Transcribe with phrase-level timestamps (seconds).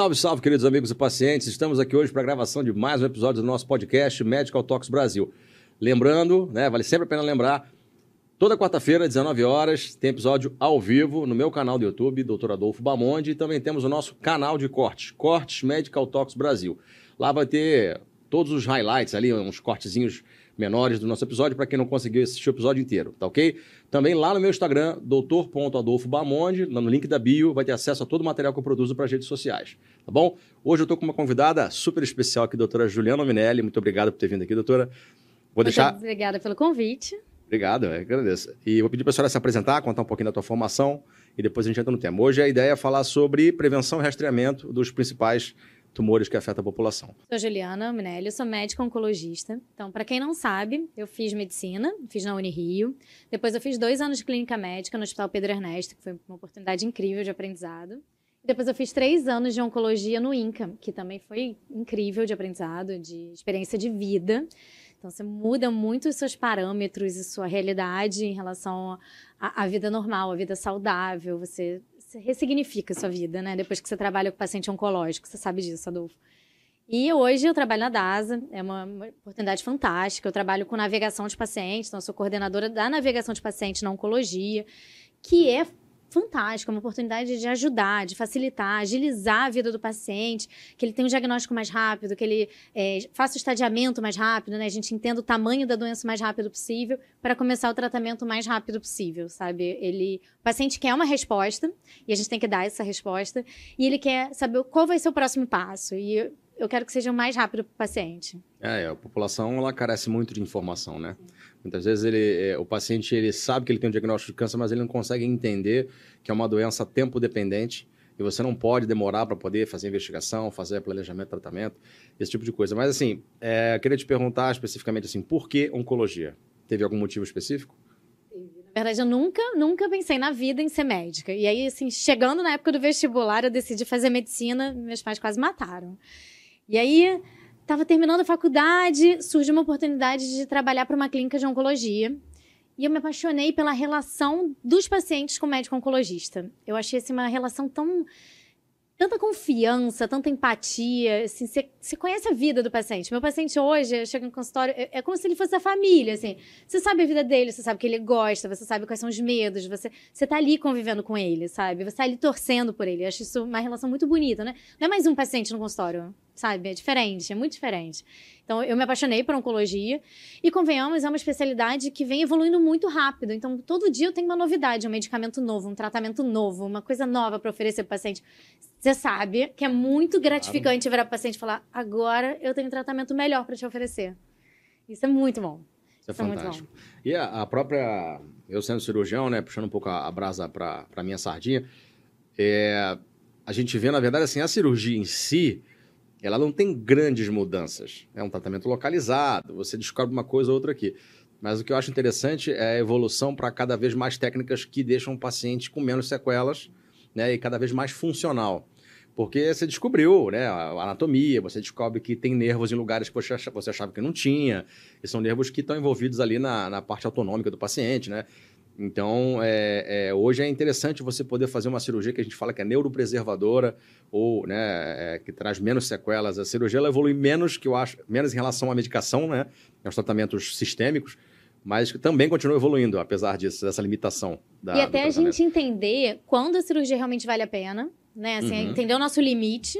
[0.00, 1.46] Salve, salve, queridos amigos e pacientes.
[1.46, 4.88] Estamos aqui hoje para a gravação de mais um episódio do nosso podcast Medical Talks
[4.88, 5.30] Brasil.
[5.78, 7.70] Lembrando, né, vale sempre a pena lembrar,
[8.38, 12.52] toda quarta-feira, 19 horas, tem episódio ao vivo no meu canal do YouTube, Dr.
[12.52, 16.78] Adolfo Bamonde, e também temos o nosso canal de cortes, Cortes Medical Talks Brasil.
[17.18, 20.24] Lá vai ter todos os highlights ali, uns cortezinhos
[20.60, 23.56] menores do nosso episódio, para quem não conseguiu assistir o episódio inteiro, tá ok?
[23.90, 28.20] Também lá no meu Instagram, doutor.adolfobamonde, no link da bio, vai ter acesso a todo
[28.20, 30.36] o material que eu produzo para as redes sociais, tá bom?
[30.62, 33.62] Hoje eu estou com uma convidada super especial aqui, doutora Juliana Minelli.
[33.62, 34.86] Muito obrigado por ter vindo aqui, doutora.
[34.86, 35.94] Vou Muito deixar...
[35.94, 37.18] Obrigada pelo convite.
[37.46, 38.54] Obrigado, eu agradeço.
[38.64, 41.02] E vou pedir para a senhora se apresentar, contar um pouquinho da tua formação
[41.36, 42.22] e depois a gente entra no tema.
[42.22, 45.54] Hoje a ideia é falar sobre prevenção e rastreamento dos principais
[45.92, 47.14] tumores que afetam a população.
[47.28, 49.60] Sou Juliana Minelli, sou médica oncologista.
[49.74, 52.96] Então, para quem não sabe, eu fiz medicina, fiz na Unirio.
[53.30, 56.36] Depois eu fiz dois anos de clínica médica no Hospital Pedro Ernesto, que foi uma
[56.36, 58.02] oportunidade incrível de aprendizado.
[58.42, 62.98] Depois eu fiz três anos de oncologia no INCA, que também foi incrível de aprendizado,
[62.98, 64.46] de experiência de vida.
[64.98, 68.98] Então, você muda muito os seus parâmetros e sua realidade em relação
[69.38, 71.38] à, vida normal, à vida saudável.
[71.38, 71.80] Você
[72.10, 73.54] você ressignifica a sua vida, né?
[73.54, 76.16] Depois que você trabalha com paciente oncológico, você sabe disso, Adolfo.
[76.88, 78.84] E hoje eu trabalho na DASA, é uma,
[79.20, 80.26] oportunidade fantástica.
[80.26, 84.66] Eu trabalho com navegação de pacientes, então sou coordenadora da navegação de pacientes na oncologia,
[85.22, 85.64] que é
[86.10, 91.06] fantástica, uma oportunidade de ajudar, de facilitar, agilizar a vida do paciente, que ele tenha
[91.06, 94.66] um diagnóstico mais rápido, que ele é, faça o estadiamento mais rápido, né?
[94.66, 98.22] A gente entenda o tamanho da doença o mais rápido possível para começar o tratamento
[98.22, 99.78] o mais rápido possível, sabe?
[99.80, 101.72] Ele, o paciente quer uma resposta
[102.06, 103.44] e a gente tem que dar essa resposta
[103.78, 106.30] e ele quer saber qual vai ser o próximo passo e
[106.62, 108.38] eu quero que seja o mais rápido para o paciente.
[108.60, 111.16] É, a população ela carece muito de informação, né?
[111.64, 114.56] Muitas vezes ele, é, o paciente ele sabe que ele tem um diagnóstico de câncer,
[114.56, 115.88] mas ele não consegue entender
[116.22, 120.50] que é uma doença tempo dependente e você não pode demorar para poder fazer investigação,
[120.50, 121.76] fazer planejamento, tratamento,
[122.18, 122.76] esse tipo de coisa.
[122.76, 126.36] Mas assim, é, queria te perguntar especificamente assim, por que oncologia?
[126.68, 127.74] Teve algum motivo específico?
[128.74, 131.32] Na verdade, eu nunca, nunca pensei na vida em ser médica.
[131.32, 135.40] E aí, assim, chegando na época do vestibular, eu decidi fazer medicina, meus pais quase
[135.40, 135.98] mataram.
[136.70, 137.20] E aí,
[137.62, 142.16] estava terminando a faculdade, surgiu uma oportunidade de trabalhar para uma clínica de oncologia.
[142.78, 146.48] E eu me apaixonei pela relação dos pacientes com o médico oncologista.
[146.64, 148.06] Eu achei assim, uma relação tão
[149.00, 153.10] tanta confiança, tanta empatia, assim, você conhece a vida do paciente.
[153.10, 156.36] Meu paciente hoje chega no consultório, é, é, como se ele fosse da família, assim.
[156.66, 159.08] Você sabe a vida dele, você sabe o que ele gosta, você sabe quais são
[159.08, 161.82] os medos, você, você tá ali convivendo com ele, sabe?
[161.82, 163.04] Você tá ali torcendo por ele.
[163.04, 164.54] Eu acho isso uma relação muito bonita, né?
[164.78, 166.70] Não é mais um paciente no consultório, sabe?
[166.70, 168.04] É diferente, é muito diferente.
[168.44, 170.00] Então, eu me apaixonei por oncologia
[170.42, 173.32] e, convenhamos, é uma especialidade que vem evoluindo muito rápido.
[173.32, 177.06] Então, todo dia eu tenho uma novidade, um medicamento novo, um tratamento novo, uma coisa
[177.06, 178.24] nova para oferecer para o paciente.
[178.78, 181.02] Você sabe que é muito gratificante claro.
[181.02, 184.16] para o paciente falar: agora eu tenho um tratamento melhor para te oferecer.
[184.88, 185.60] Isso é muito bom.
[186.00, 186.68] Isso é Isso fantástico.
[187.04, 188.20] É e a, a, própria.
[188.48, 191.64] Eu sendo cirurgião, né, puxando um pouco a, a brasa para a minha sardinha,
[192.36, 192.98] é,
[193.46, 195.62] a gente vê, na verdade, assim, a cirurgia em si,
[196.22, 198.06] ela não tem grandes mudanças.
[198.14, 200.94] É um tratamento localizado, você descobre uma coisa ou outra aqui.
[201.40, 204.82] Mas o que eu acho interessante é a evolução para cada vez mais técnicas que
[204.84, 206.70] deixam o paciente com menos sequelas
[207.14, 208.68] né, e cada vez mais funcional.
[209.16, 213.34] Porque você descobriu né, a anatomia, você descobre que tem nervos em lugares que você
[213.34, 214.64] achava, você achava que não tinha,
[215.02, 218.24] e são nervos que estão envolvidos ali na, na parte autonômica do paciente, né?
[218.78, 222.52] Então, é, é, hoje é interessante você poder fazer uma cirurgia que a gente fala
[222.52, 223.76] que é neuropreservadora
[224.10, 226.38] ou né, é, que traz menos sequelas.
[226.38, 229.46] A cirurgia ela evolui menos, que eu acho, menos em relação à medicação, né,
[229.84, 231.18] aos tratamentos sistêmicos,
[231.62, 234.38] mas também continua evoluindo, apesar disso, dessa limitação.
[234.62, 238.38] Da, e até a gente entender quando a cirurgia realmente vale a pena, né?
[238.38, 238.70] Assim, uhum.
[238.70, 239.78] Entender o nosso limite,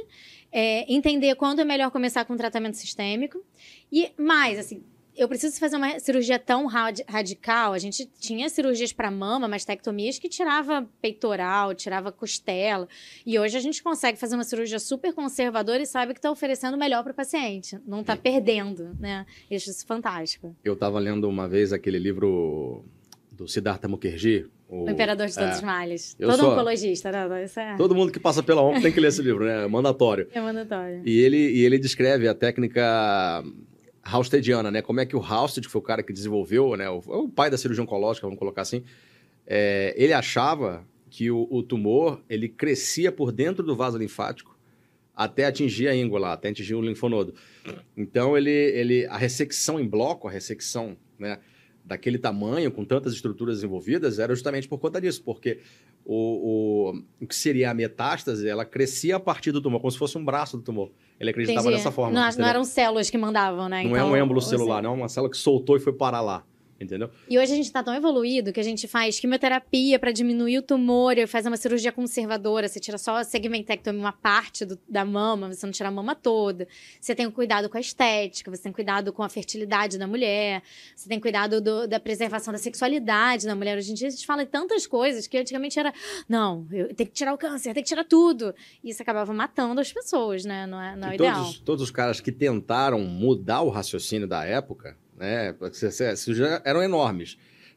[0.53, 3.43] é, entender quando é melhor começar com tratamento sistêmico.
[3.91, 4.83] E mais, assim,
[5.20, 7.74] eu preciso fazer uma cirurgia tão rad radical.
[7.74, 12.89] A gente tinha cirurgias para mama, mastectomias que tirava peitoral, tirava costela.
[13.27, 16.74] E hoje a gente consegue fazer uma cirurgia super conservadora e sabe que está oferecendo
[16.74, 17.78] o melhor para o paciente.
[17.86, 19.27] Não está perdendo, né?
[19.50, 20.56] Isso é fantástico.
[20.65, 22.83] Eu estava lendo uma vez aquele livro
[23.30, 24.47] do Siddhartha Mukherjee.
[24.71, 26.15] O, o Imperador de Todos é, os Males.
[26.15, 27.45] Todo sou, oncologista, né?
[27.56, 27.77] É...
[27.77, 29.65] Todo mundo que passa pela ONU tem que ler esse livro, né?
[29.65, 30.28] É mandatório.
[30.33, 31.03] É mandatório.
[31.04, 33.42] E ele, e ele descreve a técnica
[34.02, 34.82] Halstediana, né?
[34.82, 36.88] Como é que o Halsted, que foi o cara que desenvolveu, né?
[36.88, 38.82] O, o pai da cirurgia oncológica, vamos colocar assim,
[39.47, 44.56] é, ele achava que o, o, tumor ele crescia por dentro do vaso linfático
[45.14, 47.34] até atingir a íngua até atingir o linfonodo.
[47.97, 51.38] Então ele, ele, a ressecção em bloco, a ressecção, né?
[51.84, 55.58] Daquele tamanho, com tantas estruturas envolvidas, era justamente por conta disso, porque
[56.04, 59.98] o, o, o que seria a metástase, ela crescia a partir do tumor, como se
[59.98, 60.92] fosse um braço do tumor.
[61.21, 61.77] Ele acreditava Entendi.
[61.77, 62.13] dessa forma.
[62.19, 63.83] Não, não eram células que mandavam, né?
[63.84, 65.81] Não é Então, um êmbolo ou seja, celular, não é uma célula que soltou e
[65.81, 66.43] foi parar lá.
[66.80, 67.10] Entendeu?
[67.28, 70.62] E hoje a gente tá tão evoluído que a gente faz quimioterapia para diminuir o
[70.62, 75.04] tumor, e faz uma cirurgia conservadora, você tira só a segmentectomia, uma parte do- da
[75.04, 76.66] mama, você não tira a mama toda.
[76.98, 80.62] Você tem o cuidado com a estética, você tem cuidado com a fertilidade da mulher,
[80.97, 83.76] você tem cuidado do- da preservação da sexualidade da mulher.
[83.76, 85.92] Hoje em dia a gente fala tantas coisas que antigamente era,
[86.26, 88.54] não, eu tenho que tirar o câncer, tem que tirar tudo.
[88.83, 90.66] E isso acabava matando as pessoas, né?
[90.66, 91.44] Não é, não é E ideal.
[91.44, 95.55] todos, todos os caras que tentaram mudar o raciocínio da época, né,
[96.65, 97.37] eram enormes.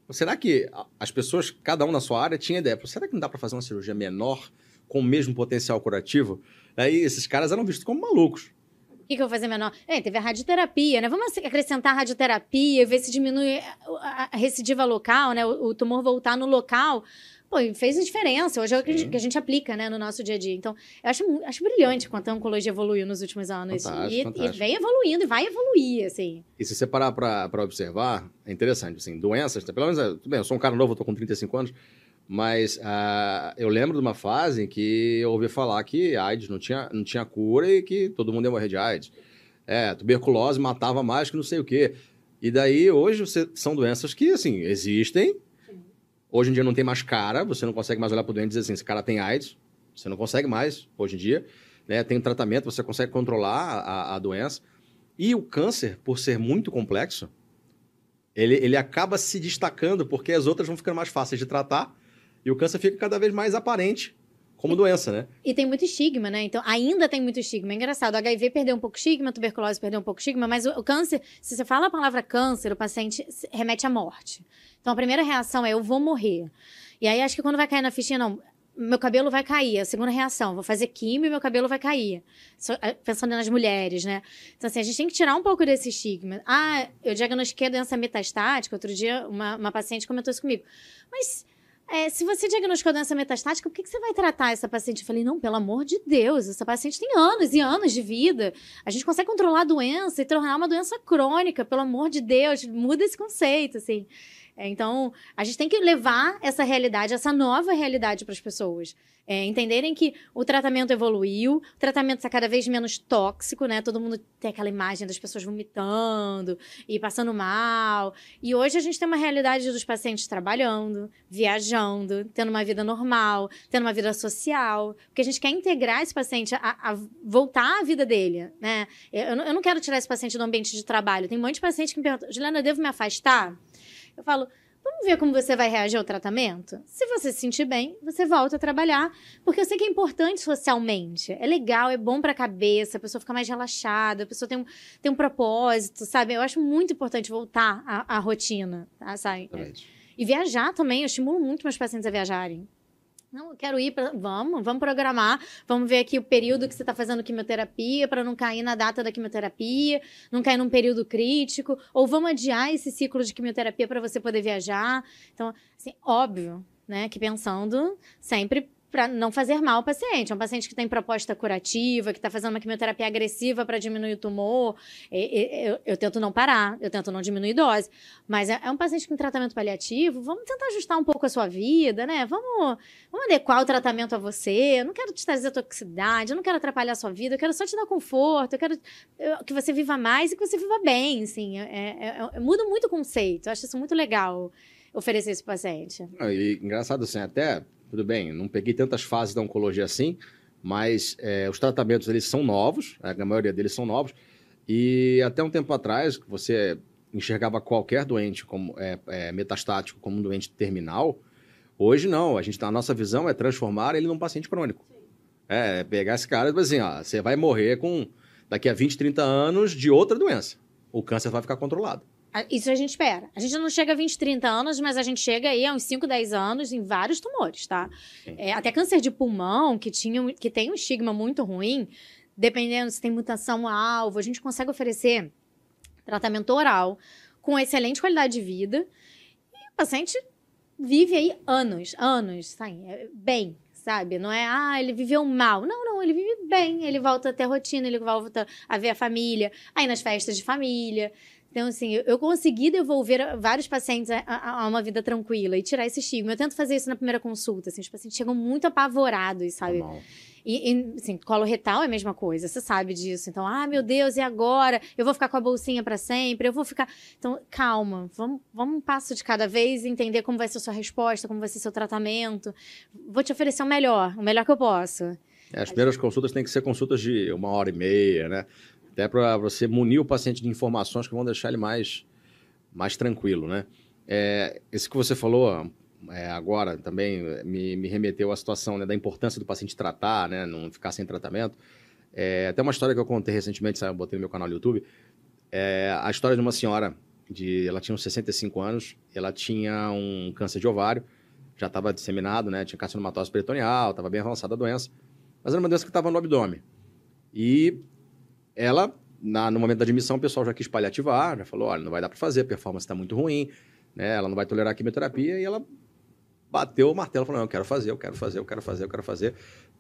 [0.10, 0.70] Será que
[1.00, 2.80] as pessoas, cada um na sua área, tinha ideia?
[2.86, 4.52] Será que não dá para fazer uma cirurgia menor
[4.88, 6.42] com o mesmo potencial curativo?
[6.76, 8.52] Aí esses caras eram vistos como malucos.
[8.90, 9.74] O que, que eu vou fazer menor?
[9.86, 11.10] É, teve a radioterapia, né?
[11.10, 15.46] Vamos acrescentar a radioterapia, ver se diminui a a recidiva local, né?
[15.46, 17.04] O, o tumor voltar no local.
[17.54, 18.60] Pô, fez a diferença.
[18.60, 20.38] Hoje é o que a gente, que a gente aplica, né, no nosso dia a
[20.40, 20.56] dia.
[20.56, 23.84] Então, eu acho, acho brilhante quanto a oncologia evoluiu nos últimos anos.
[23.84, 26.44] Fantástico, e, e vem evoluindo e vai evoluir, assim.
[26.58, 30.40] E se você parar para observar, é interessante, assim, doenças, pelo menos, é, tudo bem,
[30.40, 31.74] eu sou um cara novo, eu tô com 35 anos,
[32.28, 36.58] mas ah, eu lembro de uma fase em que eu ouvi falar que AIDS não
[36.58, 39.12] tinha, não tinha cura e que todo mundo ia morrer de AIDS.
[39.68, 41.94] É, tuberculose matava mais que não sei o quê.
[42.42, 45.36] E daí, hoje, você- são doenças que, assim, existem.
[46.36, 48.46] Hoje em dia não tem mais cara, você não consegue mais olhar para o doente
[48.46, 49.56] e dizer assim, esse cara tem AIDS.
[49.96, 51.46] Você não consegue mais, hoje em dia.
[51.88, 52.04] Né?
[52.04, 54.60] Tem tratamento, você consegue controlar a, a doença.
[55.16, 57.30] E o câncer, por ser muito complexo,
[58.36, 61.96] ele, ele acaba se destacando porque as outras vão ficando mais fáceis de tratar
[62.44, 64.16] e o câncer fica cada vez mais aparente
[64.64, 65.28] como doença, né?
[65.44, 66.42] E tem muito estigma, né?
[66.44, 67.74] Então, ainda tem muito estigma.
[67.74, 68.14] É engraçado.
[68.14, 70.66] O HIV perdeu um pouco de estigma, a tuberculose perdeu um pouco de estigma, mas
[70.66, 74.42] o, o câncer, se você fala a palavra câncer, o paciente remete à morte.
[74.80, 76.50] Então, a primeira reação é: eu vou morrer.
[77.02, 78.40] E aí, acho que quando vai cair na fichinha, não.
[78.74, 79.80] Meu cabelo vai cair.
[79.82, 82.24] A segunda reação, vou fazer químio e meu cabelo vai cair.
[82.58, 84.22] Só- ah, pensando nas mulheres, né?
[84.56, 86.42] Então, assim, a gente tem que tirar um pouco desse estigma.
[86.46, 88.74] Ah, eu diagnostiquei a doença metastática.
[88.74, 90.64] Outro dia, uma, uma paciente comentou isso comigo.
[91.12, 91.46] Mas
[91.94, 95.02] é, se você diagnosticou doença metastática, por que, que você vai tratar essa paciente?
[95.02, 98.52] Eu falei, não, pelo amor de Deus, essa paciente tem anos e anos de vida.
[98.84, 102.66] A gente consegue controlar a doença e tornar uma doença crônica, pelo amor de Deus,
[102.66, 104.08] muda esse conceito, assim.
[104.56, 108.96] É, então, a gente tem que levar essa realidade, essa nova realidade para as pessoas.
[109.26, 113.82] É, entenderem que o tratamento evoluiu, o tratamento está cada vez menos tóxico, né?
[113.82, 116.58] Todo mundo tem aquela imagem das pessoas vomitando
[116.90, 118.14] e passando mal.
[118.42, 123.50] E hoje a gente tem uma realidade dos pacientes trabalhando, viajando, tendo uma vida normal,
[123.70, 124.94] tendo uma vida social.
[125.08, 128.88] Porque a gente quer integrar esse paciente a, a voltar à vida dele, né?
[129.12, 131.30] Eu, eu não quero tirar esse paciente do ambiente de trabalho.
[131.30, 133.58] Tem um monte de paciente que me pergunta, Juliana, eu devo me afastar?
[134.16, 134.48] Eu falo,
[134.84, 136.82] vamos ver como você vai reagir ao tratamento?
[136.86, 139.12] Se você se sentir bem, você volta a trabalhar.
[139.44, 141.32] Porque eu sei que é importante socialmente.
[141.34, 144.66] É legal, é bom pra cabeça, a pessoa fica mais relaxada, a pessoa tem um,
[145.02, 146.34] tem um propósito, sabe?
[146.34, 149.16] Eu acho muito importante voltar à, à rotina, tá?
[149.18, 149.50] sabe?
[150.18, 152.68] E viajar também, eu estimulo muito meus pacientes a viajarem.
[153.34, 154.12] Não, eu quero ir para.
[154.14, 155.40] Vamos, vamos programar.
[155.68, 159.04] Vamos ver aqui o período que você está fazendo quimioterapia, para não cair na data
[159.04, 160.00] da quimioterapia,
[160.32, 161.76] não cair num período crítico.
[161.92, 165.04] Ou vamos adiar esse ciclo de quimioterapia para você poder viajar.
[165.34, 170.32] Então, assim, óbvio, né, que pensando sempre para não fazer mal ao paciente.
[170.32, 174.14] É um paciente que tem proposta curativa, que está fazendo uma quimioterapia agressiva para diminuir
[174.14, 174.76] o tumor.
[175.12, 177.90] E- e- Eu, eu tento não parar, eu tento não diminuir dose.
[178.28, 181.48] Mas é, é um paciente com tratamento paliativo, vamos tentar ajustar um pouco a sua
[181.48, 182.24] vida, né?
[182.28, 182.78] Vamos,
[183.12, 184.52] vamos adequar o tratamento a você.
[184.82, 187.52] Eu não quero te trazer toxicidade, eu não quero atrapalhar a sua vida, eu quero
[187.52, 188.78] só te dar conforto, eu quero
[189.18, 191.58] eu- que você viva mais e que você viva bem, assim.
[191.58, 194.52] É, é- é- muda muito o conceito, eu acho isso muito legal
[194.94, 196.08] oferecer pro paciente.
[196.22, 200.18] E engraçado assim, até, tudo bem, não peguei tantas fases da oncologia assim,
[200.64, 204.16] mas é, os tratamentos eles são novos, a maioria deles são novos,
[204.68, 206.76] e até um tempo atrás, você
[207.14, 211.20] enxergava qualquer doente como é, é, metastático como um doente terminal,
[211.78, 214.84] hoje não, a gente a nossa visão é transformar ele num paciente crônico.
[215.48, 218.08] É, é pegar esse cara e dizer assim, ó, você vai morrer com
[218.50, 220.56] daqui a 20, 30 anos de outra doença.
[220.92, 222.02] O câncer vai ficar controlado.
[222.50, 223.30] Isso a gente espera.
[223.36, 225.84] A gente não chega a 20, 30 anos, mas a gente chega aí a uns
[225.84, 227.90] 5, 10 anos em vários tumores, tá?
[228.26, 231.88] É, até câncer de pulmão, que, tinha, que tem um estigma muito ruim,
[232.36, 235.32] dependendo se tem mutação alvo, a gente consegue oferecer
[236.06, 236.98] tratamento oral
[237.42, 238.88] com excelente qualidade de vida.
[239.54, 240.18] E o paciente
[240.80, 242.84] vive aí anos, anos, sabe?
[242.86, 244.18] É, bem, sabe?
[244.18, 245.66] Não é, ah, ele viveu mal.
[245.66, 248.96] Não, não, ele vive bem, ele volta a ter rotina, ele volta a ver a
[248.96, 251.12] família, aí nas festas de família.
[251.54, 255.86] Então, assim, eu consegui devolver vários pacientes a, a, a, uma vida tranquila e tirar
[255.86, 256.32] esse estigma.
[256.32, 259.78] Eu tento fazer isso na primeira consulta, assim, os pacientes chegam muito apavorados, sabe?
[259.78, 260.02] Normal.
[260.44, 263.30] E, e, assim, colo retal é a mesma coisa, você sabe disso.
[263.30, 264.82] Então, ah, meu Deus, e agora?
[264.98, 266.48] Eu vou ficar com a bolsinha para sempre?
[266.48, 266.90] Eu vou ficar.
[267.20, 270.74] Então, calma, vamos, vamos um passo de cada vez entender como vai ser a sua
[270.74, 272.52] resposta, como vai ser o seu tratamento.
[273.08, 275.16] Vou te oferecer o melhor, o melhor que eu posso.
[275.54, 278.46] É, as primeiras consultas têm que ser consultas de uma hora e meia, né?
[278.94, 282.06] Até para você munir o paciente de informações que vão deixar ele mais,
[282.72, 283.66] mais tranquilo, né?
[284.08, 285.70] É, esse que você falou
[286.12, 290.46] é, agora também me, me, remeteu à situação né, da importância do paciente tratar, né,
[290.46, 291.58] não ficar sem tratamento.
[292.14, 294.54] É, até uma história que eu contei recentemente, sabe, eu botei no meu canal no
[294.54, 294.84] YouTube,
[295.52, 296.96] é a história de uma senhora,
[297.30, 301.04] de, ela tinha uns 65 anos, ela tinha um câncer de ovário,
[301.58, 304.90] já estava disseminado, né, tinha carcinomatose peritoneal, estava bem avançada a doença,
[305.44, 306.62] mas era uma doença que estava no abdômen.
[307.34, 307.80] E
[308.56, 311.92] ela, na, no momento da admissão, o pessoal já quis paliativar, já falou, olha, não
[311.92, 313.50] vai dar para fazer, a performance está muito ruim,
[313.96, 315.64] né, ela não vai tolerar a quimioterapia, e ela
[316.52, 318.90] bateu o martelo, falou, não, eu quero fazer, eu quero fazer, eu quero fazer, eu
[318.90, 319.34] quero fazer.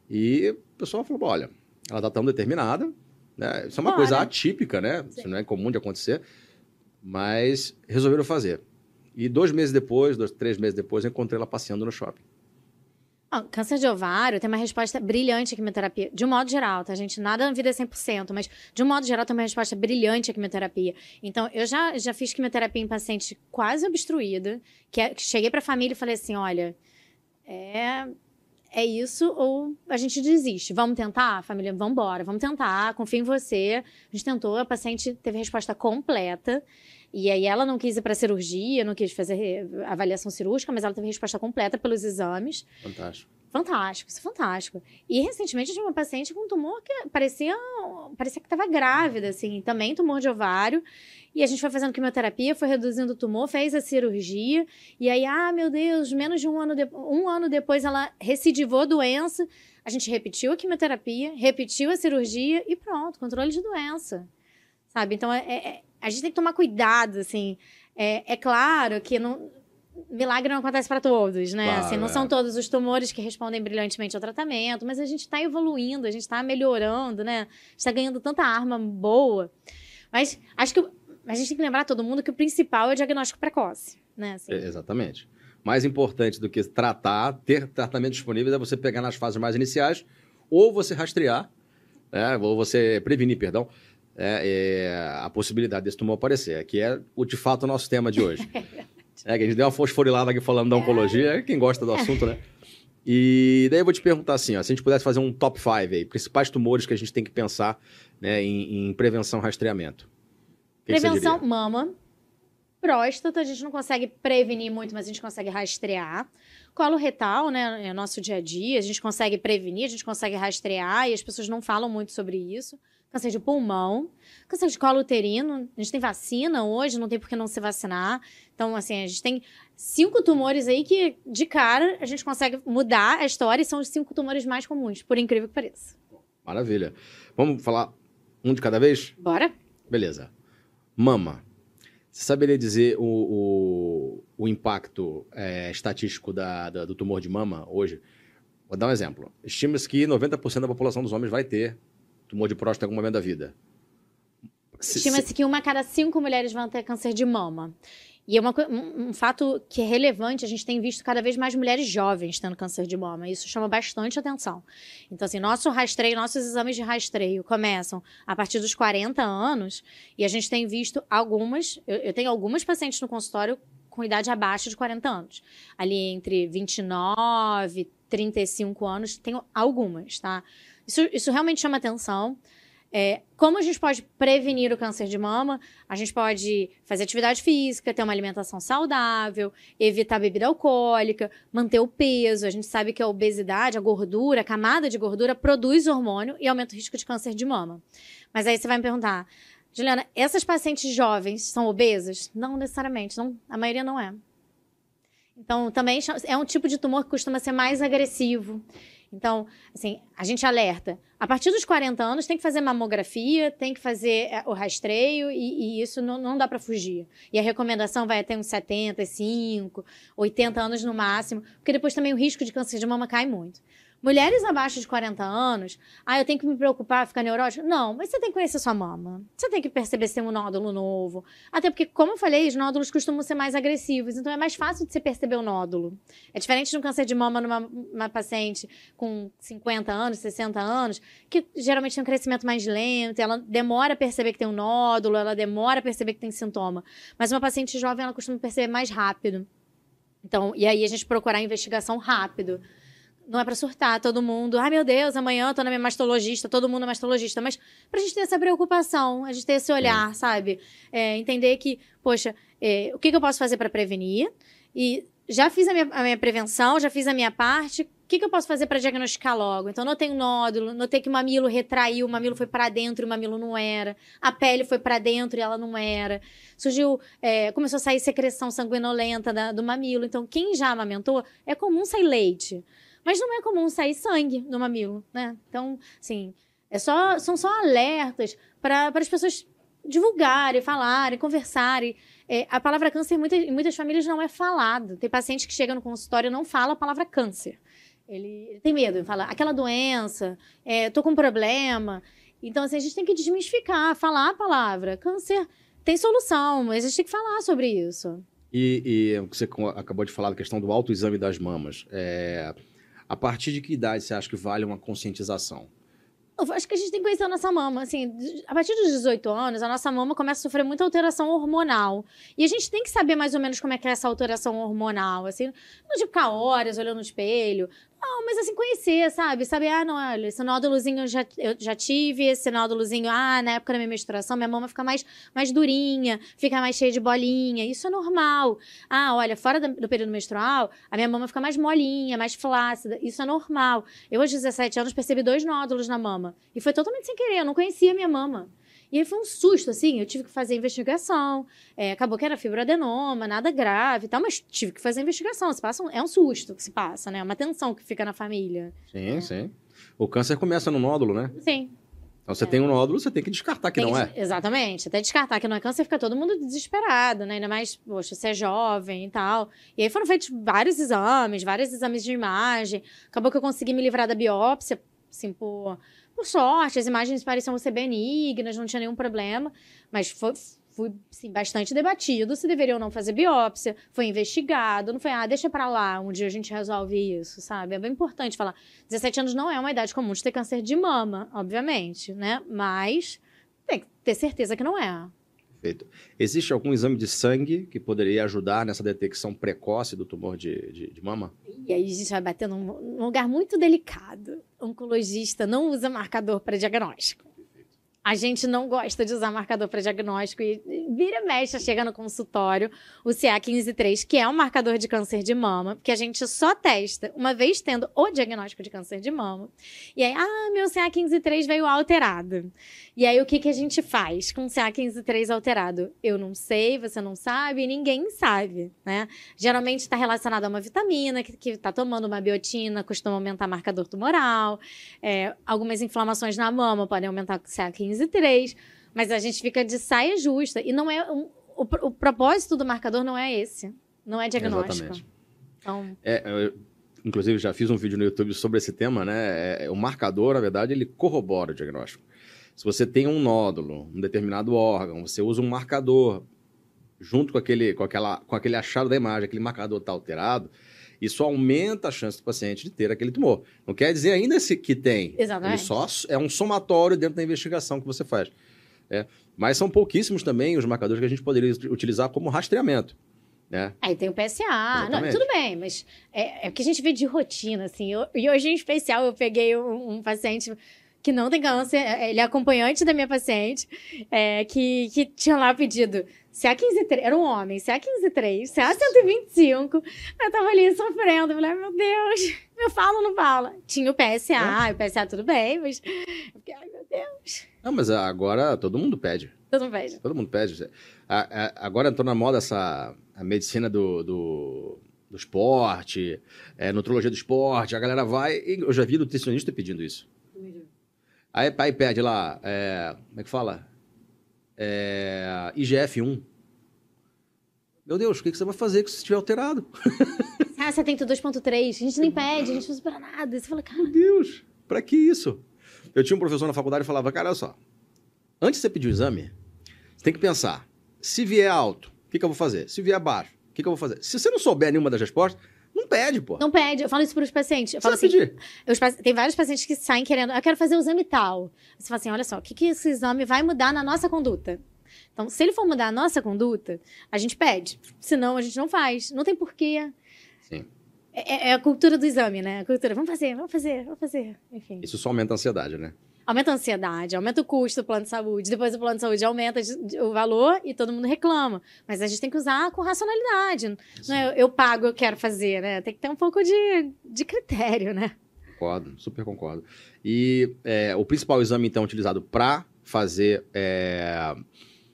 [0.09, 1.49] E o pessoal falou, olha,
[1.89, 2.91] ela está tão determinada,
[3.37, 3.67] né?
[3.67, 3.97] Isso é uma Bora.
[3.97, 5.03] coisa atípica, né?
[5.03, 5.19] Sim.
[5.19, 6.21] Isso não é comum de acontecer,
[7.01, 8.61] mas resolveram fazer.
[9.15, 12.23] E dois meses depois, dois, três meses depois, eu encontrei ela passeando no shopping.
[13.41, 16.09] Câncer de ovário tem uma resposta brilhante à quimioterapia.
[16.13, 17.19] De um modo geral, tá, gente?
[17.19, 20.33] Nada na vida é 100%, mas de um modo geral tem uma resposta brilhante à
[20.33, 20.93] quimioterapia.
[21.21, 24.61] Então, eu já, já fiz quimioterapia em paciente quase obstruída,
[24.91, 26.75] que, é, que cheguei para a família e falei assim: olha,
[27.45, 28.07] é,
[28.71, 30.73] é isso ou a gente desiste.
[30.73, 31.43] Vamos tentar?
[31.43, 33.83] Família, vamos embora, vamos tentar, confio em você.
[33.85, 36.63] A gente tentou, a paciente teve resposta completa.
[37.13, 40.93] E aí ela não quis ir para cirurgia, não quis fazer avaliação cirúrgica, mas ela
[40.93, 42.65] teve resposta completa pelos exames.
[42.81, 43.31] Fantástico.
[43.51, 44.81] Fantástico, isso é fantástico.
[45.07, 47.55] E recentemente eu tive uma paciente com um tumor que parecia,
[48.17, 50.83] parecia que estava grávida, assim, também tumor de ovário.
[51.35, 54.65] E a gente foi fazendo quimioterapia, foi reduzindo o tumor, fez a cirurgia.
[54.99, 56.85] E aí, ah, meu Deus, menos de um ano, de...
[56.85, 59.47] um ano depois ela recidivou a doença.
[59.85, 64.27] A gente repetiu a quimioterapia, repetiu a cirurgia e pronto, controle de doença.
[64.87, 65.13] Sabe?
[65.13, 67.57] Então, é, é a gente tem que tomar cuidado, assim.
[67.95, 69.49] É, é claro que não,
[70.09, 71.65] milagre não acontece para todos, né?
[71.65, 72.09] Claro, assim, não é.
[72.09, 76.11] são todos os tumores que respondem brilhantemente ao tratamento, mas a gente está evoluindo, a
[76.11, 77.47] gente está melhorando, né?
[77.77, 79.49] está ganhando tanta arma boa.
[80.11, 80.85] Mas acho que
[81.25, 84.33] a gente tem que lembrar todo mundo que o principal é o diagnóstico precoce, né?
[84.33, 84.51] Assim.
[84.51, 85.29] É, exatamente.
[85.63, 90.05] Mais importante do que tratar, ter tratamento disponível é você pegar nas fases mais iniciais
[90.49, 91.49] ou você rastrear,
[92.11, 92.37] né?
[92.37, 93.69] ou você prevenir, perdão,
[94.15, 98.11] é, é, a possibilidade desse tumor aparecer, que é o de fato o nosso tema
[98.11, 98.47] de hoje.
[99.25, 101.93] é, que a gente deu uma fosforilada aqui falando da oncologia, é quem gosta do
[101.93, 102.37] assunto, né?
[103.05, 105.59] E daí eu vou te perguntar assim, ó, se a gente pudesse fazer um top
[105.59, 107.77] 5 aí, principais tumores que a gente tem que pensar
[108.21, 110.09] né, em, em prevenção rastreamento.
[110.85, 111.93] prevenção, mama.
[112.79, 116.29] Próstata, a gente não consegue prevenir muito, mas a gente consegue rastrear.
[116.73, 120.35] Colo retal, né, é nosso dia a dia, a gente consegue prevenir, a gente consegue
[120.35, 122.77] rastrear e as pessoas não falam muito sobre isso
[123.13, 124.09] câncer de pulmão,
[124.47, 125.69] câncer de colo uterino.
[125.77, 128.19] A gente tem vacina hoje, não tem por que não se vacinar.
[128.55, 129.43] Então, assim, a gente tem
[129.75, 133.87] cinco tumores aí que, de cara, a gente consegue mudar a história e são os
[133.87, 135.95] cinco tumores mais comuns, por incrível que pareça.
[136.43, 136.91] Maravilha.
[137.37, 137.93] Vamos falar
[138.43, 139.13] um de cada vez?
[139.19, 139.53] Bora.
[139.87, 140.31] Beleza.
[140.95, 141.43] Mama.
[142.11, 147.67] Você saberia dizer o, o, o impacto é, estatístico da, da, do tumor de mama
[147.69, 148.01] hoje?
[148.67, 149.31] Vou dar um exemplo.
[149.43, 151.77] Estima-se que 90% da população dos homens vai ter
[152.33, 153.53] tumor de próstata em algum momento da vida.
[154.81, 157.73] Estima-se que uma a cada cinco mulheres vão ter câncer de mama.
[158.27, 161.35] E é uma, um, um, fato que é relevante, a gente tem visto cada vez
[161.35, 163.29] mais mulheres jovens tendo câncer de mama.
[163.29, 164.63] Isso chama bastante atenção.
[165.11, 169.83] Então, assim, nosso rastreio, nossos exames de rastreio começam a partir dos 40 anos
[170.17, 173.57] e a gente tem visto algumas, eu, eu tenho algumas pacientes no consultório
[173.89, 175.43] com idade abaixo de 40 anos.
[175.77, 180.43] Ali entre 29 e 35 anos, tenho algumas, tá?
[180.87, 182.37] Isso, isso realmente chama atenção.
[182.95, 185.59] É, como a gente pode prevenir o câncer de mama?
[185.89, 191.87] A gente pode fazer atividade física, ter uma alimentação saudável, evitar bebida alcoólica, manter o
[191.87, 192.45] peso.
[192.45, 196.47] A gente sabe que a obesidade, a gordura, a camada de gordura produz hormônio e
[196.47, 197.81] aumenta o risco de câncer de mama.
[198.31, 199.25] Mas aí você vai me perguntar,
[199.73, 202.29] Juliana, essas pacientes jovens são obesas?
[202.35, 204.13] Não necessariamente, não, a maioria não é.
[205.35, 208.61] Então, também é um tipo de tumor que costuma ser mais agressivo.
[209.13, 210.99] Então, assim, a gente alerta.
[211.19, 215.29] A partir dos 40 anos tem que fazer mamografia, tem que fazer é, o rastreio
[215.29, 215.37] e,
[215.77, 217.07] e isso não, não dá para fugir.
[217.31, 219.85] E a recomendação vai até uns 75,
[220.17, 223.61] 80 anos no máximo, porque depois também o risco de câncer de mama cai muito.
[224.03, 227.63] Mulheres abaixo de 40 anos, ah, eu tenho que me preocupar, ficar neurótica?
[227.63, 229.21] Não, mas você tem que conhecer sua mama.
[229.37, 231.23] Você tem que perceber se tem um nódulo novo.
[231.49, 234.85] Até porque, como eu falei, os nódulos costumam ser mais agressivos, então é mais fácil
[234.85, 235.97] de você perceber o nódulo.
[236.33, 238.67] É diferente de um câncer de mama numa paciente
[238.97, 243.95] com 50 anos, 60 anos, que geralmente tem um crescimento mais lento, ela demora a
[243.95, 246.83] perceber que tem um nódulo, ela demora a perceber que tem sintoma.
[247.17, 249.47] Mas uma paciente jovem, ela costuma perceber mais rápido.
[250.25, 252.59] Então, e aí a gente procurar investigação rápido
[253.27, 254.57] não é para surtar todo mundo.
[254.57, 257.41] Ai, meu Deus, amanhã eu tô na minha mastologista, todo mundo é mastologista.
[257.41, 257.57] Mas
[257.89, 260.13] pra gente ter essa preocupação, a gente ter esse olhar, é.
[260.13, 260.59] sabe?
[260.91, 264.31] É, entender que, poxa, é, o que, que eu posso fazer para prevenir?
[264.75, 267.83] E já fiz a minha, a minha, prevenção, já fiz a minha parte.
[267.83, 269.69] O que, que eu posso fazer para diagnosticar logo?
[269.69, 273.07] Então, notei um nódulo, notei que o mamilo retraiu, o mamilo foi para dentro e
[273.07, 273.95] o mamilo não era.
[274.21, 276.21] A pele foi para dentro e ela não era.
[276.57, 280.05] Surgiu, é, começou a sair secreção sanguinolenta da, do mamilo.
[280.05, 282.63] Então, quem já amamentou, é comum sair leite.
[283.03, 285.35] Mas não é comum sair sangue no mamilo, né?
[285.49, 286.33] Então, assim,
[286.69, 289.45] é só, são só alertas para as pessoas
[289.85, 291.95] divulgarem, falarem, conversarem.
[292.27, 294.95] É, a palavra câncer em muitas, em muitas famílias não é falada.
[294.97, 297.59] Tem paciente que chega no consultório e não fala a palavra câncer.
[298.07, 302.01] Ele, ele tem medo, ele fala aquela doença, é, tô com um problema.
[302.41, 304.97] Então, assim, a gente tem que desmistificar, falar a palavra.
[304.97, 305.47] Câncer
[305.83, 308.23] tem solução, mas a gente tem que falar sobre isso.
[308.51, 311.85] E, e você acabou de falar da questão do autoexame das mamas.
[311.91, 312.53] É,
[313.13, 315.69] a partir de que idade você acha que vale uma conscientização?
[316.35, 317.83] Eu acho que a gente tem que conhecer a nossa mama.
[317.83, 318.11] Assim,
[318.47, 322.03] a partir dos 18 anos, a nossa mama começa a sofrer muita alteração hormonal.
[322.35, 324.57] E a gente tem que saber mais ou menos como é que é essa alteração
[324.57, 325.27] hormonal.
[325.27, 327.69] Assim, não de ficar horas olhando no espelho,
[328.13, 329.43] não, mas assim, conhecer, sabe?
[329.43, 333.53] Saber, ah, não, olha, esse nódulozinho eu já, eu já tive, esse nódulozinho, ah, na
[333.53, 335.03] época da minha menstruação, minha mama fica mais,
[335.33, 337.65] mais durinha, fica mais cheia de bolinha.
[337.65, 338.59] Isso é normal.
[338.89, 342.99] Ah, olha, fora do período menstrual, a minha mama fica mais molinha, mais flácida.
[343.01, 343.83] Isso é normal.
[344.11, 346.35] Eu, aos 17 anos, percebi dois nódulos na mama.
[346.55, 348.47] E foi totalmente sem querer, eu não conhecia a minha mama.
[348.93, 351.47] E aí foi um susto, assim, eu tive que fazer investigação.
[351.75, 355.51] É, acabou que era fibroadenoma, nada grave e tal, mas tive que fazer investigação.
[355.51, 357.17] Se passa um, é um susto que se passa, né?
[357.17, 358.71] É uma tensão que fica na família.
[358.91, 359.19] Sim, é.
[359.19, 359.51] sim.
[359.97, 361.31] O câncer começa no nódulo, né?
[361.39, 361.71] Sim.
[362.21, 362.47] Então você é.
[362.47, 364.21] tem um nódulo, você tem que descartar que tem não que, é.
[364.21, 364.87] Exatamente.
[364.87, 367.33] Até descartar que não é câncer, fica todo mundo desesperado, né?
[367.33, 369.49] Ainda mais, poxa, você é jovem e tal.
[369.75, 372.83] E aí foram feitos vários exames, vários exames de imagem.
[373.07, 375.79] Acabou que eu consegui me livrar da biópsia, assim, por
[376.15, 379.51] por sorte, as imagens pareciam ser benignas, não tinha nenhum problema,
[379.91, 380.33] mas foi,
[380.71, 385.25] foi sim, bastante debatido se deveria ou não fazer biópsia, foi investigado, não foi, ah,
[385.25, 387.75] deixa pra lá, um dia a gente resolve isso, sabe?
[387.75, 388.55] É bem importante falar.
[388.89, 392.41] 17 anos não é uma idade comum de ter câncer de mama, obviamente, né?
[392.49, 393.19] Mas
[393.65, 395.07] tem que ter certeza que não é.
[395.63, 395.87] Perfeito.
[396.19, 400.91] Existe algum exame de sangue que poderia ajudar nessa detecção precoce do tumor de, de,
[400.91, 401.33] de mama?
[401.65, 404.41] E aí a gente vai bater num, num lugar muito delicado.
[404.59, 407.23] O oncologista não usa marcador para diagnóstico.
[408.05, 410.61] A gente não gosta de usar marcador para diagnóstico e
[410.93, 412.69] vira e mexe, chega no consultório
[413.01, 417.13] o CA153, que é um marcador de câncer de mama, que a gente só testa
[417.15, 419.49] uma vez tendo o diagnóstico de câncer de mama.
[419.95, 422.51] E aí, ah, meu CA153 veio alterado.
[422.97, 425.93] E aí, o que, que a gente faz com o CA153 alterado?
[426.03, 429.07] Eu não sei, você não sabe, ninguém sabe, né?
[429.37, 434.59] Geralmente está relacionado a uma vitamina que está tomando uma biotina, costuma aumentar marcador tumoral.
[435.01, 437.92] É, algumas inflamações na mama podem aumentar o CA153,
[438.93, 440.61] mas a gente fica de saia justa.
[440.61, 443.73] E não é um, o, o propósito do marcador não é esse,
[444.05, 444.73] não é diagnóstico.
[444.73, 445.05] Exatamente.
[445.59, 445.97] Então...
[446.03, 446.53] É, eu,
[447.03, 449.65] inclusive, já fiz um vídeo no YouTube sobre esse tema, né?
[449.65, 452.03] É, o marcador, na verdade, ele corrobora o diagnóstico.
[452.55, 456.23] Se você tem um nódulo, um determinado órgão, você usa um marcador
[456.99, 460.49] junto com aquele, com aquela, com aquele achado da imagem, aquele marcador está alterado,
[461.05, 463.43] isso aumenta a chance do paciente de ter aquele tumor.
[463.65, 465.15] Não quer dizer ainda que tem.
[465.17, 465.59] Exatamente.
[465.59, 468.31] Ele só é um somatório dentro da investigação que você faz.
[468.89, 469.05] É.
[469.35, 472.95] Mas são pouquíssimos também os marcadores que a gente poderia utilizar como rastreamento.
[473.49, 473.73] Né?
[473.81, 474.89] Aí tem o PSA.
[474.89, 477.91] Não, tudo bem, mas é, é o que a gente vê de rotina, assim.
[477.93, 480.51] Eu, e hoje, em especial, eu peguei um, um paciente
[481.03, 483.67] que não tem câncer, é, ele é acompanhante da minha paciente,
[484.09, 489.83] é, que, que tinha lá pedido CA153, era um homem, CA153, CA125.
[490.19, 492.21] Eu tava ali sofrendo, eu falei, meu Deus,
[492.57, 493.53] eu falo ou não fala?
[493.67, 494.71] Tinha o PSA, é?
[494.71, 497.47] o PSA tudo bem, mas eu fiquei, ai meu Deus.
[497.63, 499.31] Não, mas agora todo mundo pede.
[499.51, 499.99] Todo mundo pede.
[499.99, 500.69] Todo mundo pede.
[501.55, 504.79] Agora entrou na moda essa a medicina do, do,
[505.11, 506.19] do esporte,
[506.57, 510.09] é, nutrologia do esporte, a galera vai, eu já vi nutricionista pedindo isso.
[511.31, 513.67] Aí, aí pede lá, é, como é que fala?
[514.57, 516.21] É, IGF-1.
[517.85, 519.67] Meu Deus, o que, que você vai fazer se estiver alterado?
[520.65, 523.37] Ah, você tem 2.3, a gente nem pede, a gente não espera nada.
[523.37, 523.83] Você fala, cara.
[523.83, 525.43] Meu Deus, pra que isso?
[525.93, 527.53] Eu tinha um professor na faculdade que falava, cara, olha só,
[528.41, 529.29] antes de você pedir o exame,
[529.97, 530.65] você tem que pensar,
[531.01, 532.69] se vier alto, o que, que eu vou fazer?
[532.69, 534.01] Se vier baixo, o que, que eu vou fazer?
[534.01, 535.41] Se você não souber nenhuma das respostas,
[535.75, 536.37] não pede, pô.
[536.39, 536.83] Não pede.
[536.83, 537.73] Eu falo isso para os pacientes.
[537.73, 538.35] Eu Você falo vai assim, pedir.
[538.67, 541.51] os tem vários pacientes que saem querendo, eu quero fazer o exame tal.
[541.77, 544.59] Você fala assim, olha só, o que, que esse exame vai mudar na nossa conduta?
[545.11, 546.79] Então, se ele for mudar a nossa conduta,
[547.11, 547.79] a gente pede.
[547.99, 549.11] Senão, a gente não faz.
[549.11, 549.91] Não tem porquê.
[550.41, 550.65] Sim.
[551.11, 552.61] É, é a cultura do exame, né?
[552.61, 554.37] A cultura, vamos fazer, vamos fazer, vamos fazer.
[554.51, 554.79] Enfim.
[554.83, 555.93] Isso só aumenta a ansiedade, né?
[556.25, 558.49] Aumenta a ansiedade, aumenta o custo do plano de saúde.
[558.49, 559.59] Depois o plano de saúde aumenta
[560.01, 561.61] o valor e todo mundo reclama.
[561.87, 563.77] Mas a gente tem que usar com racionalidade.
[564.07, 565.81] Não é eu, pago, eu quero fazer, né?
[565.81, 568.11] Tem que ter um pouco de, de critério, né?
[568.57, 569.63] Concordo, super concordo.
[570.05, 574.35] E é, o principal exame, então, utilizado para fazer é,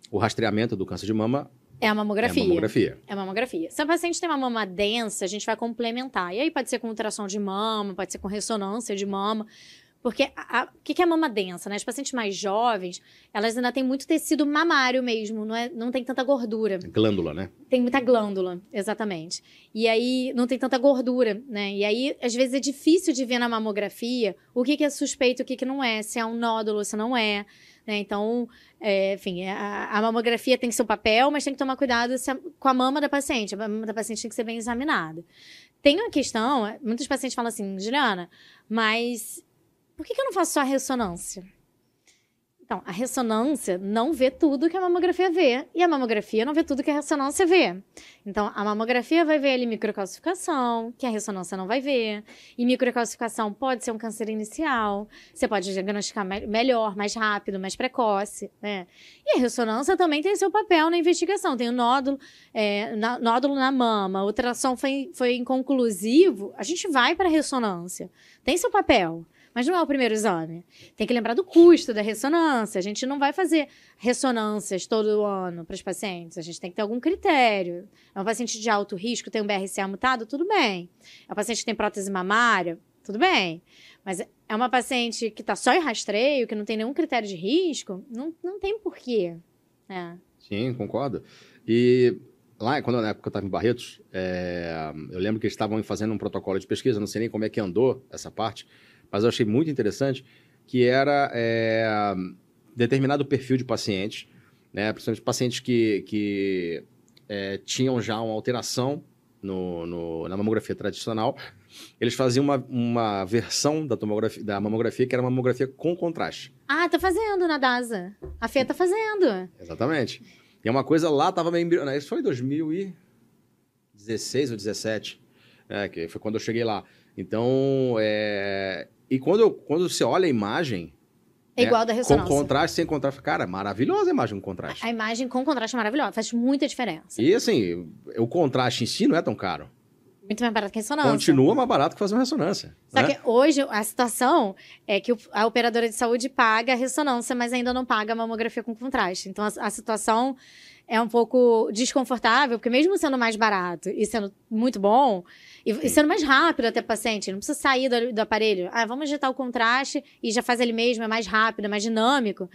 [0.10, 2.44] o rastreamento do câncer de mama É a é mamografia.
[2.44, 2.98] a mamografia.
[3.08, 3.72] É mamografia.
[3.72, 6.34] Se a paciente tem uma mama densa, a gente vai complementar.
[6.34, 9.46] E aí pode ser com ultrassom de mama, pode ser com ressonância de mama.
[10.02, 11.76] Porque o que que é mama densa, né?
[11.76, 13.02] As pacientes mais jovens,
[13.34, 16.80] elas ainda têm muito tecido mamário mesmo, não, é, não tem tanta gordura.
[16.90, 17.50] Glândula, né?
[17.70, 19.44] Tem muita glândula, exatamente.
[19.76, 21.74] E aí não tem tanta gordura, né?
[21.74, 25.42] E aí, às vezes, é difícil de ver na mamografia o que, que é suspeito
[25.42, 27.46] e o que, que não é, se é um nódulo, se não é.
[27.86, 27.98] Né?
[27.98, 28.48] Então,
[28.80, 32.68] é, enfim, a, a mamografia tem seu papel, mas tem que tomar cuidado a- com
[32.70, 33.54] a mama da paciente.
[33.54, 35.26] A mama da paciente tem que ser bem examinada.
[35.82, 38.30] Tem uma questão, é, muitos pacientes falam assim, Juliana,
[38.70, 39.44] mas
[40.00, 41.44] por que, que eu não faço só a ressonância?
[42.64, 45.68] Então, a ressonância não vê tudo que a mamografia vê.
[45.76, 47.76] E a mamografia não vê tudo que a ressonância vê.
[48.26, 52.24] Então, a mamografia vai ver ali microcalcificação, que a ressonância não vai ver.
[52.58, 55.10] E microcalcificação pode ser um câncer inicial.
[55.34, 58.88] Você pode diagnosticar me- melhor, mais rápido, mais precoce, né?
[59.26, 61.58] E a ressonância também tem seu papel na investigação.
[61.58, 62.18] Tem o nódulo,
[62.54, 67.32] é, na- nódulo na mama, o ultrassom foi, foi inconclusivo, a gente vai para a
[67.32, 68.10] ressonância.
[68.46, 69.26] Tem seu papel.
[69.54, 70.66] Mas não é o primeiro exame.
[70.96, 72.80] Tem que lembrar do custo da ressonância.
[72.80, 76.38] A gente não vai fazer ressonâncias todo ano para os pacientes.
[76.38, 77.88] A gente tem que ter algum critério.
[78.14, 80.90] É um paciente de alto risco, tem um BRCA mutado, tudo bem.
[81.28, 83.62] É um paciente que tem prótese mamária, tudo bem.
[84.06, 87.36] Mas é uma paciente que está só em rastreio, que não tem nenhum critério de
[87.36, 89.36] risco, não, não tem porquê.
[89.88, 90.14] É.
[90.40, 91.24] Sim, concordo.
[91.68, 92.20] E
[92.60, 96.14] lá, quando na época eu estava em Barretos, é, eu lembro que eles estavam fazendo
[96.14, 98.68] um protocolo de pesquisa, não sei nem como é que andou essa parte,
[99.12, 100.24] mas eu achei muito interessante,
[100.68, 102.14] que era é,
[102.76, 104.28] determinado perfil de pacientes,
[104.72, 106.84] né, principalmente pacientes que, que
[107.28, 109.04] é, tinham já uma alteração
[109.42, 111.36] no, no- na mamografia tradicional,
[112.00, 116.54] eles faziam uma, uma versão da, tomografia, da mamografia que era uma mamografia com contraste.
[116.68, 118.16] Ah, tá fazendo na DASA.
[118.40, 119.50] A Fê tá fazendo.
[119.60, 120.22] Exatamente.
[120.64, 121.98] E é uma coisa lá, tava meio embrionário.
[121.98, 125.22] Isso foi em 2016 ou 17,
[125.70, 126.84] né, que foi quando eu cheguei lá.
[127.18, 128.88] Então, é...
[129.10, 130.94] e quando, eu- quando você olha a imagem,
[131.58, 132.28] É É, igual da com ressonância.
[132.36, 134.86] contraste, sem contraste, cara, maravilhosa a imagem com contraste.
[134.86, 137.22] A imagem com contraste é maravilhosa, faz muita diferença.
[137.22, 137.86] E assim,
[138.18, 139.70] o contraste em si não é tão caro.
[140.24, 141.12] Muito mais barato que a ressonância.
[141.12, 142.78] Continua mais barato que fazer uma ressonância.
[142.88, 143.16] Só né?
[143.16, 144.56] que hoje a situação
[144.88, 148.64] é que a operadora de saúde paga a ressonância, mas ainda não paga a mamografia
[148.64, 149.28] com contraste.
[149.28, 150.38] Então a, a situação
[150.90, 155.24] é um pouco desconfortável, porque mesmo sendo mais barato e sendo muito bom,
[155.66, 158.70] e, e sendo mais rápido até o paciente, não precisa sair do, do aparelho.
[158.74, 161.84] Ah, vamos injetar o contraste e já faz ele mesmo, é mais rápido, é mais
[161.84, 162.50] dinâmico.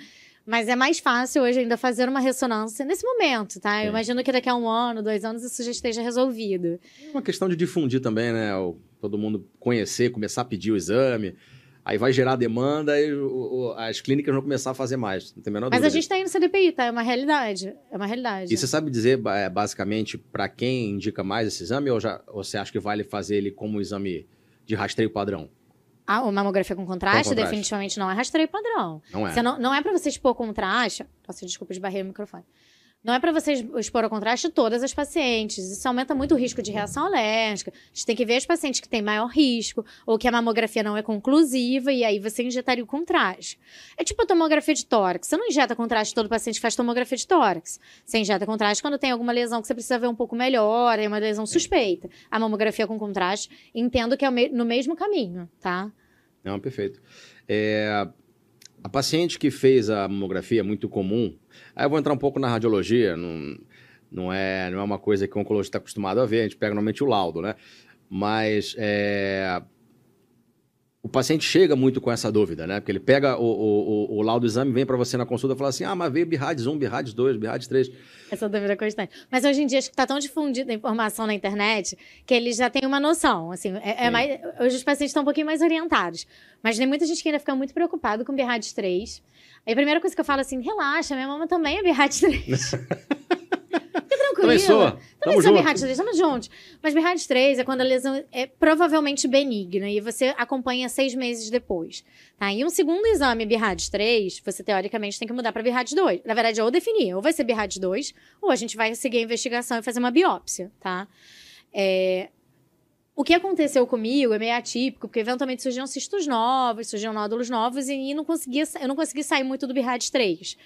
[0.47, 3.79] Mas é mais fácil hoje ainda fazer uma ressonância nesse momento, tá?
[3.79, 3.85] Sim.
[3.85, 6.79] Eu imagino que daqui a um ano, dois anos, isso já esteja resolvido.
[7.03, 8.55] É uma questão de difundir também, né?
[8.57, 11.35] O- todo mundo conhecer, começar a pedir o exame.
[11.85, 15.35] Aí vai gerar demanda e o- o- as clínicas vão começar a fazer mais.
[15.37, 16.85] Não tem a menor Mas dúvida a gente tá indo no CDPI, tá?
[16.87, 17.75] É uma realidade.
[17.91, 18.53] É uma realidade.
[18.53, 22.43] E você sabe dizer, é, basicamente, para quem indica mais esse exame ou, já, ou
[22.43, 24.27] você acha que vale fazer ele como exame
[24.65, 25.51] de rastreio padrão?
[26.07, 27.51] A a mamografia com contraste, Com contraste.
[27.51, 29.03] definitivamente não é rastreio padrão.
[29.13, 29.33] Não é?
[29.33, 31.05] Você não, não é para você expor contraste.
[31.27, 32.45] Nossa, desculpa de barreira o microfone.
[33.05, 35.71] Não é para você expor ao contraste todas as pacientes.
[35.71, 37.71] Isso aumenta muito o risco de reação alérgica.
[37.71, 40.83] A gente tem que ver as pacientes que têm maior risco, ou que a mamografia
[40.83, 43.59] não é conclusiva, e aí você injetaria o contraste.
[43.99, 45.29] É tipo a tomografia de tórax.
[45.29, 47.79] Você não injeta contraste todo paciente que faz tomografia de tórax.
[48.07, 51.07] Você injeta contraste quando tem alguma lesão que você precisa ver um pouco melhor, é
[51.07, 52.09] uma lesão suspeita.
[52.31, 55.93] A mamografia com contraste, entendo que é no mesmo caminho, tá?
[56.43, 57.03] Não, perfeito.
[57.47, 58.09] É,
[58.83, 61.37] a paciente que fez a mamografia é muito comum.
[61.75, 63.59] Aí eu vou entrar um pouco na radiologia, não,
[64.11, 66.57] não, é, não é uma coisa que o oncologista está acostumado a ver, a gente
[66.57, 67.55] pega normalmente o laudo, né?
[68.09, 69.63] Mas é,
[71.05, 72.81] o paciente chega muito com essa dúvida, né?
[72.81, 75.55] Porque ele pega o, o, o, o laudo do exame, vem para você na consulta
[75.55, 77.91] e fala assim: ah, mas veio BIRADS 1, BIRADS 2, BIRADS 3.
[78.31, 79.15] Essa dúvida é constante.
[79.31, 82.57] Mas hoje em dia acho que está tão difundida a informação na internet que eles
[82.57, 83.53] já têm uma noção.
[83.53, 86.27] Assim, é, é mais, hoje os pacientes estão um pouquinho mais orientados.
[86.63, 89.23] Mas tem muita gente que ainda fica muito preocupado com BIRADS 3.
[89.67, 92.75] Aí a primeira coisa que eu falo assim: relaxa, minha mama também é BIRADS 3.
[94.45, 94.99] Também sou.
[95.21, 96.51] Também sou BIRADS 3, estamos juntos.
[96.83, 101.51] Mas BIRADS 3 é quando a lesão é provavelmente benigna e você acompanha seis meses
[101.51, 102.05] depois.
[102.39, 102.53] Tá?
[102.53, 106.21] E um segundo exame BIRADS 3, você teoricamente tem que mudar para BIRADS 2.
[106.25, 109.23] Na verdade, ou definir, ou vai ser BIRADS 2, ou a gente vai seguir a
[109.23, 111.09] investigação e fazer uma biópsia, tá?
[111.73, 112.29] É,
[113.17, 117.89] o que aconteceu comigo é meio atípico, porque eventualmente surgiam cistos novos, surgiam nódulos novos,
[117.89, 120.57] e não conseguia, eu não consegui sair muito do BIRADS 3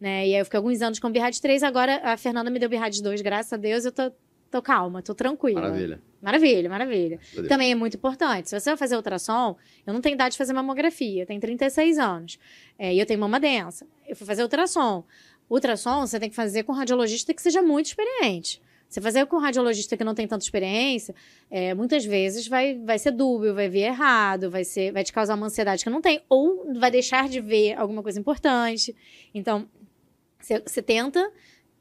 [0.00, 0.26] né?
[0.26, 3.00] E aí eu fiquei alguns anos com Birrades 3, agora a Fernanda me deu Birrades
[3.00, 4.12] 2, graças a Deus, eu tô,
[4.50, 5.62] tô calma, tô tranquila.
[5.62, 6.02] Maravilha.
[6.20, 7.20] Maravilha, maravilha.
[7.48, 8.48] Também é muito importante.
[8.48, 9.56] Se você vai fazer ultrassom,
[9.86, 12.38] eu não tenho idade de fazer mamografia, eu tenho 36 anos.
[12.78, 13.86] É, e eu tenho mama densa.
[14.06, 15.04] Eu fui fazer ultrassom.
[15.48, 18.60] Ultrassom você tem que fazer com um radiologista que seja muito experiente.
[18.88, 21.14] Você fazer com um radiologista que não tem tanta experiência,
[21.50, 25.34] é, muitas vezes vai, vai ser dúbio, vai ver errado, vai, ser, vai te causar
[25.34, 28.96] uma ansiedade que não tem, ou vai deixar de ver alguma coisa importante.
[29.34, 29.68] Então,
[30.40, 31.32] você tenta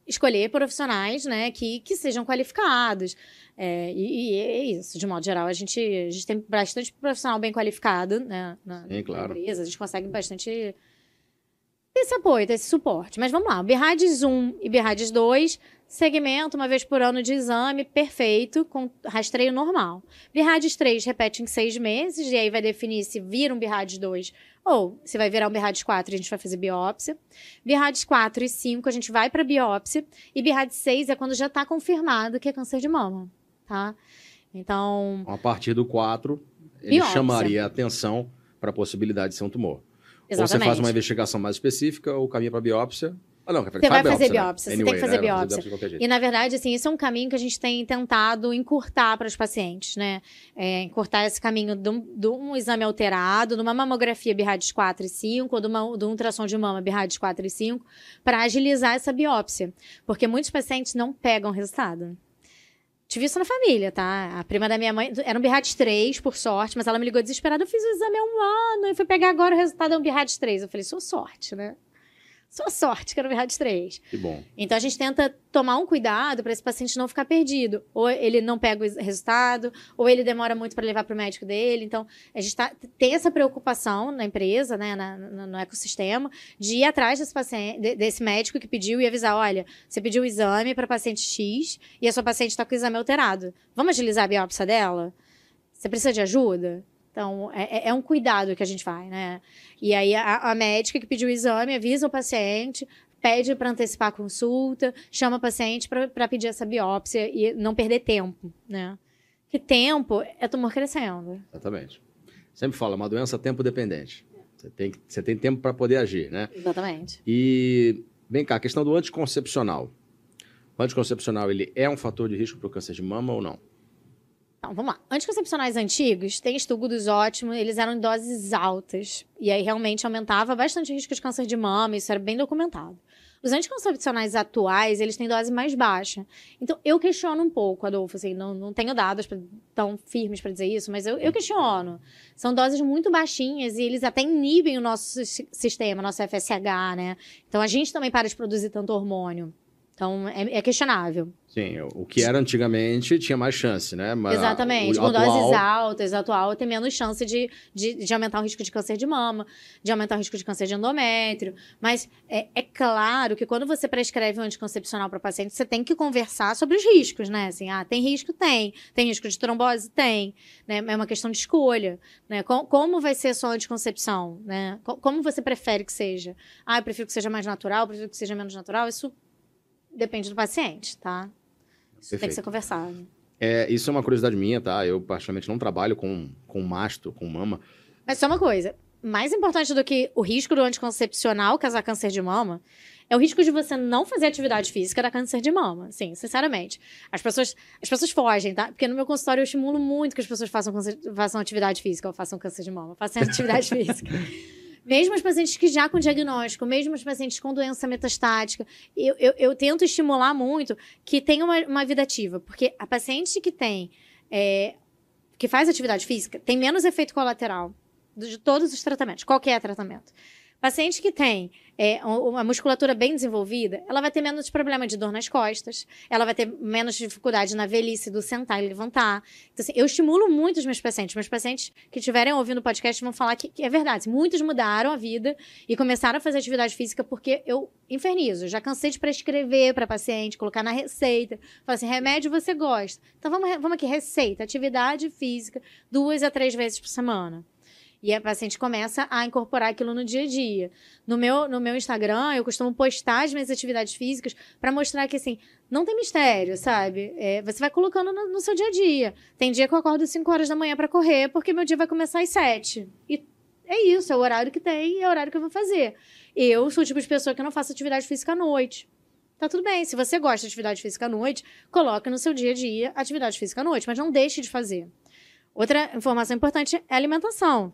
[0.08, 3.15] escolher profissionais, né, que, que sejam qualificados.
[3.58, 7.39] É, e, e, é isso, de modo geral, a gente, a gente tem bastante profissional
[7.39, 9.34] bem qualificado, né, na, Sim, claro.
[9.34, 10.76] na empresa, a gente consegue bastante
[11.93, 13.20] ter esse apoio, ter esse suporte.
[13.20, 17.84] Mas vamos lá, BIRADS 1 e BIRADS 2, segmento uma vez por ano de exame,
[17.84, 20.04] perfeito, com rastreio normal.
[20.34, 24.34] BIRADS 3 repete em seis meses, e aí vai definir se vira um BIRADS 2
[24.67, 27.17] ou se vai virar um BIRADS 4 a gente vai fazer biópsia.
[27.65, 30.06] BIRADS 4 e 5 a gente vai para biópsia.
[30.36, 33.30] E BIRADS 6 é quando já está confirmado que é câncer de mama,
[33.65, 33.95] tá?
[34.53, 35.23] Então...
[35.27, 36.41] A partir do 4,
[36.82, 37.13] ele biópsia.
[37.13, 39.82] chamaria atenção para a possibilidade de ser um tumor.
[40.30, 40.41] Exatamente.
[40.41, 43.15] Ou você faz uma investigação mais específica ou caminha para biópsia,
[43.48, 44.76] ah, não, você vai fazer biópsia, né?
[44.76, 45.22] você tem que fazer né?
[45.22, 45.62] biópsia.
[45.62, 49.18] biópsia e, na verdade, assim, isso é um caminho que a gente tem tentado encurtar
[49.18, 50.22] para os pacientes, né?
[50.54, 55.06] É, encurtar esse caminho de um, de um, exame alterado, de uma mamografia BIRADS 4
[55.06, 57.86] e 5, ou de, uma, de um ultrassom de mama BIRADS 4 e 5,
[58.22, 59.74] para agilizar essa biópsia.
[60.06, 62.18] Porque muitos pacientes não pegam resultado.
[63.08, 64.38] Tive isso na família, tá?
[64.38, 67.22] A prima da minha mãe era um BIRADS 3, por sorte, mas ela me ligou
[67.22, 67.64] desesperada.
[67.64, 70.02] Eu fiz o exame há um ano e fui pegar agora o resultado é um
[70.02, 70.64] BIRADS 3.
[70.64, 71.78] Eu falei, sua sorte, né?
[72.50, 74.00] Sua sorte que era o VIRAD 3.
[74.10, 74.44] Que bom.
[74.58, 77.84] Então a gente tenta tomar um cuidado para esse paciente não ficar perdido.
[77.94, 81.46] Ou ele não pega o resultado, ou ele demora muito para levar para o médico
[81.46, 81.84] dele.
[81.84, 86.78] Então a gente tá, tem essa preocupação na empresa, né, na, no, no ecossistema, de
[86.78, 90.74] ir atrás desse, paciente, desse médico que pediu e avisar: olha, você pediu o exame
[90.74, 93.54] para paciente X e a sua paciente está com o exame alterado.
[93.76, 95.14] Vamos agilizar a biópsia dela?
[95.74, 96.84] Você precisa de ajuda?
[97.17, 99.41] Então, é, é, é, um cuidado que a gente faz, né?
[99.82, 102.88] E aí, a, a médica que pediu o exame avisa o paciente,
[103.19, 108.01] pede para antecipar a consulta, chama o paciente para pedir essa biópsia e não perder
[108.01, 108.99] tempo, né?
[109.49, 111.41] Que tempo é tumor crescendo.
[111.51, 111.99] Exatamente.
[112.53, 114.23] Sempre fala, é uma doença tempo dependente.
[114.56, 116.49] Você tem, você tem tempo para poder agir, né?
[116.53, 117.19] Exatamente.
[117.25, 119.91] E vem cá, a questão do anticoncepcional.
[120.77, 123.58] O anticoncepcional, ele é um fator de risco para o câncer de mama ou não?
[124.60, 125.00] Então, vamos lá.
[125.10, 129.26] Anticoncepcionais antigos têm estudos ótimos, eles eram em doses altas.
[129.39, 132.98] E aí realmente aumentava bastante o risco de câncer de mama, isso era bem documentado.
[133.43, 136.26] Os anticoncepcionais atuais, eles têm dose mais baixa.
[136.60, 139.38] Então, eu questiono um pouco, Adolfo, assim, não, não tenho dados pra,
[139.76, 142.02] tão firmes para dizer isso, mas eu, eu questiono.
[142.36, 147.15] São doses muito baixinhas e eles até inibem o nosso sistema, nosso FSH, né?
[147.48, 149.54] Então, a gente também para de produzir tanto hormônio.
[149.98, 151.34] Então, é, é, questionável.
[151.48, 154.14] Sim, o que era antigamente tinha mais chance, né?
[154.14, 155.00] Mas Exatamente.
[155.00, 155.26] Com atual...
[155.26, 159.08] doses altas, atual tem menos chance de, de, de, aumentar o risco de câncer de
[159.08, 159.48] mama,
[159.82, 161.56] de aumentar o risco de câncer de endométrio.
[161.82, 165.84] Mas é, é claro que quando você prescreve um anticoncepcional para o paciente, você tem
[165.84, 167.48] que conversar sobre os riscos, né?
[167.48, 168.32] Assim, ah, tem risco?
[168.32, 168.76] Tem.
[168.94, 169.90] Tem risco de trombose?
[169.90, 170.36] Tem.
[170.68, 170.84] Né?
[170.86, 172.00] É uma questão de escolha.
[172.30, 172.44] Né?
[172.44, 174.40] Como, como vai ser a sua anticoncepção?
[174.46, 174.80] Né?
[174.84, 176.36] Como você prefere que seja?
[176.64, 178.88] Ah, eu prefiro que seja mais natural, eu prefiro que seja menos natural.
[178.88, 179.12] Isso
[179.98, 181.30] depende do paciente, tá?
[182.00, 182.20] Isso Perfeito.
[182.20, 183.08] tem que ser conversado.
[183.40, 184.86] É, isso é uma curiosidade minha, tá?
[184.86, 187.60] Eu, particularmente, não trabalho com, com masto, com mama.
[188.06, 188.76] Mas só uma coisa.
[189.02, 192.62] Mais importante do que o risco do anticoncepcional causar câncer de mama
[193.10, 195.92] é o risco de você não fazer atividade física da câncer de mama.
[195.92, 196.80] Sim, sinceramente.
[197.12, 198.68] As pessoas, as pessoas fogem, tá?
[198.68, 200.74] Porque no meu consultório eu estimulo muito que as pessoas façam,
[201.16, 202.96] façam atividade física ou façam câncer de mama.
[202.96, 204.12] Façam atividade física.
[204.88, 209.34] Mesmo os pacientes que já com diagnóstico, mesmo os pacientes com doença metastática, eu, eu,
[209.38, 213.91] eu tento estimular muito que tenha uma, uma, vida ativa, porque a paciente que tem,
[214.32, 214.76] é,
[215.38, 217.76] que faz atividade física, tem menos efeito colateral.
[218.15, 220.13] de todos os tratamentos, qualquer tratamento.
[220.60, 225.12] Paciente que tem é, uma musculatura bem desenvolvida, ela vai ter menos problema de dor
[225.12, 229.22] nas costas, ela vai ter menos dificuldade na velhice do sentar e levantar.
[229.54, 231.13] Então, assim, eu estimulo muito os meus pacientes.
[231.13, 234.10] Meus pacientes que estiverem ouvindo o podcast vão falar que, que é verdade.
[234.10, 235.38] Muitos mudaram a vida
[235.70, 238.48] e começaram a fazer atividade física porque eu infernizo.
[238.48, 241.39] Já cansei de prescrever para paciente, colocar na receita.
[241.65, 243.04] Falar assim, remédio você gosta.
[243.20, 247.46] Então, vamos, vamos aqui, receita, atividade física, duas a três vezes por semana.
[248.02, 250.72] E a paciente começa a incorporar aquilo no dia a dia.
[251.06, 255.16] No meu, no meu Instagram, eu costumo postar as minhas atividades físicas para mostrar que,
[255.16, 257.14] assim, não tem mistério, sabe?
[257.18, 259.14] É, você vai colocando no, no, seu dia a dia.
[259.38, 261.88] Tem dia que eu acordo 5 horas da manhã para correr, porque meu dia vai
[261.88, 262.88] começar às 7.
[263.10, 263.24] E
[263.66, 265.96] é isso, é o horário que tem e é o horário que eu vou fazer.
[266.36, 268.88] Eu sou o tipo de pessoa que não faço atividade física à noite.
[269.38, 269.84] Tá tudo bem.
[269.86, 273.38] Se você gosta de atividade física à noite, coloque no seu dia a dia atividade
[273.38, 274.88] física à noite, mas não deixe de fazer.
[275.54, 277.74] Outra informação importante é alimentação.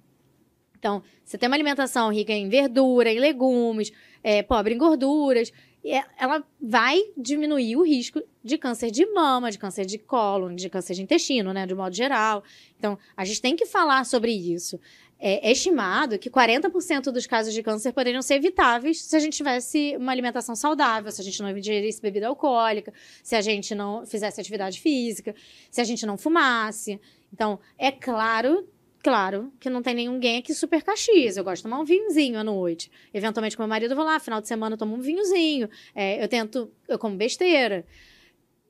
[0.84, 3.90] Então, você tem uma alimentação rica em verdura, em legumes,
[4.22, 5.50] é, pobre em gorduras,
[5.82, 10.68] é, ela vai diminuir o risco de câncer de mama, de câncer de cólon, de
[10.68, 12.44] câncer de intestino, né, de modo geral.
[12.78, 14.78] Então, a gente tem que falar sobre isso.
[15.18, 19.38] É, é estimado que 40% dos casos de câncer poderiam ser evitáveis se a gente
[19.38, 22.94] tivesse uma alimentação saudável, se a gente não ingerisse bebida alcoólica,
[23.24, 25.34] se a gente não fizesse atividade física,
[25.72, 27.00] se a gente não fumasse.
[27.32, 28.68] Então, é claro
[29.04, 31.36] Claro que não tem ninguém aqui super caxias.
[31.36, 32.90] Eu gosto de tomar um vinhozinho à noite.
[33.14, 35.70] Eventualmente, com meu marido, eu vou lá, final de semana eu tomo um vinhozinho.
[35.94, 37.86] É, eu tento, eu como besteira.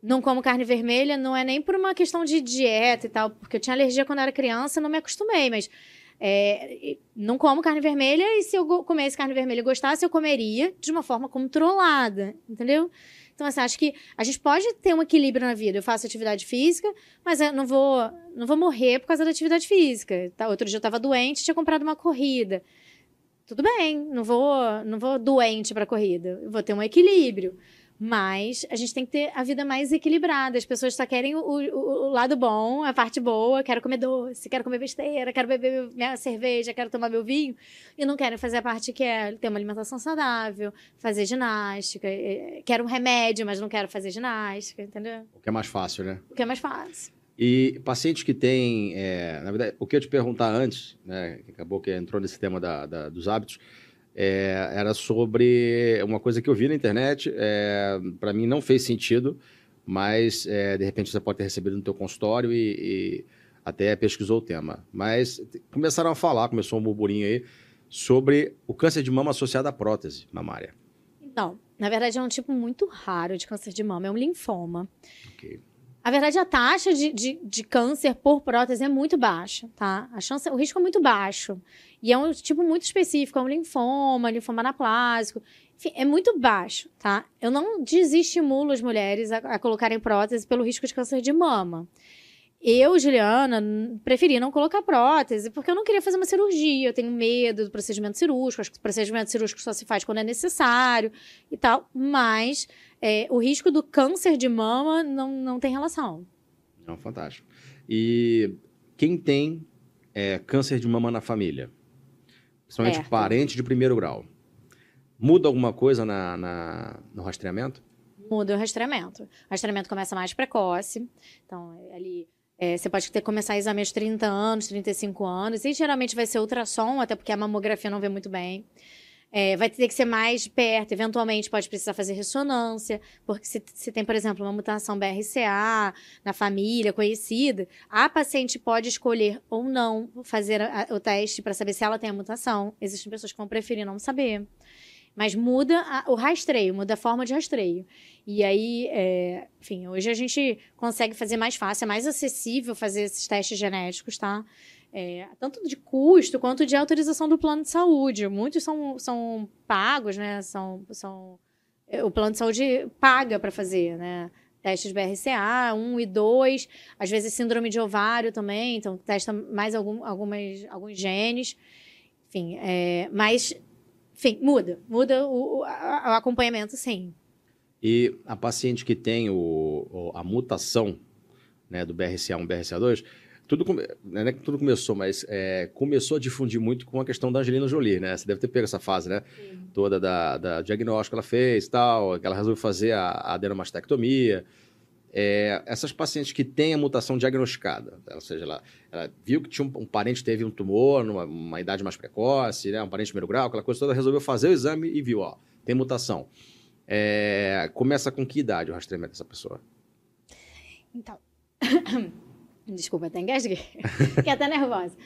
[0.01, 3.57] Não como carne vermelha, não é nem por uma questão de dieta e tal, porque
[3.57, 5.69] eu tinha alergia quando era criança, não me acostumei, mas
[6.19, 10.73] é, não como carne vermelha e se eu comesse carne vermelha e gostasse, eu comeria
[10.79, 12.89] de uma forma controlada, entendeu?
[13.43, 15.77] Então, assim, acho que a gente pode ter um equilíbrio na vida.
[15.77, 16.87] Eu faço atividade física,
[17.25, 20.31] mas eu não vou, não vou morrer por causa da atividade física.
[20.37, 20.47] Tá?
[20.47, 22.63] Outro dia eu estava doente, tinha comprado uma corrida.
[23.45, 26.39] Tudo bem, não vou, não vou doente para corrida.
[26.41, 27.57] Eu vou ter um equilíbrio.
[27.99, 30.57] Mas a gente tem que ter a vida mais equilibrada.
[30.57, 33.63] As pessoas só querem o, o, o, lado bom, a parte boa.
[33.63, 37.55] Quero comer doce, quero comer besteira, quero beber minha cerveja, quero tomar meu vinho.
[37.97, 42.07] E não querem fazer a parte que é ter uma alimentação saudável, fazer ginástica.
[42.65, 45.21] Quero um remédio, mas não quero fazer ginástica, entendeu?
[45.35, 46.19] O que é mais fácil, né?
[46.29, 47.13] O que é mais fácil.
[47.37, 51.51] E pacientes que têm, é, na verdade, o que eu te perguntar antes, né, que
[51.51, 53.57] acabou que entrou nesse tema da, da, dos hábitos,
[54.15, 58.83] é, era sobre uma coisa que eu vi na internet, é, para mim não fez
[58.83, 59.37] sentido,
[59.85, 63.25] mas é, de repente você pode ter recebido no teu consultório e, e,
[63.65, 64.85] até pesquisou o tema.
[64.91, 67.43] Mas começaram a falar, começou um burburinho aí,
[67.89, 70.73] sobre o câncer de mama associado à prótese mamária.
[71.35, 74.87] Não, na verdade é um tipo muito raro de câncer de mama, é um linfoma.
[75.33, 75.59] Okay.
[76.03, 80.09] A verdade, a taxa de, de, de, câncer por prótese é muito baixa, tá?
[80.11, 81.61] A chance, o risco é muito baixo.
[82.01, 85.41] E é um tipo muito específico, é um linfoma, linfoma anaplásico.
[85.77, 87.23] Enfim, é muito baixo, tá?
[87.39, 91.87] Eu não desestimulo as mulheres a, a colocarem prótese pelo risco de câncer de mama.
[92.65, 93.61] Eu, Juliana,
[94.05, 96.87] preferi não colocar prótese, porque eu não queria fazer uma cirurgia.
[96.87, 98.61] Eu tenho medo do procedimento cirúrgico.
[98.61, 101.11] Acho que o procedimento cirúrgico só se faz quando é necessário
[101.51, 101.89] e tal.
[101.93, 102.65] Mas
[103.01, 106.25] é, o risco do câncer de mama não, não tem relação.
[106.87, 107.45] Não, fantástico.
[107.89, 108.55] E
[108.95, 109.67] quem tem
[110.13, 111.69] é, câncer de mama na família?
[112.65, 113.03] Principalmente é.
[113.03, 114.25] parente de primeiro grau.
[115.19, 117.83] Muda alguma coisa na, na, no rastreamento?
[118.31, 119.23] Muda o rastreamento.
[119.23, 121.05] O rastreamento começa mais precoce.
[121.45, 122.25] Então, ali
[122.57, 126.39] é, você pode ter começar exame aos 30 anos, 35 anos, e geralmente vai ser
[126.39, 128.65] ultrassom, até porque a mamografia não vê muito bem.
[129.35, 133.91] É, vai ter que ser mais perto, eventualmente pode precisar fazer ressonância, porque se, se
[133.91, 135.91] tem, por exemplo, uma mutação BRCA
[136.23, 141.73] na família conhecida, a paciente pode escolher ou não fazer a, o teste para saber
[141.73, 142.75] se ela tem a mutação.
[142.79, 144.45] Existem pessoas que vão preferir não saber.
[145.15, 147.85] Mas muda a, o rastreio, muda a forma de rastreio.
[148.25, 153.03] E aí, é, enfim, hoje a gente consegue fazer mais fácil, é mais acessível fazer
[153.03, 154.43] esses testes genéticos, tá?
[154.91, 158.27] É, tanto de custo quanto de autorização do plano de saúde.
[158.27, 160.41] Muitos são, são pagos, né?
[160.41, 161.39] São, são,
[161.87, 164.31] é, o plano de saúde paga para fazer, né?
[164.61, 170.05] Testes BRCA, 1 e 2, às vezes síndrome de ovário também, então testa mais algum,
[170.05, 171.57] algumas, alguns genes.
[172.29, 173.53] Enfim, é, mas
[174.23, 174.79] enfim, muda.
[174.87, 177.13] Muda o, o, a, o, acompanhamento, sim.
[177.81, 180.97] E a paciente que tem o, a mutação
[181.69, 183.03] né, do BRCA1 BRCA2,
[183.45, 183.65] tudo,
[184.01, 187.41] não é que tudo começou, mas é, começou a difundir muito com a questão da
[187.41, 188.15] Angelina Jolie, né?
[188.15, 189.21] Você deve ter pego essa fase, né?
[189.35, 189.59] Sim.
[189.73, 193.33] Toda da, da diagnóstico que ela fez e tal, que ela resolveu fazer a, a
[193.33, 194.45] adenomastectomia.
[195.15, 199.67] É, essas pacientes que têm a mutação diagnosticada, ou seja, ela, ela viu que tinha
[199.67, 203.27] um, um, parente teve um tumor numa uma idade mais precoce, né, um parente primeiro
[203.27, 206.27] grau, aquela coisa toda, resolveu fazer o exame e viu, ó, tem mutação.
[206.87, 209.61] É, começa com que idade o rastreamento dessa pessoa?
[210.95, 211.19] Então,
[212.65, 213.57] desculpa, até engasguei,
[214.15, 214.97] fiquei até nervosa.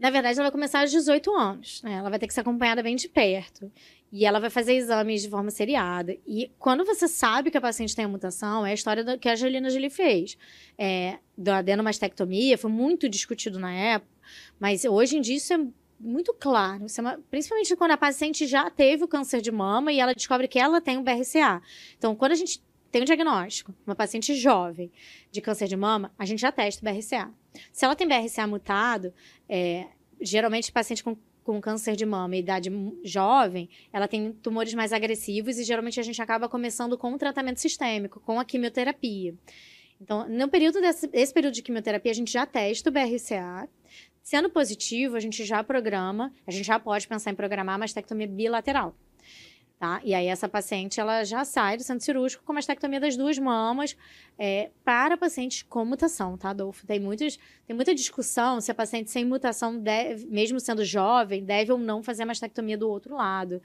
[0.00, 1.92] Na verdade, ela vai começar aos 18 anos, né?
[1.92, 3.70] Ela vai ter que ser acompanhada bem de perto.
[4.10, 6.16] E ela vai fazer exames de forma seriada.
[6.26, 9.28] E quando você sabe que a paciente tem a mutação, é a história do, que
[9.28, 10.38] a Angelina Jolie fez.
[10.78, 14.10] É, da adenomastectomia, foi muito discutido na época,
[14.58, 15.58] mas hoje em dia isso é
[16.00, 16.86] muito claro.
[16.86, 20.58] É principalmente quando a paciente já teve o câncer de mama e ela descobre que
[20.58, 21.60] ela tem o BRCA.
[21.98, 24.90] Então, quando a gente tem um diagnóstico, uma paciente jovem
[25.30, 27.32] de câncer de mama, a gente já testa o BRCA.
[27.72, 29.12] Se ela tem BRCA mutado,
[29.48, 29.86] é,
[30.20, 32.70] geralmente paciente com, com câncer de mama e idade
[33.04, 37.60] jovem, ela tem tumores mais agressivos e geralmente a gente acaba começando com o tratamento
[37.60, 39.34] sistêmico, com a quimioterapia.
[40.00, 43.68] Então, no período desse, período de quimioterapia, a gente já testa o BRCA.
[44.22, 48.94] Sendo positivo, a gente já programa, a gente já pode pensar em programar mastectomia bilateral.
[49.80, 49.98] Tá?
[50.04, 53.96] E aí essa paciente ela já sai do centro cirúrgico com mastectomia das duas mamas
[54.38, 56.86] é, para pacientes com mutação, tá, Adolfo?
[56.86, 61.72] Tem, muitos, tem muita discussão se a paciente sem mutação, deve, mesmo sendo jovem, deve
[61.72, 63.62] ou não fazer a mastectomia do outro lado.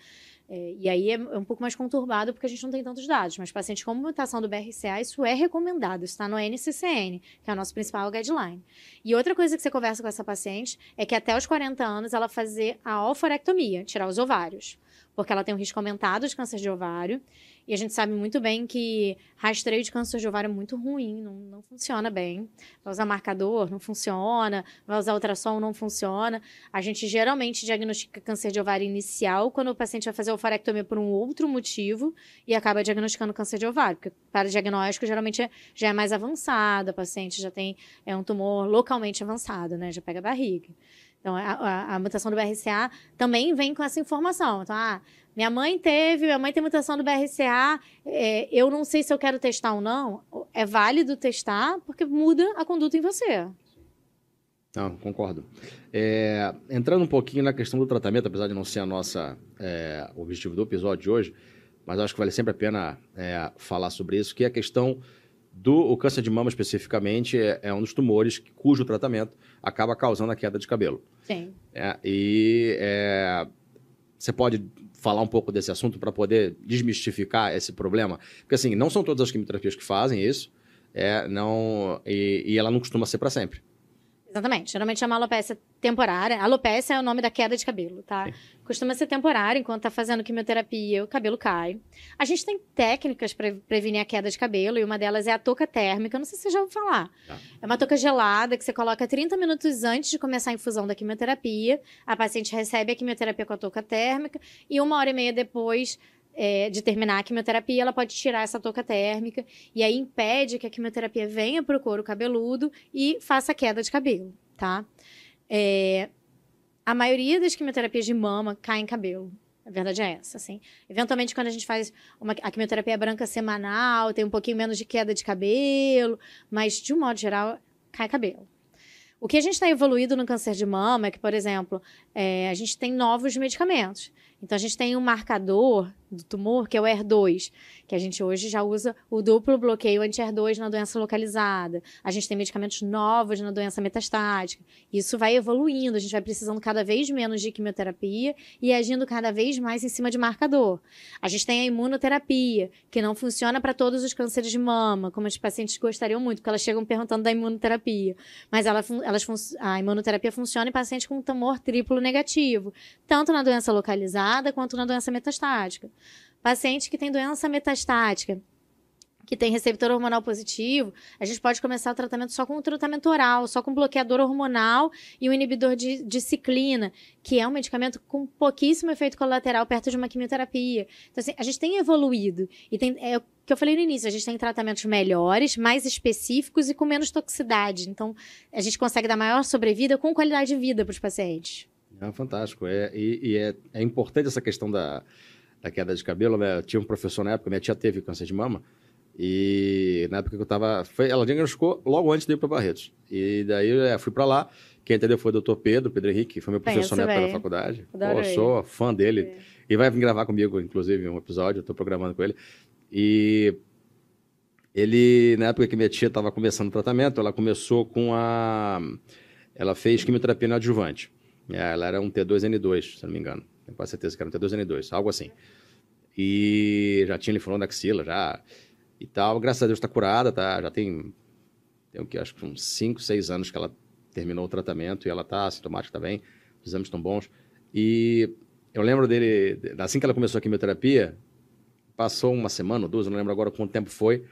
[0.48, 3.06] É, e aí é, é, um pouco mais conturbado porque a gente não tem tantos
[3.06, 3.38] dados.
[3.38, 6.06] Mas pacientes com mutação do BRCA, isso é recomendado.
[6.06, 8.64] Isso está no NCCN, que é o nosso principal guideline.
[9.04, 12.14] E outra coisa que você conversa com essa paciente é que até os 40 anos
[12.14, 14.78] ela fazer a oforectomia, tirar os ovários
[15.16, 17.22] porque ela tem um risco aumentado de câncer de ovário.
[17.68, 21.24] E a gente sabe muito bem que rastreio de câncer de ovário é muito ruim,
[21.24, 22.48] não, não funciona bem.
[22.84, 24.64] Vai usar marcador, não funciona.
[24.86, 26.42] Vai usar ultrassom, não funciona.
[26.72, 31.00] A gente geralmente diagnostica câncer de ovário inicial quando o paciente vai fazer ovarectomia por
[31.00, 32.14] um outro motivo
[32.48, 33.98] e acaba diagnosticando câncer de ovário.
[33.98, 38.24] Porque para diagnóstico, geralmente é, já é mais avançado, a paciente já tem é um
[38.24, 39.92] tumor localmente avançado, né?
[39.92, 40.70] Já pega a barriga.
[41.26, 44.62] Então, a, a, a, mutação do BRCA também vem com essa informação.
[44.62, 45.02] Então, ah,
[45.36, 49.18] minha mãe teve, minha mãe tem mutação do BRCA, é, eu não sei se eu
[49.18, 50.22] quero testar ou não.
[50.54, 53.48] É válido testar, porque muda a conduta em você.
[54.76, 55.44] Não, concordo.
[55.92, 60.08] É, entrando um pouquinho na questão do tratamento, apesar de não ser a nossa é,
[60.16, 61.34] objetivo do episódio de hoje,
[61.88, 65.02] mas acho que vale sempre a pena é, falar sobre isso, que é a questão
[65.52, 69.32] do câncer de mama especificamente é, é um dos tumores cujo tratamento
[69.66, 71.04] acaba causando a queda de cabelo.
[71.24, 71.54] Sim.
[71.74, 73.48] É, e é,
[74.18, 74.64] você pode
[74.94, 78.20] falar um pouco desse assunto para poder desmistificar esse problema?
[78.42, 80.52] Porque, assim, não são todas as quimioterapias que fazem isso,
[80.94, 83.62] é, não, e, e ela não costuma ser para sempre.
[84.36, 84.74] Exatamente.
[84.74, 86.42] Geralmente uma alopecia temporária.
[86.42, 88.26] Alopecia é o nome da queda de cabelo, tá?
[88.26, 88.34] Sim.
[88.66, 91.80] Costuma ser temporária, enquanto tá fazendo quimioterapia, o cabelo cai.
[92.20, 95.40] A gente tem técnicas para prevenir a queda de cabelo, e uma delas é a
[95.40, 96.18] touca térmica.
[96.18, 97.10] Não sei se você já ouviu falar.
[97.26, 97.38] Tá.
[97.62, 100.94] É uma touca gelada que você coloca 30 minutos antes de começar a infusão da
[100.94, 101.80] quimioterapia.
[102.06, 104.38] A paciente recebe a quimioterapia com a touca térmica,
[104.70, 105.98] e uma hora e meia depois
[106.36, 110.68] é, de terminar a quimioterapia, ela pode tirar essa touca térmica e aí impede que
[110.68, 114.86] a quimioterapia venha para o couro cabeludo e faça queda de cabelo, tá?
[115.50, 116.10] É,
[116.86, 119.32] a maioria das quimioterapias de mama cai em cabelo.
[119.66, 120.62] A verdade é essa, assim.
[120.88, 124.86] Eventualmente, quando a gente faz uma, a quimioterapia branca semanal, tem um pouquinho menos de
[124.86, 126.20] queda de cabelo,
[126.52, 127.58] mas, de um modo geral,
[127.92, 128.48] cai cabelo.
[129.20, 131.82] O que a gente está evoluído no câncer de mama é que, por exemplo,
[132.14, 134.12] é, a gente tem novos medicamentos.
[134.40, 137.52] Então, a gente tem um marcador do tumor, que é o ER2,
[137.88, 141.82] que a gente hoje já usa o duplo bloqueio anti-ER2 na doença localizada.
[142.04, 144.64] A gente tem medicamentos novos na doença metastática.
[144.92, 149.32] Isso vai evoluindo, a gente vai precisando cada vez menos de quimioterapia e agindo cada
[149.32, 150.80] vez mais em cima de marcador.
[151.22, 155.28] A gente tem a imunoterapia, que não funciona para todos os cânceres de mama, como
[155.28, 158.16] os pacientes gostariam muito, porque elas chegam perguntando da imunoterapia.
[158.52, 162.74] Mas ela, elas, a imunoterapia funciona em pacientes com tumor triplo negativo,
[163.08, 165.90] tanto na doença localizada quanto na doença metastática.
[166.42, 168.42] Paciente que tem doença metastática,
[169.26, 173.10] que tem receptor hormonal positivo, a gente pode começar o tratamento só com um tratamento
[173.10, 176.94] oral, só com bloqueador hormonal e um inibidor de, de ciclina,
[177.24, 180.88] que é um medicamento com pouquíssimo efeito colateral perto de uma quimioterapia.
[181.12, 182.48] Então, assim, a gente tem evoluído.
[182.72, 185.86] E tem, é o que eu falei no início, a gente tem tratamentos melhores, mais
[185.86, 187.90] específicos e com menos toxicidade.
[187.90, 188.16] Então,
[188.54, 191.68] a gente consegue dar maior sobrevida com qualidade de vida para os pacientes.
[192.00, 192.68] É fantástico.
[192.68, 195.04] É, e, e é, é importante essa questão da
[195.66, 196.42] da queda de cabelo?
[196.44, 198.62] Eu tinha um professor na época, minha tia teve câncer de mama,
[199.18, 200.84] e na época que eu tava.
[200.86, 202.94] Foi, ela diagnosticou logo antes de ir para Barretos.
[203.10, 204.50] E daí é, fui para lá.
[204.84, 207.34] Quem entendeu foi o doutor Pedro, Pedro Henrique, que foi meu professor na época da
[207.34, 207.88] faculdade.
[207.92, 209.22] Pô, sou fã dele.
[209.22, 209.38] É.
[209.70, 212.36] E vai vir gravar comigo, inclusive, um episódio, eu estou programando com ele.
[212.92, 213.56] E
[214.76, 218.80] Ele, na época que minha tia estava começando o tratamento, ela começou com a.
[219.56, 221.12] Ela fez quimioterapia no adjuvante.
[221.50, 223.44] É, ela era um T2N2, se não me engano.
[223.66, 225.32] Tenho quase certeza que era um T2N2, algo assim.
[226.18, 228.42] E já tinha linfonoma da axila, já.
[229.00, 229.40] E tal.
[229.40, 230.62] Graças a Deus está curada, tá?
[230.62, 231.14] Já tem.
[231.92, 232.18] Tem o que?
[232.18, 233.76] Acho que uns 5, 6 anos que ela
[234.12, 236.22] terminou o tratamento e ela está sintomática, bem.
[236.62, 237.30] Os exames estão bons.
[237.74, 238.34] E
[238.74, 241.18] eu lembro dele, assim que ela começou a quimioterapia,
[241.96, 244.26] passou uma semana ou duas, não lembro agora quanto tempo foi.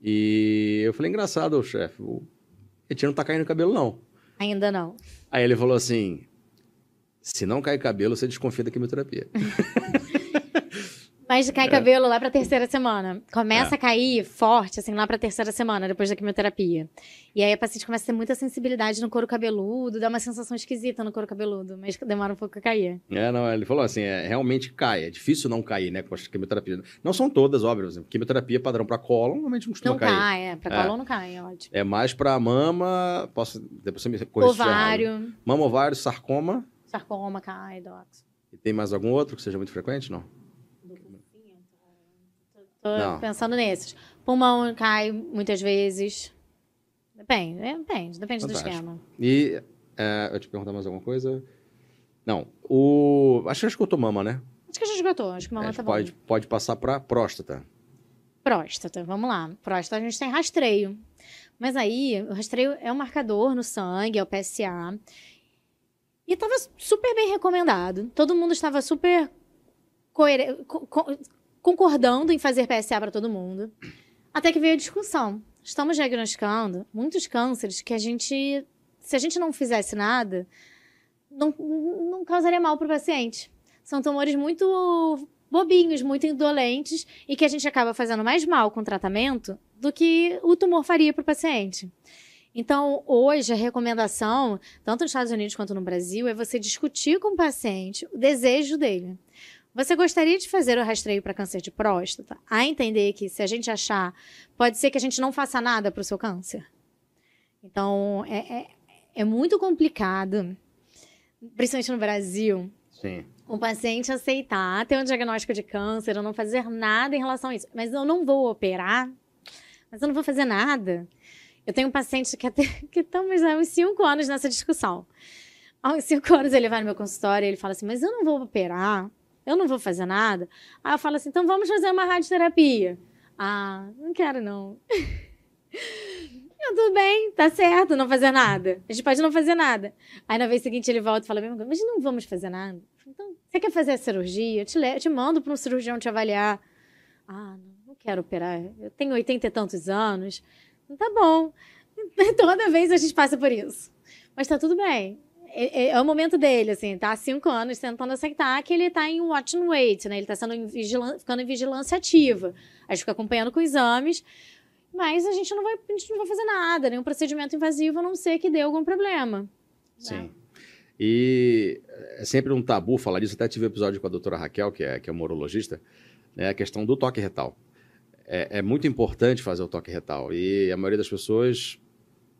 [0.00, 2.22] E eu falei, engraçado, chefe, o
[2.88, 4.00] Etinho não tá caindo cabelo, não.
[4.38, 4.96] Ainda não.
[5.30, 6.24] Aí ele falou assim:
[7.22, 9.28] se não cair cabelo, você desconfia da quimioterapia.
[11.32, 11.70] Mas cai é.
[11.70, 13.22] cabelo lá pra terceira semana.
[13.32, 13.76] Começa é.
[13.76, 16.86] a cair forte, assim, lá pra terceira semana, depois da quimioterapia.
[17.34, 20.54] E aí a paciente começa a ter muita sensibilidade no couro cabeludo, dá uma sensação
[20.54, 23.00] esquisita no couro cabeludo, mas demora um pouco a cair.
[23.10, 25.04] É, não, ele falou assim, é, realmente cai.
[25.04, 26.82] É difícil não cair, né, com a quimioterapia.
[27.02, 27.88] Não são todas, óbvio.
[27.88, 30.12] Assim, quimioterapia padrão pra cólon, normalmente não costuma não cair.
[30.12, 30.56] Não cai, é.
[30.56, 30.82] Pra é.
[30.82, 31.74] cólon não cai, é ótimo.
[31.74, 33.58] É mais pra mama, posso...
[33.82, 35.32] Depois você me corrige Ovário.
[35.46, 36.62] Mama, ovário, sarcoma.
[36.92, 38.24] Sarcoma cai, dox.
[38.52, 40.24] E tem mais algum outro que seja muito frequente, não?
[42.82, 43.20] Tô não.
[43.20, 43.96] pensando nesses.
[44.24, 46.34] Pulmão cai muitas vezes.
[47.14, 48.68] Depende, é, depende, depende Fantástico.
[48.68, 49.00] do esquema.
[49.18, 49.62] E
[49.96, 51.42] é, eu te perguntar mais alguma coisa?
[52.26, 52.48] Não.
[52.64, 53.44] O.
[53.46, 54.42] Acho que já esgotou mama, né?
[54.68, 56.18] Acho que já esgotou, acho que mama é, tá pode, bom.
[56.26, 57.64] Pode passar para próstata.
[58.42, 59.50] Próstata, vamos lá.
[59.62, 60.98] Próstata a gente tem rastreio.
[61.58, 64.98] Mas aí, o rastreio é um marcador no sangue, é o PSA.
[66.26, 68.10] E estava super bem recomendado.
[68.14, 69.30] Todo mundo estava super
[70.12, 70.64] coerente
[71.62, 73.72] concordando em fazer PSA para todo mundo.
[74.34, 75.42] Até que veio a discussão.
[75.62, 78.66] Estamos diagnosticando muitos cânceres que a gente,
[78.98, 80.46] se a gente não fizesse nada,
[81.30, 83.50] não, não causaria mal para o paciente.
[83.84, 88.80] São tumores muito bobinhos, muito indolentes e que a gente acaba fazendo mais mal com
[88.80, 91.92] o tratamento do que o tumor faria para o paciente.
[92.54, 97.28] Então, hoje, a recomendação, tanto nos Estados Unidos quanto no Brasil, é você discutir com
[97.34, 99.18] o paciente o desejo dele.
[99.74, 102.36] Você gostaria de fazer o rastreio para câncer de próstata?
[102.48, 104.14] A entender que, se a gente achar,
[104.56, 106.66] pode ser que a gente não faça nada para o seu câncer.
[107.64, 108.66] Então, é, é,
[109.14, 110.54] é, muito complicado,
[111.56, 113.24] principalmente no Brasil, Sim.
[113.48, 117.54] um paciente aceitar ter um diagnóstico de câncer ou não fazer nada em relação a
[117.54, 117.66] isso.
[117.74, 119.10] Mas eu não vou operar,
[119.90, 121.08] mas eu não vou fazer nada.
[121.66, 125.06] Eu tenho um paciente que, até, que estamos há uns cinco anos nessa discussão.
[125.82, 128.10] Há uns cinco anos ele vai no meu consultório e ele fala assim: Mas eu
[128.10, 129.10] não vou operar
[129.44, 130.48] eu não vou fazer nada.
[130.82, 132.98] Aí eu falo assim, então vamos fazer uma radioterapia.
[133.38, 134.78] Ah, não quero não.
[135.72, 138.80] eu, tudo bem, tá certo, não fazer nada.
[138.88, 139.92] A gente pode não fazer nada.
[140.28, 142.80] Aí na vez seguinte ele volta e fala, mas não vamos fazer nada.
[143.06, 144.62] Então, você quer fazer a cirurgia?
[144.62, 146.60] Eu te, eu te mando para um cirurgião te avaliar.
[147.26, 148.62] Ah, não, não quero operar.
[148.78, 150.42] Eu tenho oitenta e tantos anos.
[150.96, 151.52] Tá bom.
[152.36, 153.90] Toda vez a gente passa por isso.
[154.36, 155.18] Mas tá tudo bem.
[155.54, 158.88] É, é, é, o momento dele, assim, tá há cinco anos tentando aceitar que ele
[158.88, 160.16] tá em watch and wait, né?
[160.16, 160.66] Ele tá sendo em
[161.18, 162.54] ficando em vigilância ativa.
[162.88, 164.24] A gente fica acompanhando com exames,
[164.94, 168.02] mas a gente não vai, a gente não vai fazer nada, nenhum procedimento invasivo, a
[168.02, 169.42] não ser que dê algum problema.
[169.42, 169.48] Né?
[169.98, 170.14] Sim.
[170.14, 170.30] Né?
[170.98, 171.80] E
[172.16, 174.84] é sempre um tabu falar disso, até tive um episódio com a doutora Raquel, que
[174.84, 175.80] é, que é uma urologista,
[176.34, 177.56] né, a questão do toque retal.
[178.34, 181.78] É, é muito importante fazer o toque retal e a maioria das pessoas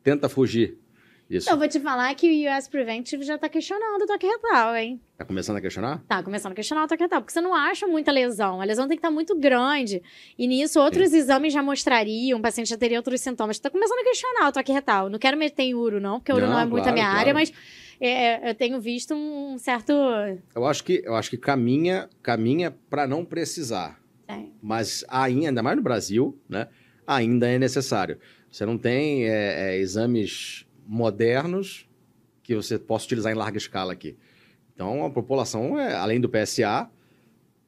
[0.03, 0.79] tenta fugir
[1.29, 1.51] isso.
[1.51, 4.99] Eu vou te falar que o US Preventive já tá questionando o toque retal, hein?
[5.19, 6.03] Tá começando a questionar?
[6.09, 8.61] Tá começando a questionar o toque retal, porque você não acha muita lesão.
[8.61, 10.03] A lesão tem que estar tá muito grande.
[10.39, 11.19] E nisso, outros Sim.
[11.19, 13.59] exames já mostrariam, o paciente já teria outros sintomas.
[13.59, 15.11] Tá começando a questionar o toque retal.
[15.11, 17.21] Não quero meter em uro, não, porque uro não, não é muito a minha claro.
[17.21, 17.53] área, mas
[18.01, 19.93] é, eu tenho visto um certo.
[20.55, 24.02] Eu acho que, eu acho que caminha, caminha para não precisar.
[24.29, 24.45] É.
[24.63, 26.69] Mas ainda, ainda mais no Brasil, né?
[27.07, 28.19] Ainda é necessário.
[28.51, 31.89] Você não tem é, é, exames modernos
[32.43, 34.17] que você possa utilizar em larga escala aqui.
[34.75, 36.89] Então, a população, é, além do PSA,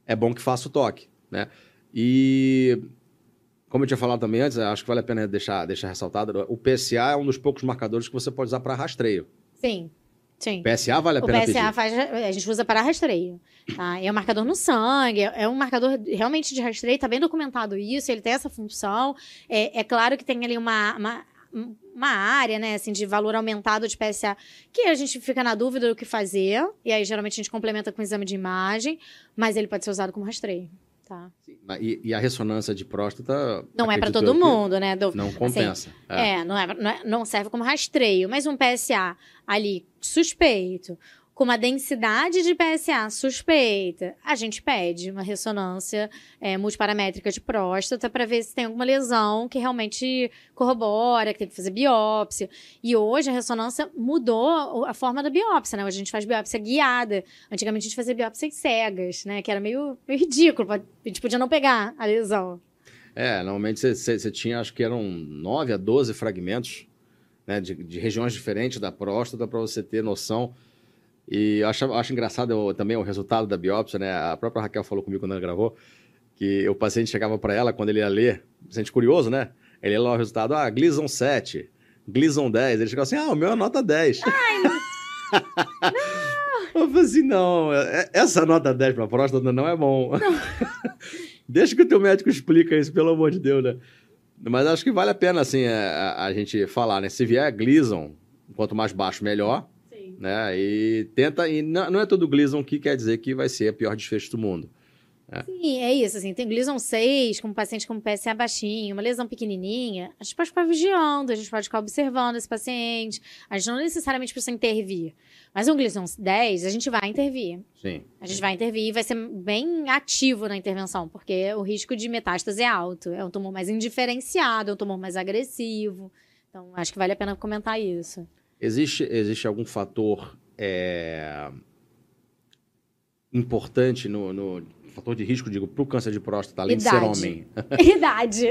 [0.06, 1.48] é bom que faça o toque, né?
[1.94, 2.82] E,
[3.68, 6.56] como eu tinha falado também antes, acho que vale a pena deixar, deixar ressaltado, o
[6.56, 9.26] PSA é um dos poucos marcadores que você pode usar para rastreio.
[9.54, 9.90] Sim,
[10.44, 10.62] sim.
[10.62, 13.40] PSA vale a o pena O PSA faz, a gente usa para rastreio.
[13.74, 13.98] Tá?
[14.00, 18.12] É um marcador no sangue, é um marcador realmente de rastreio, está bem documentado isso,
[18.12, 19.16] ele tem essa função.
[19.48, 21.24] É, é claro que tem ali uma, uma
[21.94, 24.36] uma área, né, assim, de valor aumentado de PSA,
[24.72, 27.92] que a gente fica na dúvida do que fazer, e aí geralmente a gente complementa
[27.92, 28.98] com exame de imagem,
[29.36, 30.68] mas ele pode ser usado como rastreio.
[31.04, 31.30] Tá.
[31.80, 33.62] E, e, a ressonância de próstata.
[33.76, 34.96] Não é para todo mundo, né?
[34.96, 35.90] Do, não compensa.
[35.90, 39.14] Assim, é, é, não, é, não, é, não serve como rastreio, mas um PSA
[39.46, 40.98] ali suspeito,
[41.34, 46.08] com uma densidade de PSA suspeita, a gente pede uma ressonância
[46.40, 51.48] é, multiparamétrica de próstata para ver se tem alguma lesão que realmente corrobora, que tem
[51.48, 52.48] que fazer biópsia.
[52.82, 55.84] E hoje a ressonância mudou a forma da biópsia, né?
[55.84, 57.24] Hoje a gente faz biópsia guiada.
[57.50, 59.42] Antigamente a gente fazia biópsias cegas, né?
[59.42, 62.60] Que era meio, meio ridículo, a gente podia não pegar a lesão.
[63.16, 66.86] É, normalmente você tinha, acho que eram 9 a 12 fragmentos
[67.46, 70.54] né, de, de regiões diferentes da próstata para você ter noção
[71.28, 74.12] e eu acho, acho engraçado eu, também o resultado da biópsia, né?
[74.12, 75.76] A própria Raquel falou comigo quando ela gravou
[76.36, 79.50] que o paciente chegava para ela quando ele ia ler, paciente curioso, né?
[79.82, 81.70] Ele ia lá o resultado, ah, Gleason 7,
[82.08, 82.80] Gleason 10.
[82.80, 84.20] Ele chegava assim, ah, o meu é nota 10.
[84.24, 84.74] Ai, não!
[86.82, 90.18] eu falei assim, não, é, é, essa nota 10 para próstata não é bom.
[90.18, 90.40] Não.
[91.48, 93.76] Deixa que o teu médico explica isso, pelo amor de Deus, né?
[94.42, 97.08] Mas acho que vale a pena, assim, a, a gente falar, né?
[97.08, 98.14] Se vier Gleason,
[98.56, 99.68] quanto mais baixo, melhor
[100.18, 100.56] né?
[100.56, 101.48] E tenta.
[101.48, 104.30] E não, não é todo Gleason que quer dizer que vai ser a pior desfecho
[104.30, 104.68] do mundo.
[105.30, 105.42] É.
[105.44, 106.16] Sim, é isso.
[106.16, 110.12] Assim, tem Gleason 6, com paciente com PSA baixinho, uma lesão pequenininha.
[110.20, 113.20] A gente pode ficar vigiando, a gente pode ficar observando esse paciente.
[113.48, 115.14] A gente não necessariamente precisa intervir.
[115.52, 117.60] Mas um Gleason 10, a gente vai intervir.
[117.80, 118.04] Sim.
[118.20, 122.08] A gente vai intervir e vai ser bem ativo na intervenção, porque o risco de
[122.08, 123.10] metástase é alto.
[123.10, 126.12] É um tumor mais indiferenciado, é um tumor mais agressivo.
[126.50, 128.26] Então, acho que vale a pena comentar isso.
[128.64, 131.50] Existe, existe algum fator é,
[133.30, 137.10] importante no, no, fator de risco, digo, para o câncer de próstata, além idade.
[137.10, 137.46] de ser homem?
[137.96, 138.46] idade.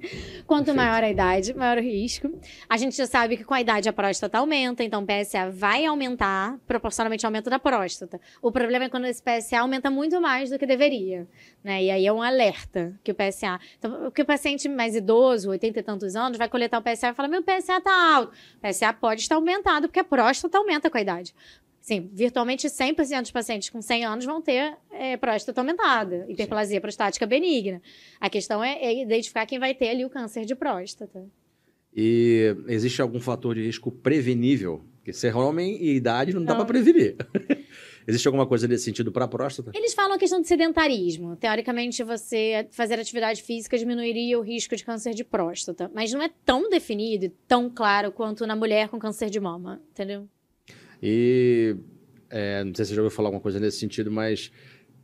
[0.46, 0.76] Quanto Perfeito.
[0.76, 2.30] maior a idade, maior o risco.
[2.68, 5.84] A gente já sabe que com a idade a próstata aumenta, então o PSA vai
[5.84, 8.20] aumentar proporcionalmente ao aumento da próstata.
[8.40, 11.26] O problema é quando esse PSA aumenta muito mais do que deveria.
[11.62, 11.84] Né?
[11.84, 13.58] E aí é um alerta que o PSA.
[13.78, 17.14] Então, que o paciente mais idoso, 80 e tantos anos, vai coletar o PSA e
[17.14, 18.32] falar: meu PSA está alto.
[18.62, 21.34] O PSA pode estar aumentado, porque a próstata aumenta com a idade.
[21.88, 26.80] Sim, virtualmente 100% dos pacientes com 100 anos vão ter é, próstata aumentada, hiperplasia Sim.
[26.82, 27.80] prostática benigna.
[28.20, 31.24] A questão é, é, identificar quem vai ter ali o câncer de próstata.
[31.96, 34.84] E existe algum fator de risco prevenível?
[34.96, 36.46] Porque ser homem e idade não, não.
[36.48, 37.16] dá para prevenir.
[38.06, 39.70] existe alguma coisa nesse sentido para a próstata?
[39.74, 41.36] Eles falam a questão de sedentarismo.
[41.36, 45.90] Teoricamente, você fazer atividade física diminuiria o risco de câncer de próstata.
[45.94, 49.80] Mas não é tão definido e tão claro quanto na mulher com câncer de mama,
[49.90, 50.28] entendeu?
[51.02, 51.76] E
[52.30, 54.50] é, não sei se você já ouviu falar alguma coisa nesse sentido, mas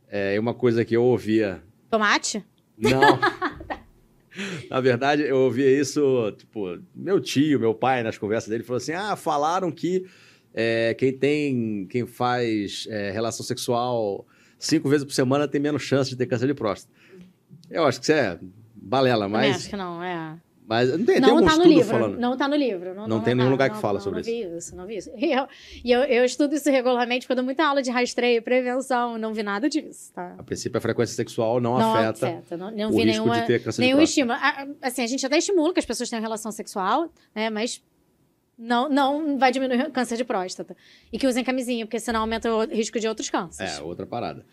[0.09, 1.63] é uma coisa que eu ouvia.
[1.89, 2.43] Tomate?
[2.77, 3.19] Não.
[4.69, 8.91] Na verdade, eu ouvia isso, tipo, meu tio, meu pai, nas conversas dele, falou assim:
[8.91, 10.05] ah, falaram que
[10.53, 14.27] é, quem tem, quem faz é, relação sexual
[14.59, 16.93] cinco vezes por semana tem menos chance de ter câncer de próstata.
[17.69, 18.39] Eu acho que isso é
[18.75, 19.47] balela, mas.
[19.47, 20.37] Eu acho que não, é.
[20.67, 22.17] Mas não tem, não tem tá no livro, falando.
[22.17, 22.95] Não está no livro.
[22.95, 24.29] Não, não, não tem nenhum lugar que fala sobre isso.
[24.29, 25.11] Não vi isso, não vi isso.
[25.15, 25.47] E eu,
[25.83, 29.69] e eu, eu estudo isso regularmente, quando muita aula de rastreio, prevenção, não vi nada
[29.69, 30.35] disso, tá?
[30.37, 32.57] A princípio, a frequência sexual não, não afeta, afeta.
[32.57, 33.45] Não, não vi nenhuma,
[33.77, 34.37] nenhum estímulo.
[34.81, 37.51] Assim, a gente até estimula que as pessoas tenham relação sexual, né?
[37.51, 37.81] Mas
[38.57, 40.75] não, não vai diminuir o câncer de próstata.
[41.11, 43.77] E que usem camisinha, porque senão aumenta o risco de outros cânceres.
[43.77, 44.45] É, outra parada.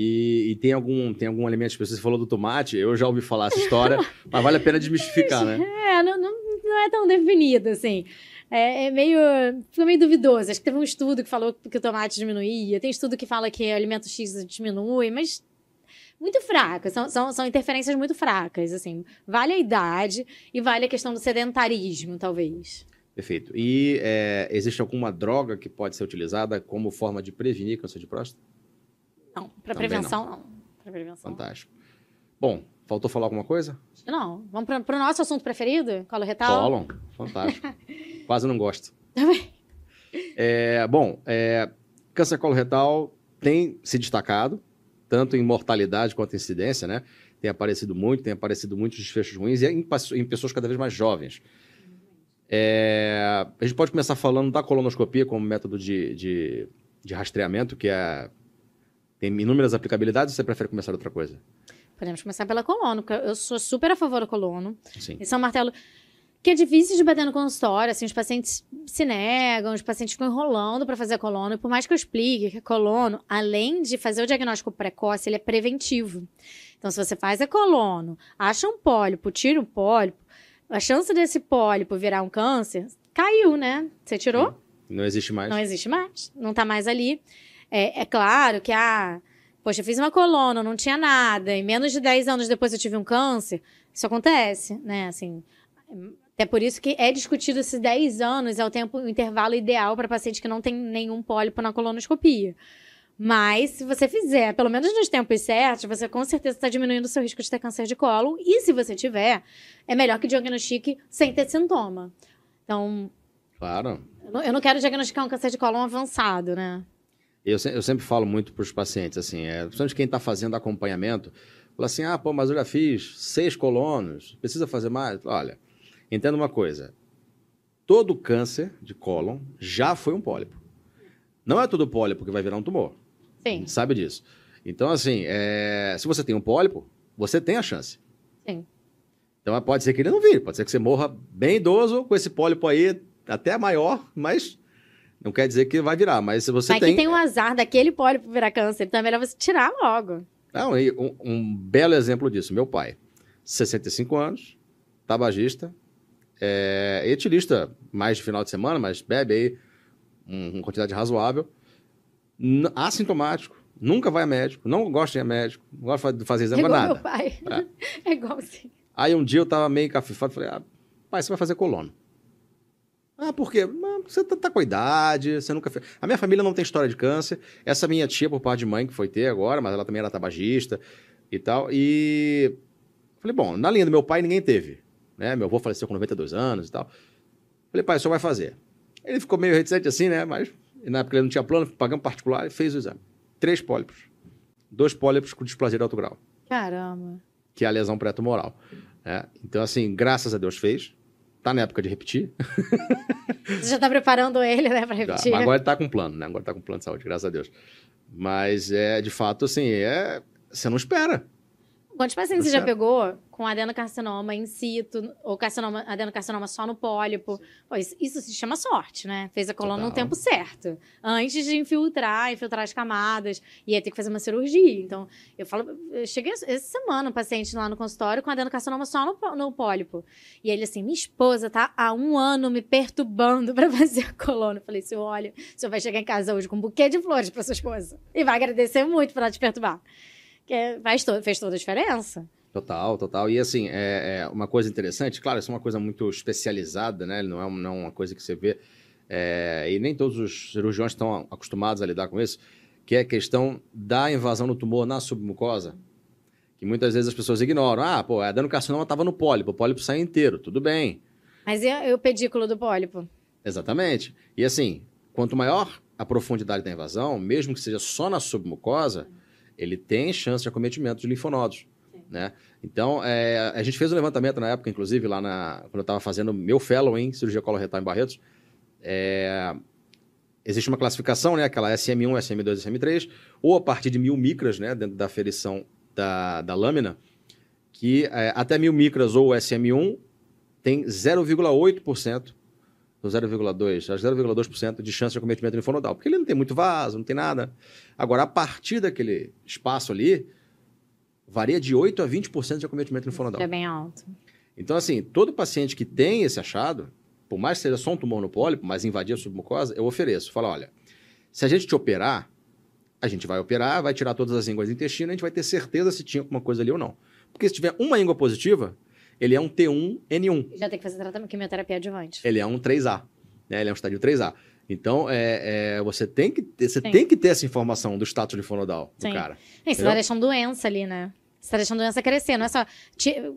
[0.00, 1.96] E, e, tem, algum, tem algum alimento específico?
[1.96, 3.98] Você falou do tomate, eu já ouvi falar essa história,
[4.30, 5.58] mas vale a pena desmistificar, né?
[5.88, 6.30] É, não, não,
[6.62, 8.04] não é tão definido, assim.
[8.48, 9.18] É, é, meio.
[9.72, 10.52] Fica meio duvidoso.
[10.52, 13.50] Acho que teve um estudo que falou que o tomate diminuía, tem estudo que fala
[13.50, 15.44] que alimento X diminui, mas
[16.20, 16.90] muito fraca.
[16.90, 19.04] São, são, são interferências muito fracas, assim.
[19.26, 20.24] Vale a idade
[20.54, 22.86] e vale a questão do sedentarismo, talvez.
[23.16, 23.50] Perfeito.
[23.52, 28.06] E é, existe alguma droga que pode ser utilizada como forma de prevenir câncer de
[28.06, 28.40] próstata?
[29.40, 30.30] Não, para prevenção não.
[30.30, 30.42] não.
[30.82, 31.30] Pra prevenção.
[31.30, 31.72] Fantástico.
[32.40, 33.78] Bom, faltou falar alguma coisa?
[34.06, 34.44] Não.
[34.50, 36.04] Vamos para o nosso assunto preferido?
[36.08, 36.62] Colo retal?
[36.62, 36.86] Colon.
[37.12, 37.74] Fantástico.
[38.26, 38.92] Quase não gosto.
[39.14, 39.52] Também.
[40.36, 41.70] É, bom, é,
[42.14, 44.60] câncer coloretal tem se destacado,
[45.08, 47.02] tanto em mortalidade quanto em incidência, né?
[47.40, 50.92] Tem aparecido muito, tem aparecido muitos desfechos ruins e em, em pessoas cada vez mais
[50.92, 51.40] jovens.
[52.48, 56.68] É, a gente pode começar falando da colonoscopia como método de, de,
[57.04, 58.30] de rastreamento, que é
[59.18, 61.38] tem inúmeras aplicabilidades ou você prefere começar outra coisa?
[61.96, 64.78] Podemos começar pela colono, eu sou super a favor da colono.
[64.98, 65.18] Sim.
[65.20, 65.72] É um martelo
[66.40, 70.28] que é difícil de bater no consultório, assim, os pacientes se negam, os pacientes ficam
[70.28, 73.82] enrolando para fazer a colono, e por mais que eu explique que a colono, além
[73.82, 76.28] de fazer o diagnóstico precoce, ele é preventivo.
[76.78, 80.18] Então, se você faz a colono, acha um pólipo, tira um pólipo,
[80.70, 83.90] a chance desse pólipo virar um câncer caiu, né?
[84.04, 84.54] Você tirou?
[84.88, 85.50] Não existe mais.
[85.50, 87.20] Não existe mais, não tá mais ali.
[87.70, 89.20] É, é claro que, ah,
[89.62, 92.78] poxa, eu fiz uma coluna, não tinha nada, e menos de 10 anos depois eu
[92.78, 93.62] tive um câncer.
[93.92, 95.08] Isso acontece, né?
[95.08, 95.42] Assim,
[96.34, 99.96] Até por isso que é discutido se 10 anos é o tempo, o intervalo ideal
[99.96, 102.54] para paciente que não tem nenhum pólipo na colonoscopia.
[103.20, 107.08] Mas, se você fizer, pelo menos nos tempos certos, você com certeza está diminuindo o
[107.08, 108.38] seu risco de ter câncer de colo.
[108.38, 109.42] E se você tiver,
[109.88, 112.12] é melhor que diagnostique sem ter sintoma.
[112.62, 113.10] Então.
[113.58, 114.04] Claro.
[114.44, 116.84] Eu não quero diagnosticar um câncer de colo avançado, né?
[117.48, 121.32] Eu, eu sempre falo muito para os pacientes, assim, é, principalmente quem está fazendo acompanhamento,
[121.74, 125.24] fala assim: ah, pô, mas eu já fiz seis colonos, precisa fazer mais?
[125.24, 125.58] Olha,
[126.10, 126.92] entenda uma coisa:
[127.86, 130.60] todo câncer de cólon já foi um pólipo.
[131.42, 132.90] Não é todo pólipo que vai virar um tumor.
[133.46, 133.54] Sim.
[133.54, 134.22] A gente sabe disso.
[134.62, 136.86] Então, assim, é, se você tem um pólipo,
[137.16, 137.98] você tem a chance.
[138.46, 138.66] Sim.
[139.40, 142.14] Então, pode ser que ele não vire, pode ser que você morra bem idoso com
[142.14, 144.58] esse pólipo aí, até maior, mas
[145.22, 146.20] não quer dizer que vai virar.
[146.22, 146.90] Mas se você Mas tem.
[146.90, 150.24] que tem um azar daquele pólipo virar câncer, então é melhor você tirar logo.
[150.52, 152.54] Não, um, um belo exemplo disso.
[152.54, 152.96] Meu pai,
[153.44, 154.56] 65 anos,
[155.06, 155.74] tabagista,
[156.40, 159.58] é, etilista mais de final de semana, mas bebe aí
[160.26, 161.48] um- uma quantidade razoável,
[162.74, 166.44] assintomático, nunca vai a médico, não gosta de ir a médico, não gosta de fazer
[166.44, 166.94] É exame, igual nada.
[166.94, 167.38] meu pai.
[168.04, 168.70] É, igual assim.
[168.94, 170.62] Aí um dia eu tava meio cafifado, falei, ah,
[171.10, 171.92] pai, você vai fazer colono.
[173.18, 173.62] Ah, por quê?
[173.62, 175.84] "Ah, Você tá, tá com a idade, você nunca fez.
[176.00, 177.40] A minha família não tem história de câncer.
[177.66, 180.08] Essa minha tia, por parte de mãe, que foi ter agora, mas ela também era
[180.08, 180.78] tabagista
[181.30, 181.68] e tal.
[181.72, 182.54] E
[183.20, 184.78] falei, bom, na linha do meu pai ninguém teve.
[185.16, 185.34] Né?
[185.34, 186.88] Meu avô faleceu com 92 anos e tal.
[187.72, 188.56] Falei, pai, o senhor vai fazer.
[189.04, 190.24] Ele ficou meio reticente assim, né?
[190.24, 190.50] Mas
[190.84, 193.00] na época ele não tinha plano, pagamos particular e fez o exame.
[193.40, 193.96] Três pólipos.
[194.70, 196.16] Dois pólipos com displasia de alto grau
[196.48, 197.20] Caramba.
[197.54, 198.56] que é a lesão pré-tumoral.
[199.04, 199.24] né?
[199.44, 200.94] Então, assim, graças a Deus fez.
[201.42, 202.32] Tá na época de repetir.
[203.46, 205.32] Você já tá preparando ele, né, Já, repetir?
[205.32, 206.26] mas agora ele tá com plano, né?
[206.26, 207.50] Agora tá com plano de saúde, graças a Deus.
[208.12, 210.22] Mas é, de fato, assim, é.
[210.50, 211.24] Você não espera.
[211.98, 217.40] Quantos pacientes você já pegou com adenocarcinoma in situ, ou carcinoma, adenocarcinoma só no pólipo?
[217.68, 219.28] Pô, isso, isso se chama sorte, né?
[219.34, 220.04] Fez a coluna no Total.
[220.04, 220.78] tempo certo.
[221.02, 224.80] Antes de infiltrar, infiltrar as camadas, ia ter que fazer uma cirurgia.
[224.80, 229.04] Então, eu falo, eu cheguei essa semana, um paciente lá no consultório com adenocarcinoma só
[229.04, 230.04] no, no pólipo.
[230.44, 234.60] E ele assim, minha esposa tá há um ano me perturbando pra fazer a coluna.
[234.60, 237.02] Eu falei, seu olha, o senhor vai chegar em casa hoje com um buquê de
[237.02, 237.98] flores pra sua esposa.
[238.14, 239.82] E vai agradecer muito por ela te perturbar.
[240.48, 242.26] Que é- faz to- fez toda a diferença.
[242.52, 243.28] Total, total.
[243.28, 247.22] E assim, é, é uma coisa interessante, claro, isso é uma coisa muito especializada, né?
[247.22, 248.58] Não é, não é uma coisa que você vê.
[249.10, 252.38] é, e nem todos os cirurgiões estão acostumados a lidar com isso,
[252.84, 255.76] que é a questão da invasão do tumor na submucosa.
[256.58, 257.82] Que muitas vezes as pessoas ignoram.
[257.82, 261.00] Ah, pô, a adenocarcinoma estava no pólipo, o pólipo sai inteiro, tudo bem.
[261.46, 263.08] Mas e, e o pedículo do pólipo?
[263.44, 264.14] Exatamente.
[264.36, 264.82] E assim,
[265.12, 269.06] quanto maior a profundidade da invasão, mesmo que seja só na submucosa,
[269.58, 271.66] ele tem chance de acometimento de linfonodos.
[272.08, 272.32] Né?
[272.62, 276.00] Então, é, a gente fez um levantamento na época, inclusive, lá na, quando eu estava
[276.00, 278.20] fazendo meu fellow em cirurgia coloretal em Barretos.
[278.80, 279.54] É,
[280.44, 281.44] existe uma classificação, né?
[281.44, 283.10] aquela SM1, SM2, SM3,
[283.42, 284.74] ou a partir de mil micras, né?
[284.74, 286.96] dentro da ferição da, da lâmina,
[287.72, 289.98] que é, até mil micras ou SM1
[290.62, 292.32] tem 0,8%
[293.02, 296.98] ou 0,2%, acho 0,2% de chance de acometimento linfonodal, porque ele não tem muito vaso,
[296.98, 297.52] não tem nada.
[297.96, 300.26] Agora, a partir daquele espaço ali,
[301.26, 303.40] varia de 8% a 20% de acometimento linfonodal.
[303.40, 304.04] É bem alto.
[304.56, 306.90] Então, assim, todo paciente que tem esse achado,
[307.28, 310.32] por mais que seja só um tumor no pólipo, mas invadir a submucosa, eu ofereço.
[310.32, 310.70] Falo, olha,
[311.30, 312.28] se a gente te operar,
[313.00, 315.44] a gente vai operar, vai tirar todas as ínguas do intestino, a gente vai ter
[315.44, 316.96] certeza se tinha alguma coisa ali ou não.
[317.32, 318.76] Porque se tiver uma íngua positiva,
[319.20, 320.56] ele é um T1N1.
[320.56, 322.20] Já tem que fazer tratamento quimioterapia adjuvante.
[322.24, 323.02] Ele é um 3A.
[323.48, 323.60] Né?
[323.60, 324.34] Ele é um estádio 3A.
[324.68, 326.90] Então, é, é, você, tem que ter, você Sim.
[326.90, 329.12] tem que ter essa informação do status linfonodal do Sim.
[329.14, 329.38] cara.
[329.66, 331.12] E você tá deixando doença ali, né?
[331.40, 332.36] Você tá deixando a doença crescer.
[332.36, 332.66] Não é só.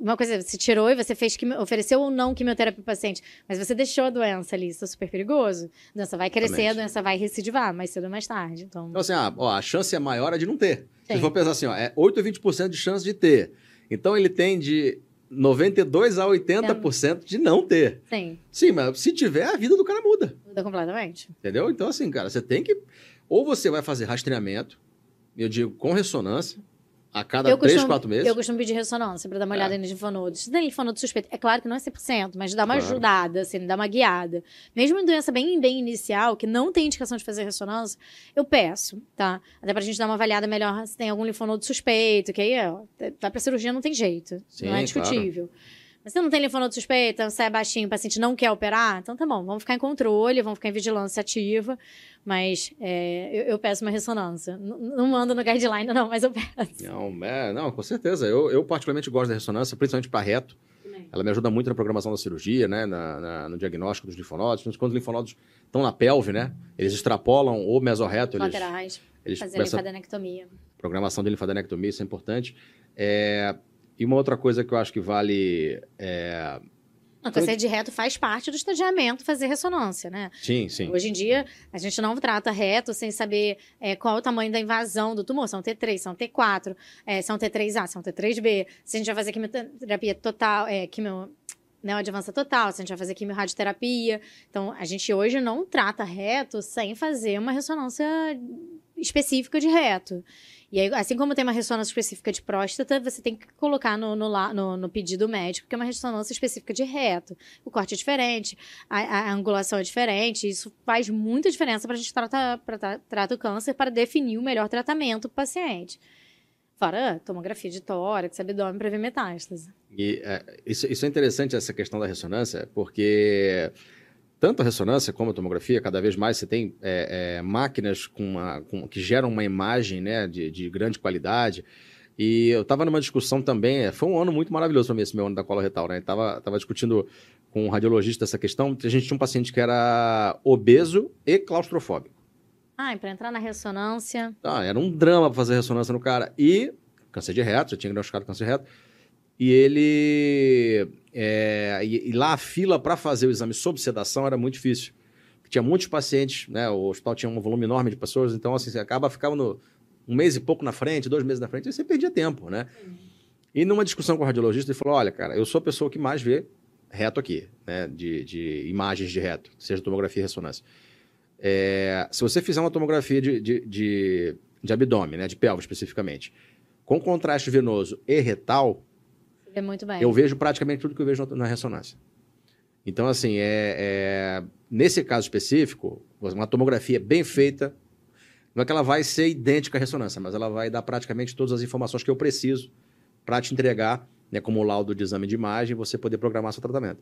[0.01, 3.21] Uma coisa, você tirou e você fez quimio- ofereceu ou não quimioterapia pro paciente.
[3.47, 4.67] Mas você deixou a doença ali.
[4.67, 5.69] Isso é super perigoso.
[5.95, 6.71] A doença vai crescer, Exatamente.
[6.71, 8.63] a doença vai recidivar mais cedo ou mais tarde.
[8.63, 8.89] Então.
[8.89, 10.87] Então, assim, ah, ó, a chance é maior é de não ter.
[11.05, 11.21] Se Sim.
[11.21, 13.51] for pensar assim, ó, é 8 a 20% de chance de ter.
[13.89, 14.99] Então, ele tem de
[15.31, 18.01] 92 a 80% de não ter.
[18.09, 20.35] Sim, Sim, mas se tiver, a vida do cara muda.
[20.45, 21.29] muda completamente.
[21.39, 21.69] Entendeu?
[21.71, 22.77] Então, assim, cara, você tem que.
[23.29, 24.77] Ou você vai fazer rastreamento,
[25.37, 26.59] eu digo com ressonância,
[27.13, 28.25] a cada Eu 3, costumo- 4 meses.
[28.27, 29.77] Eu costumo pedir ressonância pra dar uma olhada É.
[29.77, 30.41] nos linfonodos.
[30.41, 32.89] Se tem linfonodo suspeito, é claro que não é 100%, mas dá uma Claro.
[32.91, 34.43] ajudada, assim, dá uma guiada.
[34.75, 37.99] Mesmo em doença bem, bem inicial, que não tem indicação de fazer ressonância,
[38.35, 39.41] eu peço, tá?
[39.61, 42.83] Até pra gente dar uma avaliada melhor se tem algum linfonodo suspeito, que aí, ó,
[43.19, 44.41] vai pra cirurgia, não tem jeito.
[44.47, 45.49] Sim, não é discutível.
[46.03, 49.15] Mas se não tem linfonodo suspeito, você é baixinho, o paciente não quer operar, então
[49.15, 51.77] tá bom, vamos ficar em controle, vamos ficar em vigilância ativa,
[52.25, 54.53] mas é, eu, eu peço uma ressonância.
[54.53, 56.83] N- não mando no guideline, não, mas eu peço.
[56.83, 58.25] Não, é, não, com certeza.
[58.25, 60.57] Eu, eu particularmente gosto da ressonância, principalmente para reto.
[61.13, 62.85] Ela me ajuda muito na programação da cirurgia, né?
[62.85, 64.63] Na, na, no diagnóstico dos linfonodos.
[64.77, 65.35] Quando os linfonodos
[65.65, 66.53] estão na pelve, né?
[66.77, 68.37] Eles extrapolam o mesorreto.
[68.37, 69.01] Eles, Laterais.
[69.25, 70.47] eles Fazer começam- linfadenectomia.
[70.77, 72.55] programação de linfadenectomia, isso é importante.
[72.95, 73.55] É,
[74.01, 75.79] e uma outra coisa que eu acho que vale.
[75.99, 76.59] é,
[77.23, 80.31] Não, câncer de reto faz parte do estadiamento fazer ressonância, né?
[80.41, 80.89] sim, sim.
[80.89, 84.51] Hoje em dia, a gente não trata reto sem saber é, qual é o tamanho
[84.51, 85.47] da invasão do tumor.
[85.47, 86.75] São T3, são T4,
[87.05, 88.65] é, são T3A, são T3B.
[88.83, 91.29] Se a gente vai fazer quimioterapia total, é, quimio,
[91.83, 94.19] neoadjuvância total, se a gente vai fazer quimiorradioterapia.
[94.49, 98.07] Então, a gente hoje não trata reto sem fazer uma ressonância
[98.97, 100.23] específica de reto.
[100.71, 104.15] E aí, assim como tem uma ressonância específica de próstata, você tem que colocar no,
[104.15, 107.37] no, no- no pedido médico que é uma ressonância específica de reto.
[107.65, 108.57] O corte é diferente,
[108.89, 110.47] a, a angulação é diferente.
[110.47, 112.61] Isso faz muita diferença para a gente tratar,
[113.33, 115.99] o câncer para definir o melhor tratamento para o paciente.
[116.77, 119.69] Fora tomografia de tórax, abdômen para ver metástase.
[119.91, 123.71] E é, isso, isso é interessante, essa questão da ressonância, porque
[124.41, 128.23] tanto a ressonância como a tomografia, cada vez mais você tem é, é, máquinas com
[128.31, 131.63] uma- com- que geram uma imagem né, de, de grande qualidade.
[132.17, 135.15] E eu estava numa discussão também, é, foi um ano muito maravilhoso para mim, esse
[135.15, 135.99] meu ano da coloretal, né?
[135.99, 137.07] Estava tava discutindo
[137.51, 138.75] com um radiologista essa questão.
[138.83, 142.15] A gente tinha um paciente que era obeso e claustrofóbico.
[142.77, 144.35] Ah, e para entrar na ressonância.
[144.43, 146.33] Ah, era um drama fazer ressonância no cara.
[146.37, 146.73] E
[147.11, 148.65] câncer de reto, já tinha diagnosticado câncer de reto.
[149.43, 150.87] E ele.
[151.11, 154.93] é, e, e lá a fila para fazer o exame sob sedação era muito difícil.
[155.49, 156.69] Tinha muitos pacientes, né?
[156.69, 159.59] O hospital tinha um volume enorme de pessoas, então assim, você acaba ficando no-
[160.07, 162.67] um mês e pouco na frente, dois meses na frente, e você perdia tempo, né?
[163.53, 165.97] E numa discussão com o radiologista, ele falou: olha, cara, eu sou a pessoa que
[165.99, 166.45] mais vê
[166.89, 167.87] reto aqui, né?
[167.87, 170.63] De, de imagens de reto, seja tomografia e ressonância.
[171.39, 175.27] É, se você fizer uma tomografia de, de, de, de abdômen, né?
[175.27, 176.31] De pelve especificamente,
[176.85, 178.85] com contraste venoso e retal,
[179.53, 180.01] vê muito bem.
[180.01, 181.97] eu vejo praticamente tudo que eu vejo na, ressonância.
[182.85, 187.75] Então, assim, é, é- nesse caso específico, uma tomografia bem feita,
[188.55, 191.53] não é que ela vai ser idêntica à ressonância, mas ela vai dar praticamente todas
[191.53, 192.71] as informações que eu preciso
[193.25, 197.01] para te entregar, né, como laudo de exame de imagem, você poder programar seu tratamento.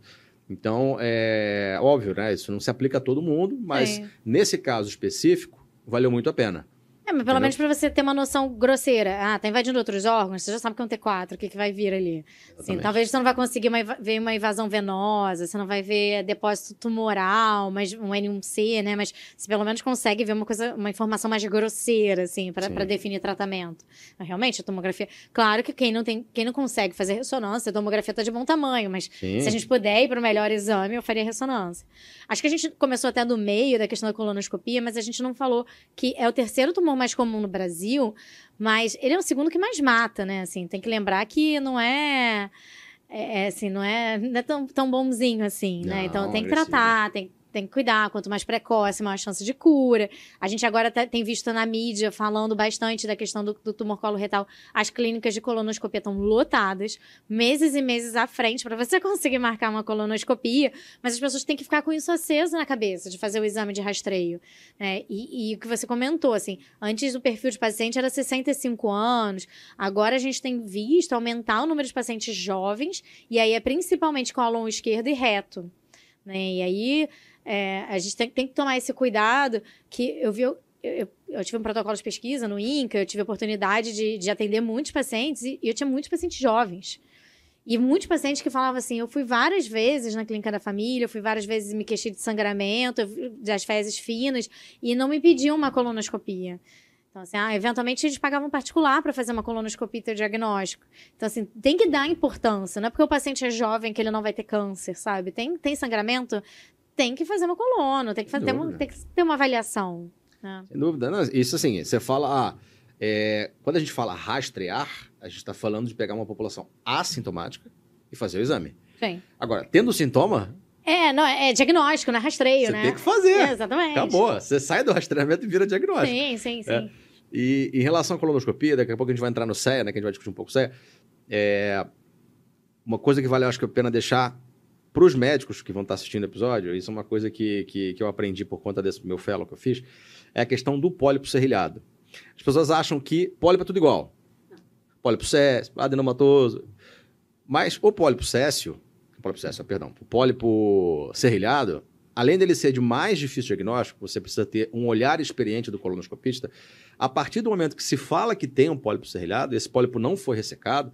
[0.50, 2.34] Então, é óbvio, né?
[2.34, 4.10] Isso não se aplica a todo mundo, mas Sim.
[4.26, 6.68] nesse caso específico, valeu muito a pena.
[7.10, 7.42] É, mas pelo Entendeu?
[7.42, 9.18] menos para você ter uma noção grosseira.
[9.20, 11.58] Ah, tá invadindo outros órgãos, você já sabe que é um T4, o que, que
[11.58, 12.20] vai vir ali.
[12.20, 12.84] Assim, Exatamente.
[12.84, 16.76] talvez você não vai conseguir uma ver uma invasão venosa, você não vai ver depósito
[16.76, 18.96] tumoral, mas um N1C, né?
[18.96, 22.54] Mas você pelo menos consegue ver uma coisa, uma informação mais grosseira, assim, Sim.
[22.54, 23.84] para definir tratamento.
[24.18, 25.08] Mas, realmente, a tomografia.
[25.34, 28.46] Claro que quem não, tem, quem não consegue fazer ressonância, a tomografia tá de bom
[28.46, 29.42] tamanho, mas Sim.
[29.42, 31.88] se a gente puder ir para o melhor exame, eu faria ressonância.
[32.28, 35.24] Acho que a gente começou até do meio da questão da colonoscopia, mas a gente
[35.24, 38.14] não falou que é o terceiro tumor mais comum no Brasil,
[38.60, 40.42] mas ele é o segundo que mais mata, né?
[40.42, 42.52] Assim, tem que lembrar que não é,
[43.10, 46.02] é, é, assim, não é, não é tão, tão bonzinho assim, né?
[46.02, 46.72] Não, Então tem que agressivo.
[46.72, 48.10] tratar, tem, tem que cuidar.
[48.10, 50.10] Quanto mais precoce, maior chance de cura.
[50.40, 53.98] A gente agora tá- tem visto na mídia falando bastante da questão do, do tumor
[53.98, 54.48] coloretal.
[54.74, 56.98] As clínicas de colonoscopia estão lotadas,
[57.28, 60.72] meses e meses à frente para você conseguir marcar uma colonoscopia,
[61.02, 63.74] mas as pessoas têm que ficar com isso aceso na cabeça de fazer o exame
[63.74, 64.40] de rastreio.
[64.80, 65.04] né?
[65.10, 69.48] E, e o que você comentou, assim, antes o perfil de paciente era 65 anos,
[69.78, 74.34] agora a gente tem visto aumentar o número de pacientes jovens, e aí é principalmente
[74.34, 75.72] cólon esquerdo e reto.
[76.30, 76.54] Né?
[76.54, 77.10] E aí
[77.44, 80.44] é, a gente tem, tem que tomar esse cuidado que eu vi.
[80.44, 84.18] Eu, eu, eu tive um protocolo de pesquisa no INCA, eu tive a oportunidade de,
[84.18, 87.02] de atender muitos pacientes e, e eu tinha muitos pacientes jovens.
[87.66, 91.10] E muitos pacientes que falavam assim: eu fui várias vezes na clínica da família, eu
[91.10, 93.06] fui várias vezes me queixei de sangramento,
[93.40, 94.48] das fezes finas,
[94.82, 96.60] e não me pediam uma colonoscopia.
[97.10, 100.86] Então, assim, ah, eventualmente eles pagavam particular para fazer uma colonoscopia e diagnóstico.
[101.16, 102.80] Então, assim, tem que dar importância.
[102.80, 105.32] Não é porque o paciente é jovem que ele não vai ter câncer, sabe?
[105.32, 106.42] Tem, tem sangramento,
[106.96, 110.12] tem que fazer uma colono, tem que, fazer, Sem uma, tem que ter uma avaliação.
[110.42, 110.64] né?
[110.68, 111.10] Sem dúvida.
[111.10, 112.50] Não, isso assim, você fala.
[112.50, 112.56] Ah,
[113.00, 117.72] é, quando a gente fala rastrear, a gente está falando de pegar uma população assintomática
[118.12, 118.76] e fazer o exame.
[119.00, 119.22] Sim.
[119.40, 120.54] Agora, tendo sintoma,
[120.90, 122.82] É, não, é diagnóstico, não é rastreio, você né?
[122.84, 123.32] tem que fazer.
[123.32, 123.92] É, exatamente.
[123.92, 124.34] Acabou.
[124.34, 126.08] Você sai do rastreamento e vira diagnóstico.
[126.08, 126.72] Sim, sim, sim.
[126.72, 126.90] É.
[127.32, 129.92] E em relação à colonoscopia, daqui a pouco a gente vai entrar no CEA, né?
[129.92, 130.72] Que a gente vai discutir um pouco o CEA.
[131.30, 131.86] É,
[132.84, 134.40] uma coisa que vale, acho que a pena deixar
[134.92, 137.94] para os médicos que vão estar assistindo o episódio, isso é uma coisa que, que,
[137.94, 139.84] que eu aprendi por conta desse meu fellow que eu fiz,
[140.34, 141.84] é a questão do pólipo serrilhado.
[142.36, 144.12] As pessoas acham que pólipo é tudo igual.
[145.04, 146.68] Pólipo césio, adenomatoso.
[147.48, 148.82] Mas o pólipo céssio,
[149.22, 151.84] pólipo céssio, perdão, o pólipo serrilhado,
[152.16, 156.50] além dele ser de mais difícil diagnóstico, você precisa ter um olhar experiente do colonoscopista.
[156.98, 160.18] A partir do momento que se fala que tem um pólipo serrilhado, esse pólipo não
[160.18, 160.92] foi ressecado,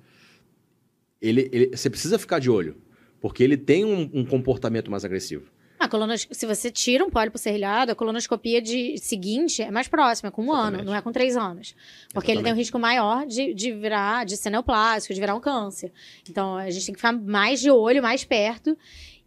[1.22, 2.78] ele, ele- você precisa ficar de olho.
[3.20, 5.46] Porque ele tem um, um comportamento mais agressivo.
[5.86, 6.18] A.
[6.18, 10.46] Se você tira um pólipo serrilhado, a colonoscopia de seguinte é mais próxima, com um
[10.46, 10.82] Exatamente.
[10.82, 11.76] ano, não é com três anos.
[12.14, 12.58] Porque ele tem um Exatamente.
[12.58, 15.92] risco maior de, de virar, de ser neoplásico, de virar um câncer.
[16.30, 18.78] Então, a gente tem que ficar mais de olho, mais perto.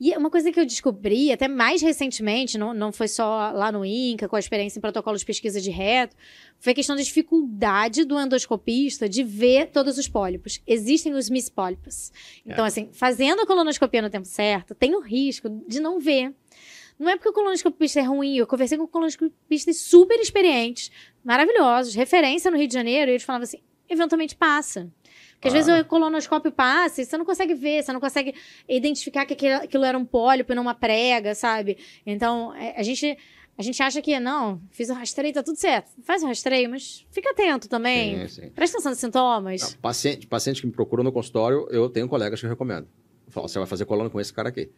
[0.00, 3.84] E uma coisa que eu descobri, até mais recentemente, não, não foi só lá no
[3.84, 6.14] INCA, com a experiência em protocolos de pesquisa de reto,
[6.60, 10.60] foi a questão da dificuldade do endoscopista de ver todos os pólipos.
[10.64, 12.12] Existem os mispólipos.
[12.46, 16.32] Então, assim, fazendo a colonoscopia no tempo certo, tem o risco de não ver.
[16.98, 20.90] Não é porque o colonoscopista é ruim, eu conversei com colonoscopistas super experientes,
[21.24, 24.90] maravilhosos, referência no Rio de Janeiro, e eles falavam assim, eventualmente passa.
[25.34, 25.66] Porque às Claro.
[25.66, 28.34] vezes o colonoscópio passa e você não consegue ver, você não consegue
[28.68, 31.78] identificar que aquilo, era um pólipo e não uma prega, sabe?
[32.04, 33.16] Então, é, a gente,
[33.56, 35.90] a gente acha que, não, fiz o rastreio, tá tudo certo.
[36.02, 38.26] Faz o rastreio, mas fica atento também.
[38.26, 38.50] Sim, sim.
[38.50, 39.60] Presta atenção nos sintomas.
[39.62, 42.88] Não, paciente, paciente que me procura no consultório, eu tenho colegas que eu recomendo.
[43.26, 44.68] Eu falo, você vai fazer coluna com esse cara aqui.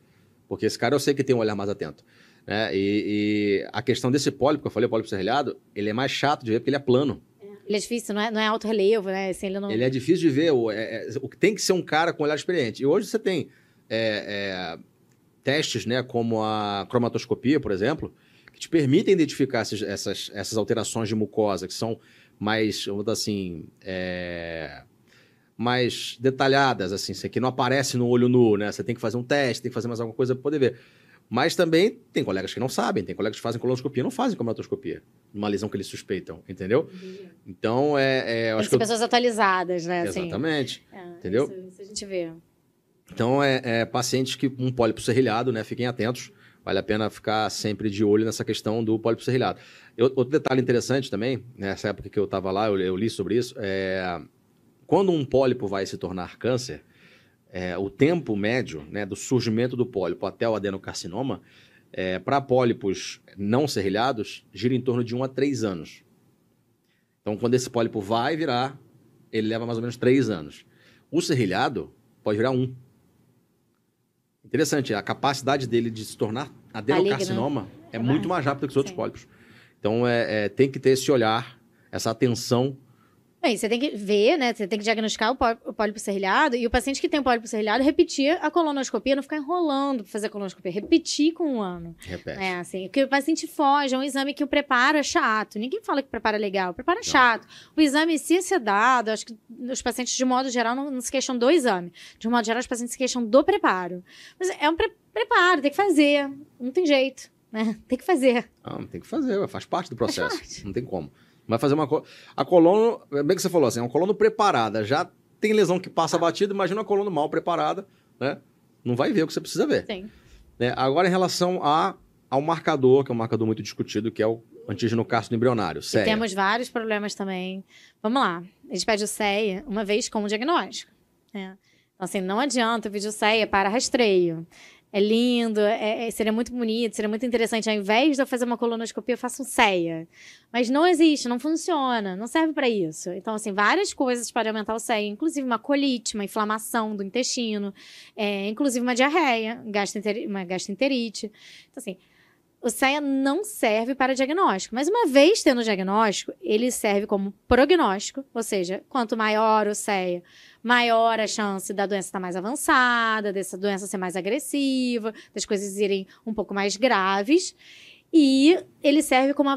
[0.50, 2.04] Porque esse cara eu sei que tem um olhar mais atento.
[2.44, 2.74] Né?
[2.76, 6.10] E, e a questão desse pólipo, que eu falei, o pólipo serrilhado, ele é mais
[6.10, 7.22] chato de ver porque ele é plano.
[7.64, 9.30] Ele é difícil, não é, não é alto relevo, né?
[9.30, 9.70] Assim, ele não...
[9.70, 10.50] Ele é difícil de ver.
[10.50, 12.82] O, é- é- o que tem que ser um cara com olhar experiente.
[12.82, 13.48] E hoje você tem
[13.88, 14.78] é, é,
[15.44, 18.12] testes, né, como a cromatoscopia, por exemplo,
[18.52, 21.96] que te permitem identificar esses- essas, essas alterações de mucosa, que são
[22.40, 24.82] mais, vamos dizer assim, é,
[25.60, 28.72] mais detalhadas, assim, isso aqui não aparece no olho nu, né?
[28.72, 30.78] Você tem que fazer um teste, tem que fazer mais alguma coisa para poder ver.
[31.28, 34.38] Mas também tem colegas que não sabem, tem colegas que fazem colonoscopia e não fazem
[34.38, 35.02] cromatoscopia,
[35.34, 36.88] numa lesão que eles suspeitam, entendeu?
[37.46, 40.00] Então, é, é, eu acho que ser eu- pessoas atualizadas, né?
[40.00, 40.20] Assim.
[40.22, 40.82] Exatamente.
[40.90, 41.44] É, Entendeu?
[41.44, 42.32] Isso, isso a gente vê.
[43.12, 45.62] Então, é, é, pacientes que um pólipo serrilhado, né?
[45.62, 46.32] Fiquem atentos.
[46.64, 49.58] Vale a pena ficar sempre de olho nessa questão do pólipo serrilhado.
[49.94, 53.36] Eu- outro detalhe interessante também, nessa época que eu estava lá, eu, eu li sobre
[53.36, 54.20] isso, é
[54.90, 56.82] quando um pólipo vai se tornar câncer,
[57.52, 61.42] é, o tempo médio né, do surgimento do pólipo até o adenocarcinoma,
[61.92, 66.02] é, para pólipos não serrilhados, gira em torno de 1 a 3 anos.
[67.20, 68.76] Então, quando esse pólipo vai virar,
[69.30, 70.66] ele leva mais ou menos 3 anos.
[71.08, 71.92] O serrilhado
[72.24, 72.74] pode virar 1.
[74.44, 78.90] Interessante, a capacidade dele de se tornar adenocarcinoma é muito mais rápida que os outros
[78.90, 78.96] Sim.
[78.96, 79.28] pólipos.
[79.78, 81.60] Então, é, é, tem que ter esse olhar,
[81.92, 82.76] essa atenção.
[83.42, 84.52] Bem, você tem que ver, né?
[84.52, 87.22] Você tem que diagnosticar o pó- o pólipo serrilhado e o paciente que tem o
[87.22, 91.62] pólipo serrilhado repetir a colonoscopia, não ficar enrolando pra fazer a colonoscopia, repetir com um
[91.62, 91.96] ano.
[92.00, 92.38] Repete.
[92.38, 95.58] É, assim, porque o paciente foge, é um exame que o preparo é chato.
[95.58, 97.48] Ninguém fala que o preparo é legal, o preparo é chato.
[97.74, 99.34] O exame, se ser dado, acho que
[99.70, 101.90] os pacientes, de modo geral, não, não se queixam do exame.
[102.18, 104.04] De modo geral, os pacientes se queixam do preparo.
[104.38, 106.28] Mas é um pre- preparo, tem que fazer.
[106.60, 107.78] Não tem jeito, né?
[107.88, 108.50] Tem que fazer.
[108.62, 110.36] Ah, tem que fazer, faz parte do processo.
[110.36, 110.64] parte.
[110.66, 111.10] Não tem como.
[111.50, 112.02] Vai fazer uma co...
[112.36, 114.84] A colono, bem que você falou assim, é uma colono preparada.
[114.84, 117.86] Já tem lesão que passa batido, imagina uma colono mal preparada,
[118.18, 118.38] né?
[118.84, 119.84] Não vai ver o que você precisa ver.
[119.86, 120.08] Sim.
[120.58, 120.72] né?
[120.76, 121.94] Agora, em relação a,
[122.30, 125.82] ao marcador, que é um marcador muito discutido, que é o antígeno cápside embrionário, E
[125.82, 126.04] CEA.
[126.04, 127.64] temos vários problemas também.
[128.02, 128.42] Vamos lá.
[128.70, 130.92] A gente pede o CEA uma vez com o diagnóstico.
[131.34, 131.58] né?
[131.94, 134.46] Então, assim, não adianta o CEA para rastreio.
[134.92, 137.70] É lindo, é- é- seria muito bonito, seria muito interessante.
[137.70, 140.08] Ao invés de eu fazer uma colonoscopia, eu faço um CEA.
[140.52, 143.10] Mas não existe, não funciona, não serve para isso.
[143.12, 147.72] Então, assim, várias coisas podem aumentar o CEA, inclusive uma colite, uma inflamação do intestino,
[148.16, 149.62] é, inclusive uma diarreia,
[150.26, 151.26] uma gastroenterite.
[151.70, 151.96] Então, assim,
[152.62, 157.32] o CEA não serve para diagnóstico, mas uma vez tendo o diagnóstico, ele serve como
[157.48, 160.22] prognóstico, ou seja, quanto maior o CEA,
[160.62, 165.76] maior a chance da doença estar mais avançada, dessa doença ser mais agressiva, das coisas
[165.78, 167.54] irem um pouco mais graves.
[168.12, 169.50] E ele serve como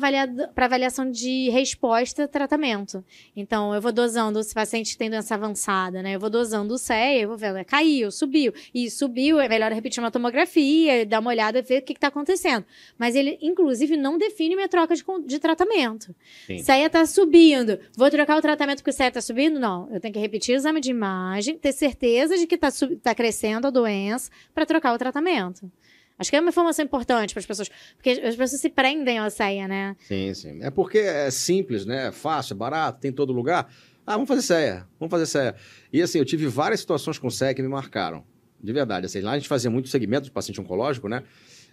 [0.53, 3.03] para avaliação de resposta tratamento.
[3.35, 6.15] Então, eu vou dosando, se o paciente tem doença avançada, né?
[6.15, 8.53] Eu vou dosando o CEA, eu vou vendo, caiu, subiu.
[8.73, 12.07] E subiu, é melhor repetir uma tomografia, dar uma olhada e ver o que está
[12.07, 12.65] acontecendo.
[12.97, 16.13] Mas ele, inclusive, não define minha troca de, de tratamento.
[16.45, 16.59] Sim.
[16.59, 17.79] CEA está subindo.
[17.95, 19.59] Vou trocar o tratamento porque o CEA está subindo?
[19.59, 19.89] Não.
[19.91, 23.71] Eu tenho que repetir o exame de imagem, ter certeza de que está crescendo a
[23.71, 25.71] doença para trocar o tratamento.
[26.17, 29.29] Acho que é uma informação importante para as pessoas, porque as pessoas se prendem ao
[29.29, 29.95] CEA, né?
[29.99, 30.59] Sim, sim.
[30.61, 32.07] É porque é simples, né?
[32.07, 33.71] É fácil, é barato, tem em todo lugar.
[34.05, 35.55] Ah, vamos fazer CEA, vamos fazer CEA.
[35.91, 38.23] E assim, eu tive várias situações com CEA que me marcaram.
[38.61, 39.05] De verdade.
[39.05, 41.23] Assim, lá a gente fazia muito segmento de paciente oncológico, né?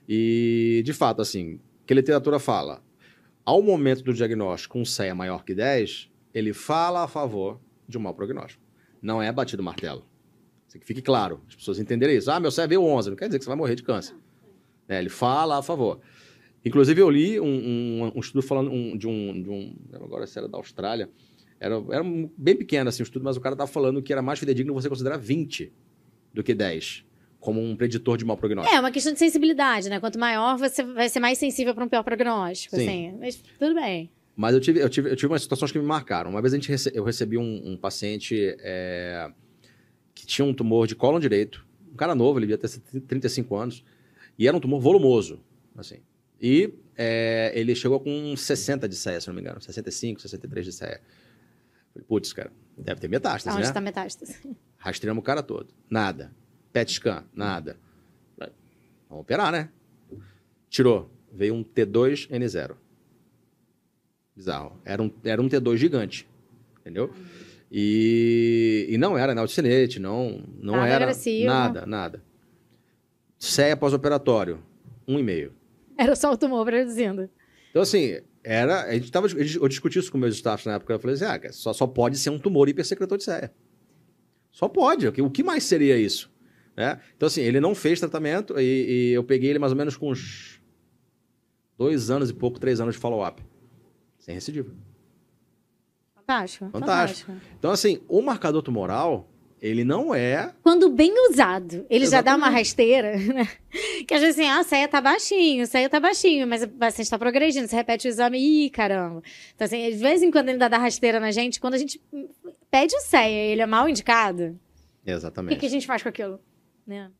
[0.09, 2.82] E, de fato, assim, que a literatura fala,
[3.45, 8.01] ao momento do diagnóstico, um CEA maior que 10, ele fala a favor de um
[8.01, 8.62] mau prognóstico.
[9.01, 10.05] Não é batido martelo.
[10.68, 12.30] Isso que fique claro, as pessoas entenderem isso.
[12.30, 14.14] Ah, meu CEA veio 11, não quer dizer que você vai morrer de câncer.
[14.91, 16.01] É, ele fala a favor.
[16.64, 19.74] Inclusive, eu li um, um- um estudo falando um- de, um, de um.
[19.95, 21.09] Agora, se era da Austrália.
[21.61, 22.03] Era, era
[22.36, 24.88] bem pequeno assim, o estudo, mas o cara estava falando que era mais fidedigno você
[24.88, 25.72] considerar 20
[26.34, 27.05] do que 10
[27.38, 28.74] como um preditor de mau prognóstico.
[28.76, 29.99] É, uma questão de sensibilidade, né?
[30.01, 32.82] Quanto maior, você vai ser mais sensível para um pior prognóstico, Sim.
[33.09, 33.16] assim.
[33.18, 34.11] Mas tudo bem.
[34.36, 36.30] Mas eu tive, eu tive, eu tive umas situações que me marcaram.
[36.30, 39.30] Uma vez a gente rece- eu recebi um, um paciente é,
[40.14, 42.68] que tinha um tumor de cólon direito, um cara novo, ele devia ter
[43.07, 43.84] 35 anos,
[44.41, 45.38] e era um tumor volumoso,
[45.76, 45.99] assim.
[46.41, 50.72] E é, ele chegou com 60 de CEA, se não me engano, 65, 63 de.
[50.78, 50.99] Falei,
[52.09, 53.68] putz, cara, deve ter metástase, Onde né?
[53.68, 54.41] está metástase?
[54.78, 55.68] Rastreamos o cara todo.
[55.91, 56.34] Nada.
[56.72, 57.78] PET scan, nada.
[59.11, 59.68] Vamos operar, né?
[60.70, 61.11] Tirou.
[61.30, 62.76] Veio um T2N0.
[64.34, 64.80] Bizarro.
[64.86, 66.26] Era um, era um T2 gigante.
[66.80, 67.12] Entendeu?
[67.70, 71.47] E, e não era neocinete, não, não Nada era agressivo.
[71.47, 72.30] nada, nada.
[73.41, 74.62] CEA pós-operatório,
[75.09, 75.53] um e meio.
[75.97, 77.28] Era só o tumor produzindo.
[77.70, 78.84] Então, assim, era.
[78.84, 80.93] A gente tava, eu discuti isso com meus staffs na época.
[80.93, 83.53] Eu falei assim: ah, só, só pode ser um tumor hipersecretor de CEA.
[84.53, 85.09] Só pode.
[85.09, 86.30] O que- O que mais seria isso?
[86.76, 87.01] Né?
[87.16, 90.11] Então, assim, ele não fez tratamento e, e eu peguei ele mais ou menos com
[90.11, 90.61] uns
[91.78, 93.43] dois anos e pouco, três anos de follow-up.
[94.18, 94.70] Sem recidiva.
[96.14, 96.70] Fantástico.
[96.70, 97.32] Fantástico.
[97.59, 99.30] Então, assim, o marcador tumoral,
[99.61, 100.52] ele não é.
[100.62, 102.58] Quando bem usado, ele já dá uma Exatamente.
[102.58, 103.48] rasteira, né?
[104.06, 107.18] Que às vezes assim, ah, CEA tá baixinho, CEA tá baixinho, mas o paciente tá
[107.18, 109.22] progredindo, você repete o exame, ih, caramba.
[109.54, 112.00] Então, assim, de vez em quando ele dá dar rasteira na gente, quando a gente
[112.70, 114.58] pede o CEA e ele é mal indicado,
[115.02, 115.58] o que, Exatamente.
[115.58, 116.40] que a gente faz com aquilo?
[116.86, 117.11] Né?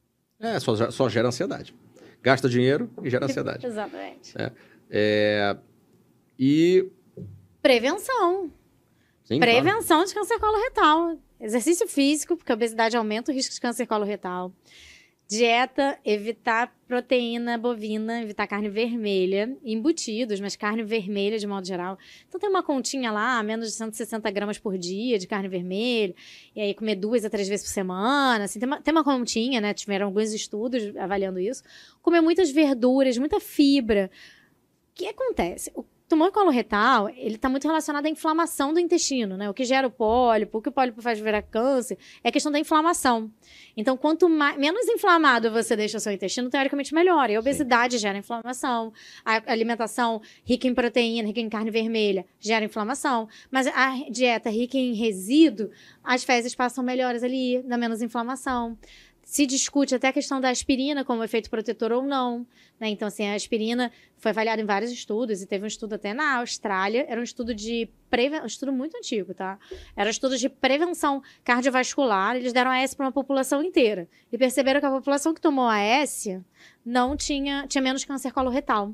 [0.41, 1.74] É, só, só gera ansiedade.
[2.22, 3.64] Gasta dinheiro e gera ansiedade.
[3.66, 4.34] Exatamente.
[4.91, 5.57] É,
[6.38, 6.91] e.
[7.62, 8.51] Prevenção.
[9.24, 9.53] Sim, claro.
[9.53, 11.18] Prevenção de câncer coloretal.
[11.41, 14.53] Exercício físico, porque a obesidade aumenta o risco de câncer coloretal.
[15.26, 21.97] Dieta, evitar proteína bovina, evitar carne vermelha, embutidos, mas carne vermelha de modo geral.
[22.28, 26.16] Então tem uma continha lá, menos de 160 gramas por dia de carne vermelha,
[26.55, 29.61] e aí comer duas a três vezes por semana, assim, tem uma, tem uma continha,
[29.61, 29.72] né?
[29.72, 31.62] Tiveram alguns estudos avaliando isso.
[32.03, 34.11] Comer muitas verduras, muita fibra.
[34.91, 35.70] O que acontece?
[35.76, 39.49] O tumor coloretal, ele está muito relacionado à inflamação do intestino, né?
[39.49, 42.51] O que gera o pólipo, o que o pólipo faz virar câncer, é a questão
[42.51, 43.31] da inflamação.
[43.77, 47.31] Então, quanto mais, menos inflamado você deixa o seu intestino, teoricamente melhor.
[47.31, 48.93] E a obesidade gera inflamação,
[49.25, 53.29] a alimentação rica em proteína, rica em carne vermelha, gera inflamação.
[53.49, 55.71] Mas a dieta rica em resíduo,
[56.03, 58.77] as fezes passam melhores ali, dá menos inflamação.
[59.31, 62.45] Se discute até a questão da aspirina como efeito protetor ou não.
[62.81, 62.89] Né?
[62.89, 66.39] Então, assim, a aspirina foi avaliada em vários estudos, e teve um estudo até na
[66.39, 69.57] Austrália, era um estudo de prevenção, um estudo muito antigo, tá?
[69.95, 74.09] Era um estudo de prevenção cardiovascular, eles deram AS para uma população inteira.
[74.33, 76.26] E perceberam que a população que tomou AS
[76.85, 78.93] não tinha, tinha menos câncer coloretal.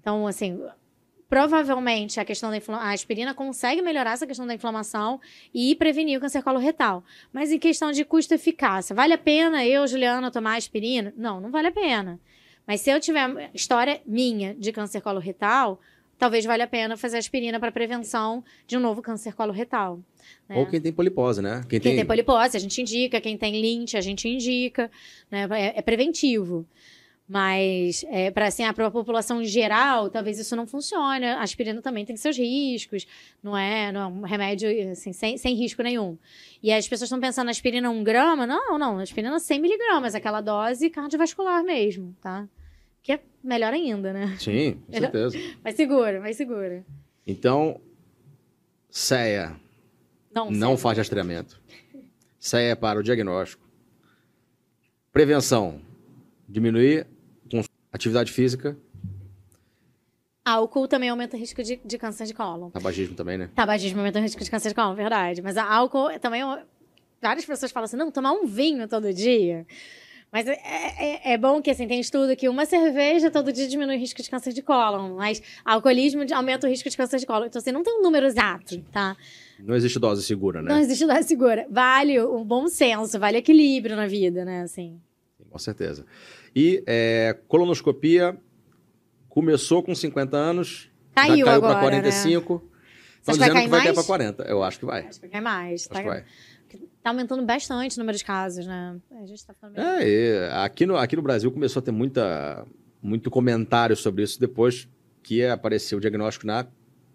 [0.00, 0.58] Então, assim,
[1.34, 5.20] provavelmente a questão da a aspirina consegue melhorar essa questão da inflamação
[5.52, 7.02] e prevenir o câncer coloretal.
[7.32, 11.12] Mas em questão de custo-eficácia, vale a pena eu, Juliana, tomar aspirina?
[11.16, 12.20] Não, não vale a pena.
[12.64, 15.80] Mas se eu tiver história minha de câncer coloretal,
[16.16, 19.98] talvez valha a pena fazer aspirina para prevenção de um novo câncer coloretal.
[20.48, 20.56] né?
[20.56, 21.62] Ou quem tem polipose, né?
[21.62, 21.96] Quem, Quem tem.
[21.96, 23.20] tem polipose, a gente indica.
[23.20, 24.88] Quem tem linte, a gente indica.
[25.28, 25.48] Né?
[25.50, 26.64] É, é preventivo.
[27.26, 31.24] Mas, é, para assim, a população em geral, talvez isso não funcione.
[31.24, 33.06] A aspirina também tem seus riscos.
[33.42, 36.18] Não é, não é um remédio assim, sem, sem risco nenhum.
[36.62, 38.46] E as pessoas estão pensando na aspirina um grama.
[38.46, 38.98] Não, não.
[38.98, 40.14] Aspirina 100 miligramas.
[40.14, 42.46] Aquela dose cardiovascular mesmo, tá?
[43.02, 44.36] Que é melhor ainda, né?
[44.38, 45.38] Sim, com certeza.
[45.62, 46.84] Mais seguro, mais seguro.
[47.26, 47.80] Então,
[48.90, 49.56] CEA
[50.30, 51.58] Não, não faz rastreamento.
[52.38, 53.64] CEA é para o diagnóstico.
[55.10, 55.80] Prevenção.
[56.46, 57.06] Diminuir
[57.94, 58.76] atividade física.
[60.44, 62.68] Álcool também aumenta o risco de, de câncer de cólon.
[62.70, 63.48] Tabagismo também, né?
[63.54, 65.40] Tabagismo aumenta o risco de câncer de cólon, verdade.
[65.40, 66.42] Mas a álcool é também.
[66.42, 66.62] é-
[67.22, 69.66] Várias pessoas falam assim: não, tomar um vinho todo dia.
[70.30, 73.96] Mas é, é- é bom que, assim, tem estudo que uma cerveja todo dia diminui
[73.96, 77.46] o risco de câncer de cólon, mas alcoolismo aumenta o risco de câncer de cólon.
[77.46, 79.16] Então, assim, não tem um número exato, tá?
[79.60, 80.68] Não existe dose segura, né?
[80.68, 81.66] Não existe dose segura.
[81.70, 84.62] Vale o bom senso, vale equilíbrio na vida, né?
[84.62, 85.00] Assim.
[85.48, 86.04] Com certeza.
[86.54, 88.36] E é, colonoscopia
[89.28, 92.70] começou com 50 anos, Caiu já caiu para 45.
[93.22, 93.94] Você Estão acha que vai dizendo cair que vai cair mais?
[93.96, 94.42] para 40.
[94.44, 95.06] Eu acho que vai.
[95.06, 95.80] Acho que vai mais.
[95.82, 96.24] Acho Tá, que vai.
[97.02, 98.96] tá aumentando bastante o número de casos, né?
[99.22, 99.78] A gente tá falando.
[99.78, 102.66] É, e aqui, no, aqui no Brasil começou a ter muita,
[103.02, 104.88] muito comentário sobre isso depois
[105.22, 106.66] que apareceu o diagnóstico na,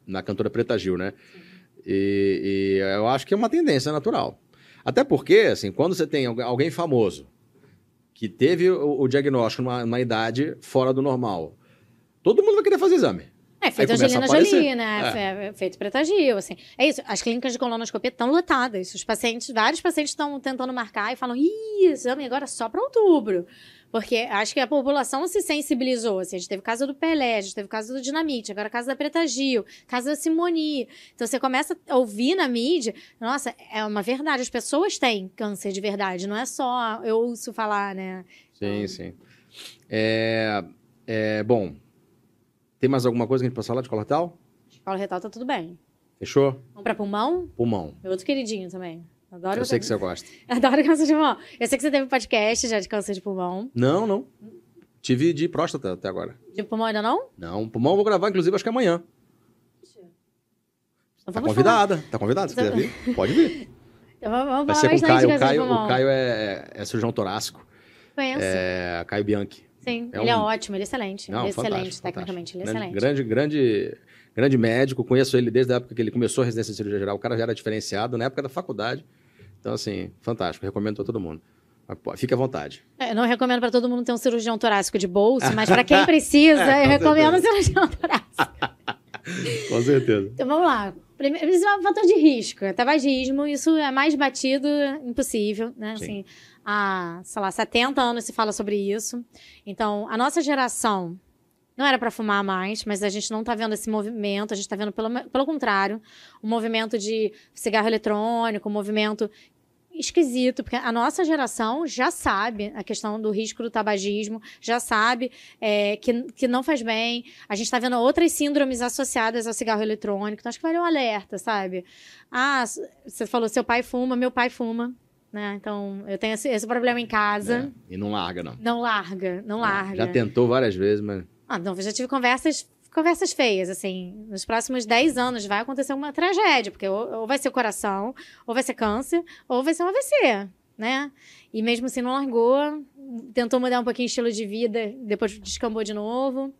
[0.07, 1.13] na cantora Preta Gil, né?
[1.85, 4.41] E, e eu acho que é uma tendência natural.
[4.83, 7.27] Até porque, assim, quando você tem algu- alguém famoso
[8.19, 11.55] que teve o, o diagnóstico numa, numa idade fora do normal,
[12.21, 13.23] todo mundo vai querer fazer exame.
[13.61, 14.27] É, feito Angelina.
[14.27, 15.11] Jolie, né?
[15.13, 16.57] Fe- Feito Preta Gil, assim.
[16.77, 18.93] É isso, as clínicas de colonoscopia estão lotadas.
[18.93, 23.45] Os pacientes, vários pacientes estão tentando marcar e falam, ih, exame agora só para outubro.
[23.91, 26.19] Porque acho que a população se sensibilizou.
[26.19, 28.51] Assim, a gente teve o caso do Pelé, a gente teve o caso do Dinamite,
[28.51, 30.87] agora o caso da Preta Gil, caso da Simoni.
[31.15, 35.71] Então você começa a ouvir na mídia, nossa, é uma verdade, as pessoas têm câncer
[35.71, 38.23] de verdade, não é só eu ouço falar, né?
[38.53, 39.13] Sim, sim.
[39.89, 40.63] É,
[41.07, 41.75] é, bom,
[42.79, 44.37] tem mais alguma coisa que a gente pode falar de coloretal?
[44.83, 45.77] Paulo Retal tá tudo bem.
[46.19, 46.51] Fechou?
[46.73, 47.47] Vamos pra pulmão?
[47.55, 47.95] Pulmão.
[48.03, 49.05] Meu outro queridinho também.
[49.31, 50.27] Adoro Eu sei que você gosta.
[50.49, 51.37] Adoro câncer de pulmão.
[51.59, 53.69] Eu sei que você teve podcast já de câncer de pulmão.
[53.75, 54.27] Não, não.
[55.01, 56.35] Tive de próstata até agora.
[56.53, 57.29] De pulmão ainda não?
[57.37, 59.01] Não, pulmão eu vou gravar, inclusive, acho que amanhã.
[61.21, 61.71] Então Tá vamos falar.
[61.87, 62.03] convidada.
[62.09, 62.49] Tá convidada.
[62.49, 63.69] Se quiser vir, pode vir.
[64.17, 65.35] Então vamos, Vai ser com o Caio.
[65.35, 67.65] O Caio, o Caio é, é cirurgião torácico.
[68.15, 68.39] Conheço.
[68.41, 69.63] É Caio Bianchi.
[69.79, 71.31] Sim, é ele é um- ótimo, ele é excelente.
[71.31, 72.93] Não, ele é excelente, fantástico, tecnicamente, ele é excelente.
[72.93, 73.97] Grande, grande,
[74.35, 75.03] grande médico.
[75.05, 77.15] Conheço ele desde a época que ele começou a residência de cirurgia geral.
[77.15, 79.05] O cara já era diferenciado na época da faculdade.
[79.59, 80.65] Então, assim, fantástico.
[80.65, 81.41] Recomendo para todo mundo.
[82.17, 82.83] Fique à vontade.
[82.99, 85.83] É, Eu não recomendo para todo mundo ter um cirurgião torácico de bolso, mas para
[85.83, 88.79] quem precisa, É, eu com recomendo um cirurgião torácico.
[89.69, 90.29] Com certeza.
[90.33, 90.93] Então vamos lá.
[91.17, 92.63] Primeiro, isso é um fator de risco.
[92.63, 94.67] É Tabagismo, isso é mais batido
[95.03, 95.95] impossível, né?
[95.97, 96.03] Sim.
[96.03, 96.25] Assim,
[96.65, 99.23] há, sei lá, 70 anos se fala sobre isso.
[99.65, 101.19] Então, a nossa geração
[101.79, 104.65] não era para fumar mais, mas a gente não está vendo esse movimento, a gente
[104.65, 106.01] está vendo, pelo, pelo contrário,
[106.43, 109.31] um movimento de cigarro eletrônico, um movimento
[109.93, 115.31] esquisito, porque a nossa geração já sabe a questão do risco do tabagismo, já sabe
[115.61, 117.23] é, que, que não faz bem.
[117.47, 120.83] A gente está vendo outras síndromes associadas ao cigarro eletrônico, então acho que vale um
[120.83, 121.85] alerta, sabe?
[122.29, 122.65] Ah,
[123.05, 124.93] você falou, seu pai fuma, meu pai fuma,
[125.31, 125.55] né?
[125.55, 127.71] Então eu tenho esse, esse problema em casa.
[127.89, 128.57] É, E não larga, não.
[128.59, 129.95] Não larga, não larga.
[129.95, 131.23] Já tentou várias vezes, mas.
[131.49, 134.13] Ah, não, eu já tive conversas, conversas feias, assim.
[134.29, 138.13] Nos próximos 10 anos vai acontecer uma tragédia, porque ou, ou vai ser coração,
[138.45, 140.47] ou vai ser câncer, ou vai ser um AVC,
[140.77, 141.11] né?
[141.51, 142.85] E mesmo assim não largou,
[143.33, 146.53] tentou mudar um pouquinho o estilo de vida, depois descambou de novo.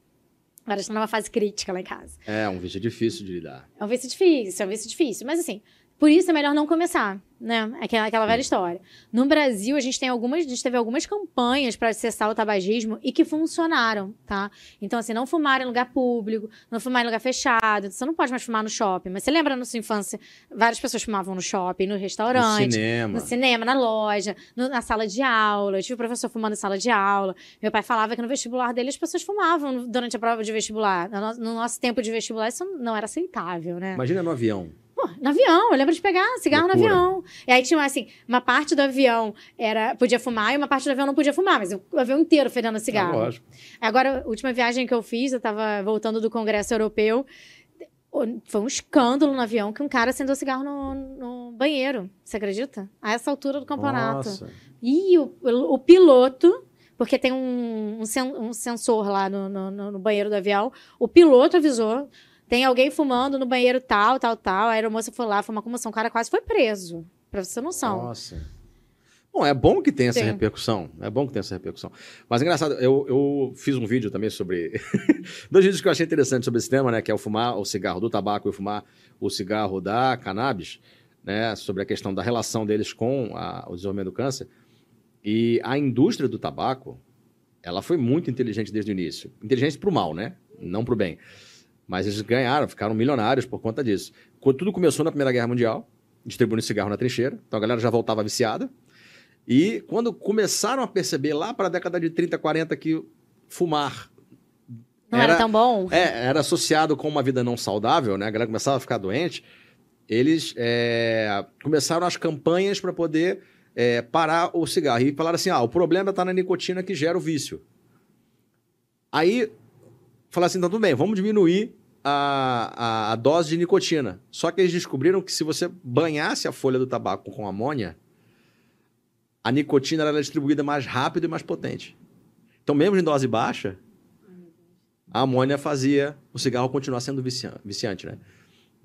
[0.66, 2.18] Agora está numa fase crítica lá em casa.
[2.26, 3.70] É, um vício difícil de lidar.
[3.80, 5.26] É um vício difícil, é um vício difícil.
[5.26, 5.62] Mas assim,
[6.00, 7.72] por isso é melhor não começar, né?
[7.82, 8.80] Aquela, aquela velha história.
[9.12, 12.98] No Brasil, a gente tem algumas, a gente teve algumas campanhas para cessar o tabagismo
[13.04, 14.50] e que funcionaram, tá?
[14.82, 17.92] Então, assim, não fumar em lugar público, não fumar em lugar fechado.
[17.92, 19.10] Você não pode mais fumar no shopping.
[19.10, 20.20] Mas você lembra na sua infância,
[20.50, 22.72] várias pessoas fumavam no shopping, no No restaurante.
[22.74, 23.14] cinema.
[23.20, 25.78] No cinema, na loja, no- na sala de aula.
[25.78, 27.36] Eu tive um professor fumando em sala de aula.
[27.62, 31.10] Meu pai falava que no vestibular dele as pessoas fumavam durante a prova de vestibular.
[31.10, 33.96] No, no nosso tempo de vestibular, isso não era aceitável, né?
[33.96, 34.70] Imagina no avião.
[35.02, 36.90] Pô, no avião, eu lembro de pegar cigarro Loucura.
[36.90, 37.24] no avião.
[37.48, 40.92] E aí tinha, assim, uma parte do avião era, podia fumar e uma parte do
[40.92, 43.14] avião não podia fumar, mas o avião inteiro fedendo cigarro.
[43.20, 43.46] Ah, lógico.
[43.80, 47.26] Agora, a última viagem que eu fiz, eu tava voltando do Congresso Europeu,
[48.46, 52.10] foi um escândalo no avião que um cara acendeu cigarro no, no banheiro.
[52.24, 52.90] Você acredita?
[53.02, 54.28] A essa altura do campeonato.
[54.30, 54.50] Nossa.
[54.82, 56.66] E o, o piloto,
[56.98, 61.08] porque tem um, um, sen- um sensor lá no- no- no banheiro do avião, o
[61.08, 62.10] piloto avisou:
[62.50, 64.68] tem alguém fumando no banheiro tal, tal, tal.
[64.68, 65.90] A aeromoça foi lá, foi uma comoção.
[65.92, 68.02] O cara quase foi preso, pra você ter noção.
[68.04, 68.42] Nossa.
[69.32, 70.26] Bom, é bom que tenha essa Sim.
[70.26, 70.90] repercussão.
[71.00, 71.92] É bom que tenha essa repercussão.
[72.28, 74.72] Mas engraçado, eu, eu fiz um vídeo também sobre.
[75.52, 77.00] Dois vídeos que eu achei interessantes sobre esse tema, né?
[77.02, 78.84] Que é o fumar o cigarro do tabaco e o fumar
[79.20, 80.80] o cigarro da cannabis,
[81.24, 81.56] né?
[81.56, 84.48] Sobre a questão da relação deles com a- o desenvolvimento do câncer.
[85.24, 87.00] E a indústria do tabaco,
[87.62, 89.32] ela foi muito inteligente desde o início.
[89.44, 90.36] Inteligente pro mal, né?
[90.60, 91.20] Não pro bem.
[91.90, 94.12] Mas eles ganharam, ficaram milionários por conta disso.
[94.40, 95.90] Quando tudo começou na Primeira Guerra Mundial,
[96.24, 98.70] distribuindo cigarro na trincheira, então a galera já voltava viciada.
[99.48, 103.04] E quando começaram a perceber lá para a década de 30, 40 que
[103.48, 104.12] fumar
[105.12, 105.88] Não era, era- tão bom?
[105.90, 108.28] é, era associado com uma vida não saudável, né?
[108.28, 109.44] A galera começava a ficar doente.
[110.08, 113.42] Eles é, começaram as campanhas para poder
[113.76, 115.02] é, parar o cigarro.
[115.02, 117.64] E falaram assim: ah, o problema está na nicotina que gera o vício.
[119.12, 119.52] Aí
[120.30, 122.74] falaram assim: então tudo bem, vamos diminuir a,
[123.10, 124.20] a, a dose de nicotina.
[124.32, 127.98] Só que eles descobriram que se você banhasse a folha do tabaco com amônia,
[129.44, 131.98] a nicotina era distribuída mais rápido e mais potente.
[132.64, 133.78] Então, mesmo em dose baixa,
[135.12, 138.18] a amônia fazia o cigarro continuar sendo vician- viciante, né?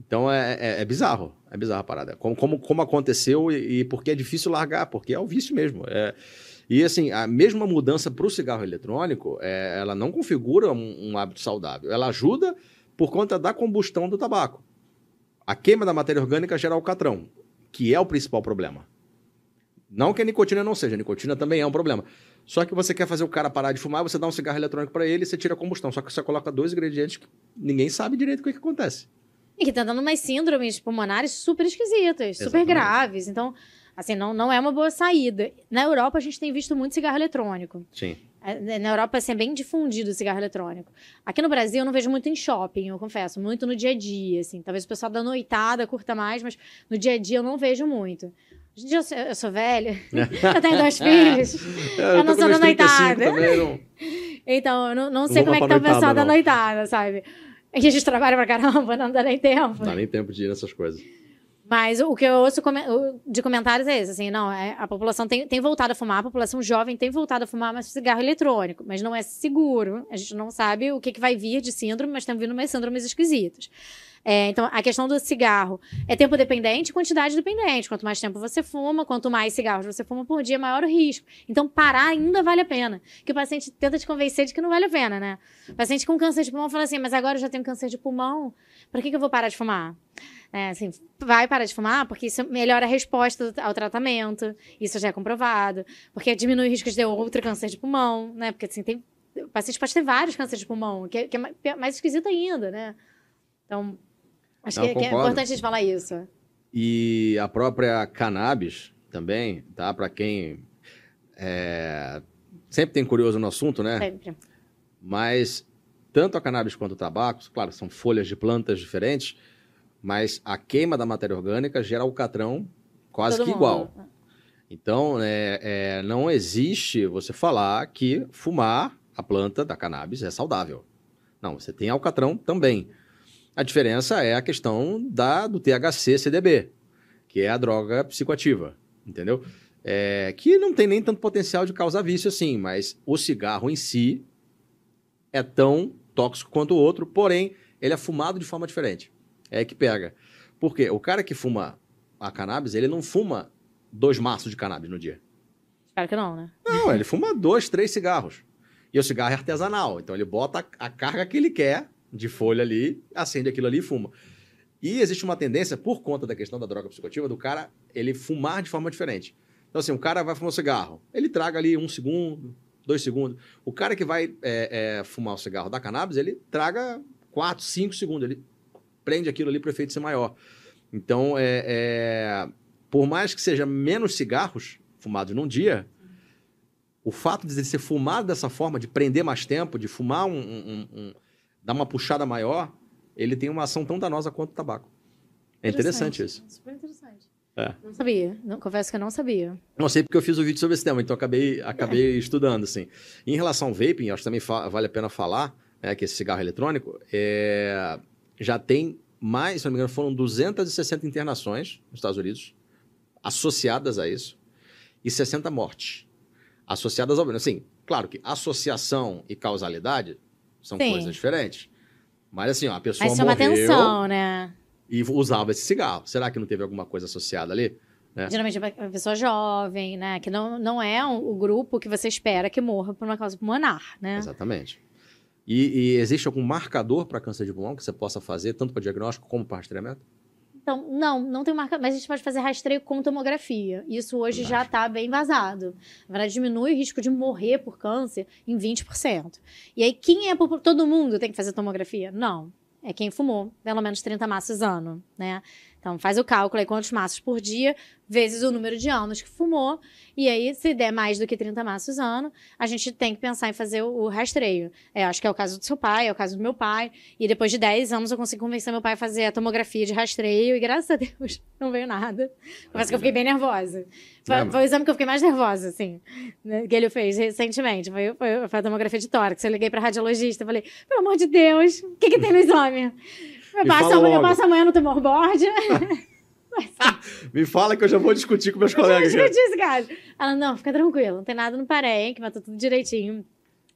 [0.00, 2.16] Então é, é- é bizarro, é bizarro a parada.
[2.16, 5.84] Como, como, como aconteceu e, e porque é difícil largar, porque é o vício mesmo.
[5.86, 6.14] É-
[6.68, 11.18] e assim, a mesma mudança para o cigarro eletrônico, é, ela não configura um, um
[11.18, 11.92] hábito saudável.
[11.92, 12.56] Ela ajuda
[12.96, 14.62] por conta da combustão do tabaco.
[15.46, 17.28] A queima da matéria orgânica gera alcatrão,
[17.70, 18.86] que é o principal problema.
[19.90, 22.04] Não que a nicotina não seja, a nicotina também é um problema.
[22.44, 24.92] Só que você quer fazer o cara parar de fumar, você dá um cigarro eletrônico
[24.92, 25.92] para ele e você tira a combustão.
[25.92, 27.26] Só que você coloca dois ingredientes que
[27.56, 29.08] ninguém sabe direito o que, que acontece.
[29.56, 32.66] E que tá dando umas síndromes pulmonares super esquisitas, super Exatamente.
[32.66, 33.28] graves.
[33.28, 33.54] Então,
[33.96, 35.52] assim, não, não é uma boa saída.
[35.70, 37.86] Na Europa, a gente tem visto muito cigarro eletrônico.
[37.92, 38.16] Sim.
[38.44, 40.92] É, Na Europa, assim, é bem difundido o cigarro eletrônico.
[41.24, 43.40] Aqui no Brasil, eu não vejo muito em shopping, eu confesso.
[43.40, 44.60] Muito no dia a dia, assim.
[44.60, 46.58] Talvez o pessoal da noitada curta mais, mas
[46.90, 48.26] no dia a dia eu não vejo muito.
[48.76, 51.54] Hoje em dia eu sou, eu sou velha, eu tenho dois filhos.
[51.98, 53.24] É, Eu não tô sou da meus 35 noitada.
[53.24, 53.80] também, não-
[54.46, 56.32] Então, eu não, não sei como é que tá o pessoal noitada, da não.
[56.34, 57.22] noitada, sabe?
[57.72, 59.78] E a gente trabalha pra caramba, não dá nem tempo.
[59.78, 61.00] Não dá nem tempo de ir nessas coisas.
[61.68, 62.60] Mas o que eu ouço
[63.26, 66.22] de comentários é esse, assim, não, é, a população tem, tem voltado a fumar, a
[66.22, 70.06] população jovem tem voltado a fumar mais cigarro eletrônico, mas não é seguro.
[70.10, 72.70] A gente não sabe o que, que vai vir de síndrome, mas estão vindo umas
[72.70, 73.70] síndromes esquisitas.
[74.24, 75.78] É, então, a questão do cigarro
[76.09, 77.88] é tempo dependente e quantidade dependente.
[77.88, 81.26] Quanto mais tempo você fuma, quanto mais cigarros você fuma por dia, maior o risco.
[81.46, 83.02] Então, parar ainda vale a pena.
[83.24, 85.38] Que o paciente tenta te convencer de que não vale a pena, né?
[85.68, 87.98] O paciente com câncer de pulmão fala assim, mas agora eu já tenho câncer de
[87.98, 88.55] pulmão,
[88.90, 89.94] para que, que eu vou parar de fumar?
[90.52, 95.09] É, assim, vai parar de fumar porque isso melhora a resposta ao tratamento, isso já
[95.09, 98.52] é comprovado, porque diminui o risco de ter outro câncer de pulmão, né?
[98.52, 99.02] Porque assim, tem,
[99.36, 102.70] o paciente pode ter vários cânceres de pulmão, que é, que é mais esquisito ainda,
[102.70, 102.94] né?
[103.66, 103.98] Então,
[104.64, 106.26] acho Não, que, que é importante a gente falar isso.
[106.72, 109.94] E a própria cannabis também, tá?
[109.94, 110.64] Para quem
[111.36, 112.20] é,
[112.68, 113.98] sempre tem curioso no assunto, né?
[113.98, 114.36] Sempre.
[115.00, 115.66] Mas
[116.12, 119.36] tanto a cannabis quanto o tabaco, claro, são folhas de plantas diferentes,
[120.02, 122.68] mas a queima da matéria orgânica gera alcatrão
[123.12, 123.58] quase Todo que mundo.
[123.58, 123.92] igual.
[124.68, 130.84] Então, é, é, não existe você falar que fumar a planta da cannabis é saudável.
[131.40, 132.88] Não, você tem alcatrão também.
[133.56, 136.70] A diferença é a questão da, do THC-CDB,
[137.28, 138.76] que é a droga psicoativa,
[139.06, 139.44] entendeu?
[139.85, 143.76] É, que não tem nem tanto potencial de causar vício assim, mas o cigarro em
[143.76, 144.24] si
[145.32, 149.12] é tão tóxico quanto o outro, porém, ele é fumado de forma diferente.
[149.51, 150.14] É que pega.
[150.59, 150.90] Por quê?
[150.90, 151.78] O cara que fuma
[152.18, 153.52] a cannabis, ele não fuma
[153.93, 155.20] dois maços de cannabis no dia.
[155.89, 156.51] Espero que não, né?
[156.66, 158.43] Não, ele fuma dois, três cigarros.
[158.93, 160.01] E o cigarro é artesanal.
[160.01, 163.82] Então ele bota a carga que ele quer de folha ali, acende aquilo ali e
[163.82, 164.10] fuma.
[164.80, 168.62] E existe uma tendência, por conta da questão da droga psicoativa, do cara ele fumar
[168.62, 169.34] de forma diferente.
[169.68, 172.54] Então, assim, o cara vai fumar um cigarro, ele traga ali um segundo,
[172.86, 173.36] dois segundos.
[173.64, 177.94] O cara que vai é, é, fumar o cigarro da cannabis, ele traga quatro, cinco
[177.94, 178.30] segundos.
[178.30, 178.42] Ele
[179.04, 180.34] prende aquilo ali para o efeito ser maior.
[180.92, 182.48] Então, é, é,
[182.88, 185.86] por mais que seja menos cigarros fumados num dia,
[187.02, 190.38] o fato de ele ser fumado dessa forma, de prender mais tempo, de fumar um,
[190.38, 191.14] um- um-
[191.64, 192.72] dar uma puxada maior,
[193.16, 194.90] ele tem uma ação tão danosa quanto o tabaco.
[195.62, 196.44] É interessante isso.
[196.46, 197.28] Super interessante.
[197.56, 197.74] É.
[197.82, 198.36] Não sabia.
[198.44, 199.58] Não, confesso que eu não sabia.
[199.78, 202.88] Não sei porque eu fiz o vídeo sobre esse tema, então acabei, acabei estudando, assim.
[203.26, 206.40] Em relação ao vaping, acho que também vale a pena falar, né, que esse cigarro
[206.40, 207.98] eletrônico é,
[208.38, 212.54] já tem mais, se não me engano, foram 260 internações nos Estados Unidos
[213.22, 214.38] associadas a isso
[215.02, 216.06] e 60 mortes
[216.66, 217.30] associadas ao...
[217.30, 220.18] Assim, claro que associação e causalidade
[220.64, 220.90] são Sim.
[220.90, 221.68] coisas diferentes.
[222.32, 224.52] Mas assim, ó, a pessoa Mas chama morreu atenção, né?
[224.88, 226.02] e usava esse cigarro.
[226.06, 227.76] Será que não teve alguma coisa associada ali?
[228.16, 228.30] É.
[228.30, 230.20] Geralmente é uma pessoa jovem, né?
[230.20, 233.36] Que não, não é um- o grupo que você espera que morra por uma causa
[233.36, 234.18] pulmonar, né?
[234.18, 234.80] Exatamente.
[235.46, 238.80] E, e existe algum marcador para câncer de pulmão que você possa fazer, tanto para
[238.82, 240.00] diagnóstico como para rastreamento?
[240.64, 243.84] Então, não, não tem marca, mas a gente pode fazer rastreio com tomografia.
[243.86, 245.76] Isso hoje já está bem vazado.
[246.08, 249.40] Na verdade, diminui o risco de morrer por câncer em 20%.
[249.76, 252.10] E aí, quem é todo mundo tem que fazer tomografia?
[252.10, 252.50] Não.
[252.82, 255.42] É quem fumou pelo menos 30 maços ano, né?
[255.85, 257.77] Então, faz o cálculo aí quantos maços por dia,
[258.09, 259.78] vezes o número de anos que fumou.
[260.16, 263.51] E aí, se der mais do que 30 maços ano, a gente tem que pensar
[263.51, 264.73] em fazer o, rastreio.
[264.94, 266.90] É, acho que é o caso do seu pai, é o caso do meu pai.
[267.20, 269.93] E depois de 10 anos, eu consegui convencer meu pai a fazer a tomografia de
[269.93, 270.56] rastreio.
[270.56, 272.32] E graças a Deus, não veio nada.
[272.73, 273.86] Confesso que eu fiquei bem nervosa.
[274.24, 276.01] Foi, É, foi o exame que eu fiquei mais nervosa, assim,
[276.43, 277.90] né, que ele fez recentemente.
[277.90, 279.44] Foi, foi, foi a tomografia de tórax.
[279.44, 282.39] Eu liguei pra radiologista e falei, pelo amor de Deus, o que, que tem no
[282.39, 282.90] exame?
[283.55, 285.44] Eu passo, amanhã, eu passo amanhã no tumor board.
[287.32, 289.12] Me fala que eu já vou discutir com meus Eu colegas.
[289.12, 289.89] discuti esse caso.
[290.18, 293.24] Ela, não, fica tranquilo, não tem nada no parém, que vai tudo direitinho.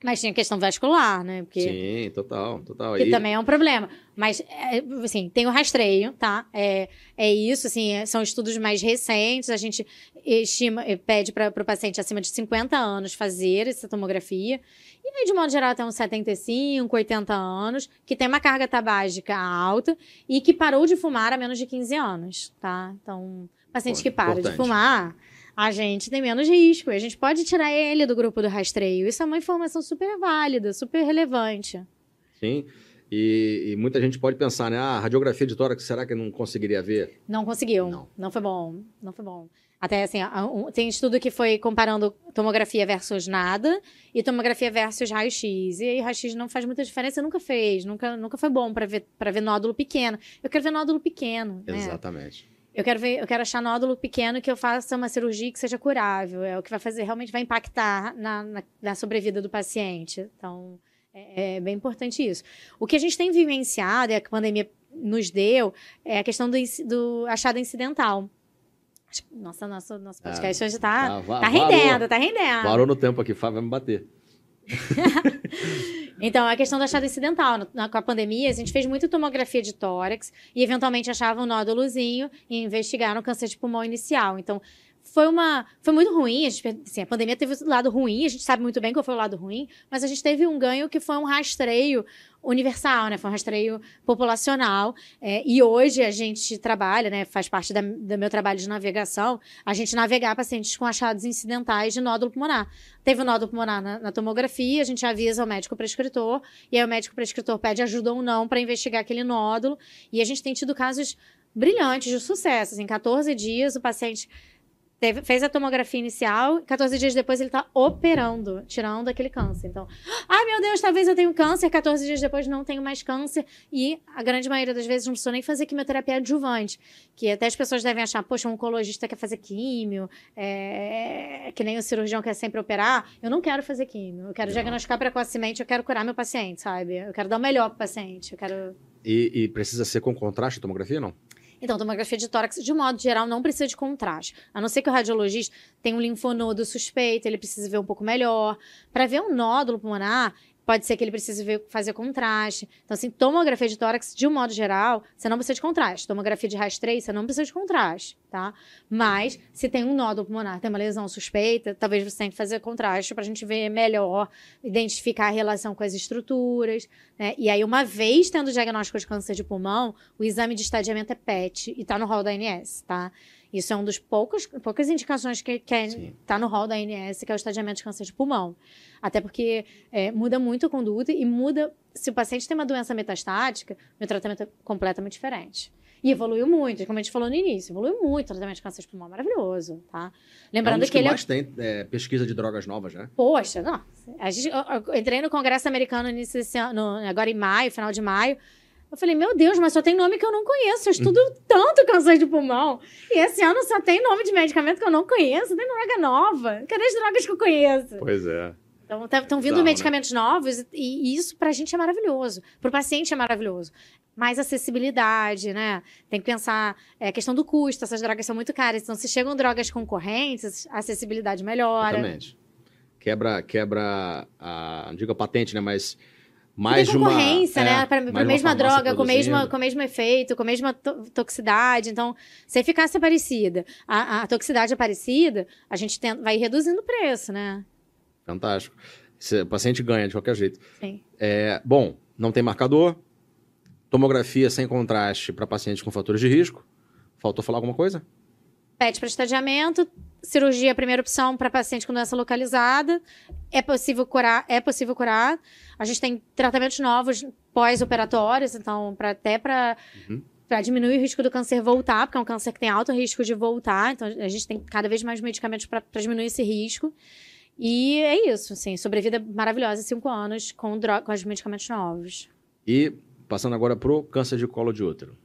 [0.04, 1.42] Mas tinha questão vascular, né?
[1.42, 2.94] Porque Sim, total, total.
[2.94, 3.88] que Aí, também é um problema.
[4.14, 6.46] Mas, é, assim, tem o rastreio, tá?
[6.52, 9.50] É, é isso, assim, é- são estudos mais recentes.
[9.50, 9.84] A gente
[10.24, 14.60] estima, eh, pede para o paciente acima de 50 anos fazer essa tomografia.
[15.04, 19.36] E aí, de modo geral, até uns 75, 80 anos, que tem uma carga tabágica
[19.36, 19.96] alta
[20.28, 22.94] e que parou de fumar há menos de 15 anos, tá?
[23.02, 24.56] Então, paciente Pô, que para de importante.
[24.56, 25.16] fumar
[25.58, 26.88] a gente tem menos risco.
[26.88, 29.08] A gente pode tirar ele do grupo do rastreio.
[29.08, 31.84] Isso é uma informação super válida, super relevante.
[32.38, 32.64] Sim.
[33.10, 34.78] E, e, muita gente pode pensar, né?
[34.78, 37.20] Ah, radiografia de tórax, será que não conseguiria ver?
[37.26, 37.88] Não conseguiu.
[37.88, 38.84] Não, não foi bom.
[39.02, 39.48] Não foi bom.
[39.80, 40.18] Até assim,
[40.72, 43.80] tem estudo que foi comparando tomografia versus nada
[44.14, 45.80] e tomografia versus raio-x.
[45.80, 49.04] E aí, raio-x não faz muita diferença, nunca fez, nunca, nunca foi bom para ver,
[49.32, 50.20] ver nódulo pequeno.
[50.40, 51.64] Eu quero ver nódulo pequeno.
[51.66, 51.74] Né?
[52.78, 55.76] Eu quero ver, eu quero achar nódulo pequeno que eu faça uma cirurgia que seja
[55.76, 56.44] curável.
[56.44, 60.30] É o que vai fazer, realmente vai impactar na, na, na sobrevida do paciente.
[60.36, 60.78] Então,
[61.12, 62.44] é, é bem importante isso.
[62.78, 65.74] O que a gente tem vivenciado, e a pandemia nos deu,
[66.04, 66.56] é a questão do,
[66.86, 68.30] do achado incidental.
[69.32, 72.62] Nossa, nosso, nosso ah, podcast ah, hoje tá, tá, tá rendendo, tá rendendo.
[72.62, 74.06] Parou no tempo aqui, Fábio vai me bater.
[76.20, 77.66] então, a questão do achado incidental.
[77.72, 81.46] Na, com a pandemia, a gente fez muita tomografia de tórax e, eventualmente, achava um
[81.46, 84.38] nódulozinho e investigaram câncer de pulmão inicial.
[84.38, 84.60] Então,
[85.12, 88.28] foi uma foi muito ruim a, gente, assim, a pandemia teve o lado ruim a
[88.28, 90.88] gente sabe muito bem qual foi o lado ruim mas a gente teve um ganho
[90.88, 92.04] que foi um rastreio
[92.42, 93.18] universal, né?
[93.18, 94.94] Foi um rastreio populacional.
[95.20, 97.24] É, e hoje a gente trabalha, né?
[97.24, 101.94] Faz parte da, do meu trabalho de navegação, a gente navegar pacientes com achados incidentais
[101.94, 102.70] de nódulo pulmonar.
[103.02, 106.40] Teve o um nódulo pulmonar na, na, tomografia, a gente avisa o médico prescritor,
[106.70, 109.78] e aí o médico prescritor pede ajuda ou não para investigar aquele nódulo.
[110.12, 111.16] E a gente tem tido casos
[111.54, 112.74] brilhantes de sucesso.
[112.74, 114.28] Em assim, 14 dias, o paciente
[115.00, 119.68] Teve, fez a tomografia inicial, 14 dias depois ele está operando, tirando aquele câncer.
[119.68, 119.86] Então,
[120.28, 123.00] ai ah, meu Deus, talvez eu tenha um câncer, 14 dias depois não tenho mais
[123.00, 123.46] câncer.
[123.72, 126.80] E a grande maioria das vezes não precisou nem fazer quimioterapia adjuvante.
[127.14, 131.78] Que até as pessoas devem achar, poxa, um oncologista quer fazer químio, é, que nem
[131.78, 133.08] o cirurgião quer sempre operar.
[133.22, 134.54] Eu não quero fazer químio, eu quero não.
[134.54, 136.96] diagnosticar precocemente, eu quero curar meu paciente, sabe?
[136.96, 138.74] Eu quero dar o melhor pro paciente, eu quero...
[139.04, 141.14] E, e precisa ser com contraste a tomografia, não?
[141.60, 144.34] Então, tomografia de tórax, de modo geral, não precisa de contraste.
[144.54, 148.04] A não ser que o radiologista tenha um linfonodo suspeito, ele precisa ver um pouco
[148.04, 148.56] melhor.
[148.92, 150.34] Para ver um nódulo pulmonar,
[150.68, 152.68] pode ser que ele precise ver, fazer contraste.
[152.84, 156.06] Então, assim, tomografia de tórax, de um modo geral, você não precisa de contraste.
[156.06, 158.52] Tomografia de rastreio, você não precisa de contraste, tá?
[158.90, 162.60] Mas, se tem um nódulo pulmonar, tem uma lesão suspeita, talvez você tenha que fazer
[162.60, 164.28] contraste para a gente ver melhor,
[164.62, 166.86] identificar a relação com as estruturas,
[167.18, 167.34] né?
[167.38, 171.10] E aí, uma vez tendo o diagnóstico de câncer de pulmão, o exame de estadiamento
[171.10, 173.10] é PET e está no rol da ANS, tá?
[173.52, 177.34] Isso é um dos poucos, poucas indicações que está no rol da ANS, que é
[177.34, 178.54] o estadiamento de câncer de pulmão.
[179.00, 181.72] Até porque é, muda muito a conduta e muda.
[181.94, 185.72] Se o paciente tem uma doença metastática, meu tratamento é completamente diferente.
[186.02, 188.82] E evoluiu muito, como a gente falou no início, evoluiu muito o tratamento de câncer
[188.82, 190.12] de pulmão, maravilhoso, tá?
[190.52, 193.08] Lembrando é um que, que ele é mais tem é, pesquisa de drogas novas, né?
[193.16, 193.82] Poxa, não.
[194.20, 198.36] A gente, eu, eu entrei no Congresso Americano ano, agora em maio, final de maio.
[198.90, 200.88] Eu falei, meu Deus, mas só tem nome que eu não conheço.
[200.88, 202.80] Eu estudo tanto câncer de pulmão.
[203.10, 205.54] E esse ano só tem nome de medicamento que eu não conheço.
[205.54, 206.64] Tem droga nova.
[206.66, 207.96] Cadê as drogas que eu conheço?
[207.98, 208.54] Pois é.
[208.88, 209.62] Então, estão tá, vindo Exato, né?
[209.64, 210.18] medicamentos né?
[210.18, 212.40] novos e, e isso para a gente é maravilhoso.
[212.58, 213.70] Para o paciente é maravilhoso.
[214.16, 215.82] Mais acessibilidade, né?
[216.08, 217.84] Tem que pensar é, a questão do custo.
[217.84, 218.82] Essas drogas são muito caras.
[218.82, 221.98] Então, se chegam drogas concorrentes, a acessibilidade melhora.
[221.98, 222.38] Exatamente.
[222.98, 225.60] Quebra, quebra a, não digo a patente, né?
[225.60, 225.98] Mas
[226.58, 227.82] mais tem concorrência, uma, né?
[227.82, 231.04] É, para a mesma droga, com, mesma, com o mesmo efeito, com a mesma to
[231.14, 231.90] toxicidade.
[231.90, 232.16] Então,
[232.48, 236.80] se a eficácia é parecida, a, a toxicidade é parecida, a gente tem, vai reduzindo
[236.80, 237.64] o preço, né?
[238.26, 238.76] Fantástico.
[239.40, 240.58] O paciente ganha de qualquer jeito.
[240.80, 241.00] Sim.
[241.18, 242.96] É, bom, não tem marcador.
[243.88, 246.66] Tomografia sem contraste para pacientes com fatores de risco.
[247.18, 248.02] Faltou falar alguma coisa?
[248.76, 249.88] PET para estadiamento,
[250.22, 253.00] cirurgia primeira opção para paciente com doença localizada.
[253.50, 255.38] É possível curar, é possível curar.
[255.78, 259.76] A gente tem tratamentos novos pós-operatórios, então pra, até para
[260.08, 260.22] uhum.
[260.48, 263.22] para diminuir o risco do câncer voltar, porque é um câncer que tem alto risco
[263.22, 266.92] de voltar, então a gente tem cada vez mais medicamentos para diminuir esse risco.
[267.58, 272.30] E é isso, assim, sobrevida maravilhosa, cinco anos com, com os medicamentos novos.
[272.64, 272.92] E
[273.28, 275.16] passando agora pro câncer de colo de útero.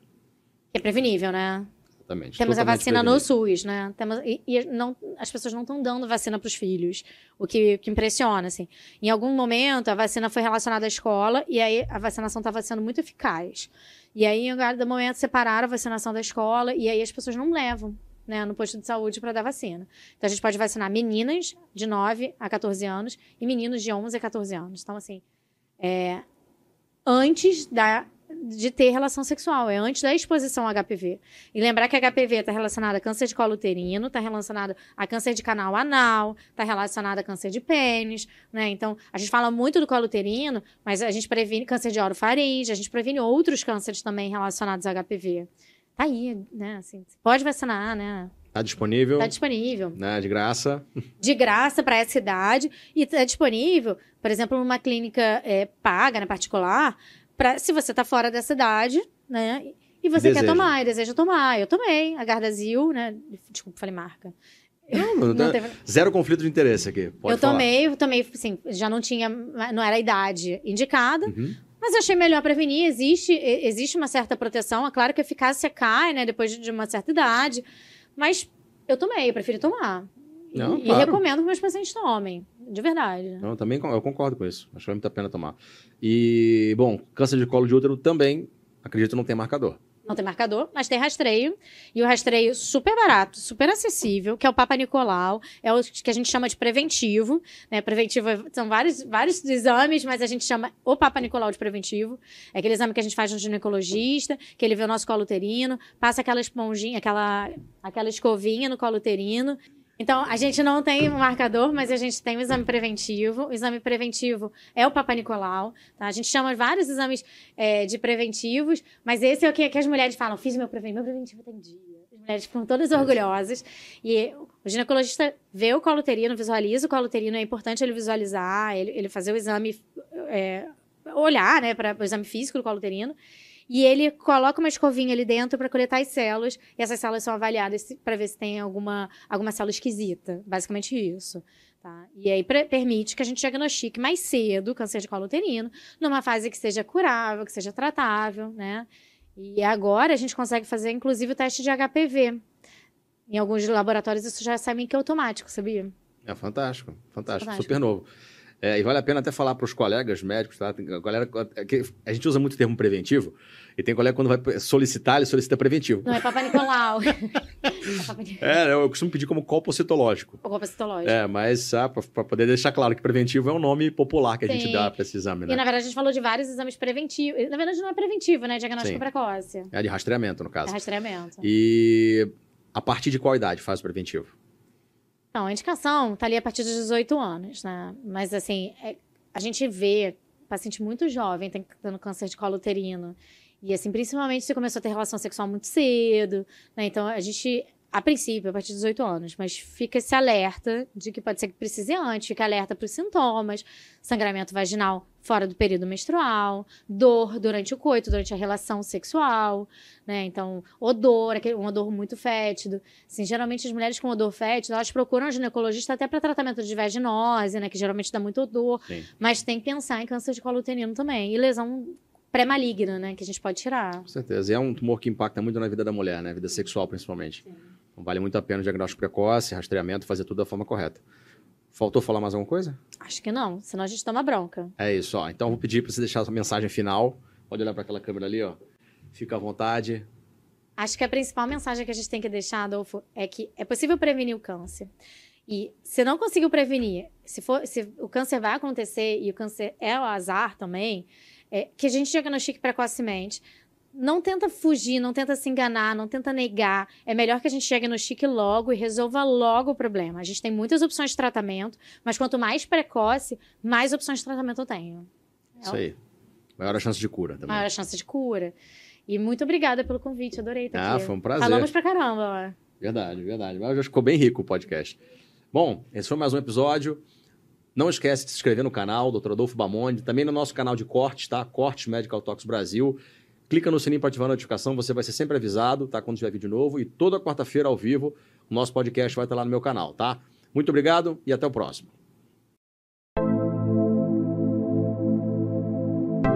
[0.74, 1.66] É prevenível, né?
[2.14, 2.38] Exatamente.
[2.38, 3.94] Temos a vacina no SUS, né?
[3.98, 7.04] Temos, e, e não, as pessoas não estão dando vacina para os filhos,
[7.38, 8.68] o que, que, impressiona, assim.
[9.02, 12.82] Em algum momento, a vacina foi relacionada à escola e aí a vacinação estava sendo
[12.82, 13.70] muito eficaz.
[14.16, 17.52] E aí, em algum momento, separaram a vacinação da escola e aí as pessoas não
[17.52, 17.98] levam.
[18.26, 19.86] Né, no posto de saúde para dar vacina.
[20.16, 24.16] Então, a gente pode vacinar meninas de 9 a 14 anos e meninos de 11
[24.16, 24.82] a 14 anos.
[24.82, 25.22] Então, assim,
[25.78, 26.24] é,
[27.06, 28.06] antes da
[28.44, 31.20] de ter relação sexual, é antes da exposição ao HPV.
[31.54, 35.34] E lembrar que HPV está relacionado a câncer de colo uterino, está relacionado a câncer
[35.34, 38.70] de canal anal, está relacionado a câncer de pênis, né?
[38.70, 42.72] Então, a gente fala muito do colo uterino, mas a gente previne câncer de orofaringe,
[42.72, 45.48] a gente previne outros cânceres também relacionados a HPV.
[45.96, 46.78] Tá aí, né?
[46.78, 48.30] Assim, pode vacinar, né?
[48.54, 49.18] Tá disponível?
[49.18, 49.92] Tá disponível.
[49.98, 50.86] Né, de graça.
[51.20, 52.70] De graça para essa idade.
[52.96, 56.96] E tá disponível, por exemplo, numa clínica é, paga, né, particular,
[57.38, 59.64] pra, se você tá fora dessa idade, né?
[60.04, 60.42] E você Deseja.
[60.42, 61.60] quer tomar e deseja tomar.
[61.60, 63.16] Eu tomei a Gardazil, né?
[63.50, 64.34] Desculpa, falei marca.
[64.92, 67.10] Não, não, Não teve- Zero conflito de interesse aqui.
[67.22, 67.54] Pode eu falar.
[67.54, 71.56] tomei, eu tomei, assim, já não tinha, não era a idade indicada, Uhum.
[71.82, 72.86] mas achei melhor prevenir.
[72.86, 76.70] Existe, existe uma certa proteção, é claro que a eficácia cai, né, depois de- de
[76.70, 77.64] uma certa idade,
[78.16, 78.50] mas
[78.88, 80.06] eu tomei, eu prefiro tomar.
[80.54, 81.06] E- Não, e, claro.
[81.06, 83.40] recomendo que meus pacientes tomem, de verdade.
[83.42, 84.70] Não, também eu concordo com isso.
[84.76, 85.56] Acho que vale muito a pena tomar.
[86.02, 88.48] E, bom, câncer de colo de útero também,
[88.84, 89.78] acredito, não tem marcador.
[90.06, 91.56] Não tem marcador, mas tem rastreio.
[91.96, 95.42] E o rastreio super barato, super acessível, que é o Papa Nicolau.
[95.64, 97.42] É o que a gente chama de preventivo.
[97.72, 97.82] Né?
[97.82, 102.20] Preventivo é- são vários, vários exames, mas a gente chama o Papa Nicolau de preventivo.
[102.54, 105.24] É aquele exame que a gente faz no ginecologista, que ele vê o nosso colo
[105.24, 107.50] uterino, passa aquela esponjinha, aquela,
[107.82, 109.58] aquela escovinha no colo uterino.
[110.04, 113.46] Então, a gente não tem um marcador, mas a gente tem um exame preventivo.
[113.46, 115.74] O exame preventivo é o Papa Nicolau.
[115.98, 116.08] Tá?
[116.08, 117.24] A gente chama vários exames
[117.56, 120.96] é, de preventivos, mas esse é o que, que as mulheres falam: fiz meu preventivo,
[120.96, 121.80] meu preventivo tem dia.
[122.12, 123.64] As mulheres ficam todas orgulhosas.
[124.04, 128.76] E o ginecologista vê o colo uterino, visualiza o colo uterino, é importante ele visualizar,
[128.76, 129.82] ele, ele fazer o exame,
[130.28, 130.66] é,
[131.16, 133.16] olhar né, para o exame físico do colo uterino.
[133.70, 137.34] E ele coloca uma escovinha ali dentro para coletar as células, e essas células são
[137.34, 140.42] avaliadas para ver se tem alguma, alguma célula esquisita.
[140.46, 141.44] Basicamente isso.
[141.82, 142.08] Tá?
[142.16, 145.70] E aí permite que a gente diagnostique mais cedo o câncer de colo uterino,
[146.00, 148.88] numa fase que seja curável, que seja tratável, né?
[149.36, 152.40] E agora a gente consegue fazer, inclusive, o teste de HPV.
[153.28, 155.92] Em alguns laboratórios isso já sai meio que automático, sabia?
[156.26, 157.64] É fantástico, fantástico, Fantástico.
[157.64, 158.06] super novo.
[158.66, 160.72] É, e vale a pena até falar para os colegas médicos, tá?
[160.72, 161.30] Tem a galera,
[162.06, 163.34] a gente usa muito o termo preventivo,
[163.78, 166.02] e tem colega quando vai solicitar, ele solicita preventivo.
[166.06, 167.02] Não é Papa Nicolau.
[168.40, 168.70] é.
[168.70, 170.40] É, eu costumo pedir como copo citológico.
[170.42, 171.12] O copo citológico.
[171.12, 174.48] É, mas ah, para poder deixar claro que preventivo é um nome popular que a
[174.48, 174.72] gente Sim.
[174.72, 175.56] dá para esse exame, E né?
[175.58, 177.50] na verdade a gente falou de vários exames preventivos.
[177.50, 178.60] Na verdade não é preventivo, né?
[178.60, 179.00] Diagnóstico Sim.
[179.00, 179.62] precoce.
[179.74, 180.72] É de rastreamento, no É caso.
[180.72, 181.36] rastreamento.
[181.44, 182.30] E
[182.74, 184.28] a partir de qual idade faz o preventivo?
[185.34, 187.96] Não, a indicação tá ali a partir dos 18 anos, né?
[188.04, 188.98] Mas assim, é-
[189.34, 190.16] a gente vê
[190.48, 191.50] paciente muito jovem
[191.82, 193.16] tendo câncer de colo uterino.
[193.62, 196.46] E assim, principalmente se começou a ter relação sexual muito cedo,
[196.76, 196.86] né?
[196.86, 201.12] Então a gente, a princípio, a partir dos 18 anos, mas fica esse alerta de
[201.12, 203.64] que pode ser que precise antes, fica alerta para os sintomas,
[204.02, 209.70] sangramento vaginal fora do período menstrual, dor durante o coito, durante a relação sexual,
[210.08, 210.26] né?
[210.26, 212.82] Então, odor, um odor muito fétido.
[213.08, 216.76] Assim, geralmente as mulheres com odor fétido, elas procuram um ginecologista até para tratamento de
[216.76, 217.70] vaginose, né?
[217.70, 218.82] Que geralmente dá muito odor.
[218.88, 219.06] Sim.
[219.20, 221.34] Mas tem que pensar em câncer de colo uterino também.
[221.34, 221.88] E lesão
[222.34, 223.16] pré-maligna, né?
[223.16, 224.00] Que a gente pode tirar.
[224.00, 224.52] Com certeza.
[224.52, 226.34] E é um tumor que impacta muito na vida da mulher, né?
[226.34, 227.46] Vida sexual, principalmente.
[227.92, 231.00] Então, vale muito a pena o diagnóstico precoce, rastreamento, fazer tudo da forma correta.
[231.72, 232.78] Faltou falar mais alguma coisa?
[233.00, 234.68] Acho que não, senão a gente toma bronca.
[234.80, 235.30] É isso, ó.
[235.30, 237.20] Então, eu vou pedir para você deixar a sua mensagem final.
[237.48, 238.56] Pode olhar para aquela câmera ali, ó.
[239.12, 240.04] Fica à vontade.
[240.76, 243.64] Acho que a principal mensagem que a gente tem que deixar, Adolfo, é que é
[243.64, 244.90] possível prevenir o câncer.
[245.48, 249.76] E se não conseguiu prevenir, se, for, se o câncer vai acontecer e o câncer
[249.80, 251.06] é o azar também,
[251.56, 253.40] é, que a gente diagnostique precocemente.
[253.94, 256.88] Não tenta fugir, não tenta se enganar, não tenta negar.
[257.06, 260.20] É melhor que a gente diagnostique logo e resolva logo o problema.
[260.20, 264.60] A gente tem muitas opções de tratamento, mas quanto mais precoce, mais opções de tratamento
[264.62, 265.08] eu tenho.
[265.62, 265.96] Isso aí.
[266.58, 267.50] Maior a chance de cura também.
[267.56, 268.52] maior a chance de cura.
[269.08, 271.06] E muito obrigada pelo convite, adorei estar Ah, aqui.
[271.06, 271.44] foi um prazer.
[271.44, 272.64] Falamos pra caramba, ó.
[272.82, 273.60] Verdade, verdade.
[273.60, 275.00] Mas já ficou bem rico o podcast.
[275.52, 277.00] Bom, esse foi mais um episódio.
[277.76, 279.32] Não esquece de se inscrever no canal, Dr.
[279.32, 281.44] Adolfo Bamonde, também no nosso canal de cortes, tá?
[281.44, 283.00] Cortes Medical Talks Brasil.
[283.50, 286.02] Clica no sininho para ativar a notificação, você vai ser sempre avisado, tá?
[286.02, 286.80] Quando tiver vídeo novo.
[286.80, 288.14] E toda quarta-feira, ao vivo,
[288.50, 290.20] o nosso podcast vai estar lá no meu canal, tá?
[290.54, 291.90] Muito obrigado e até o próximo.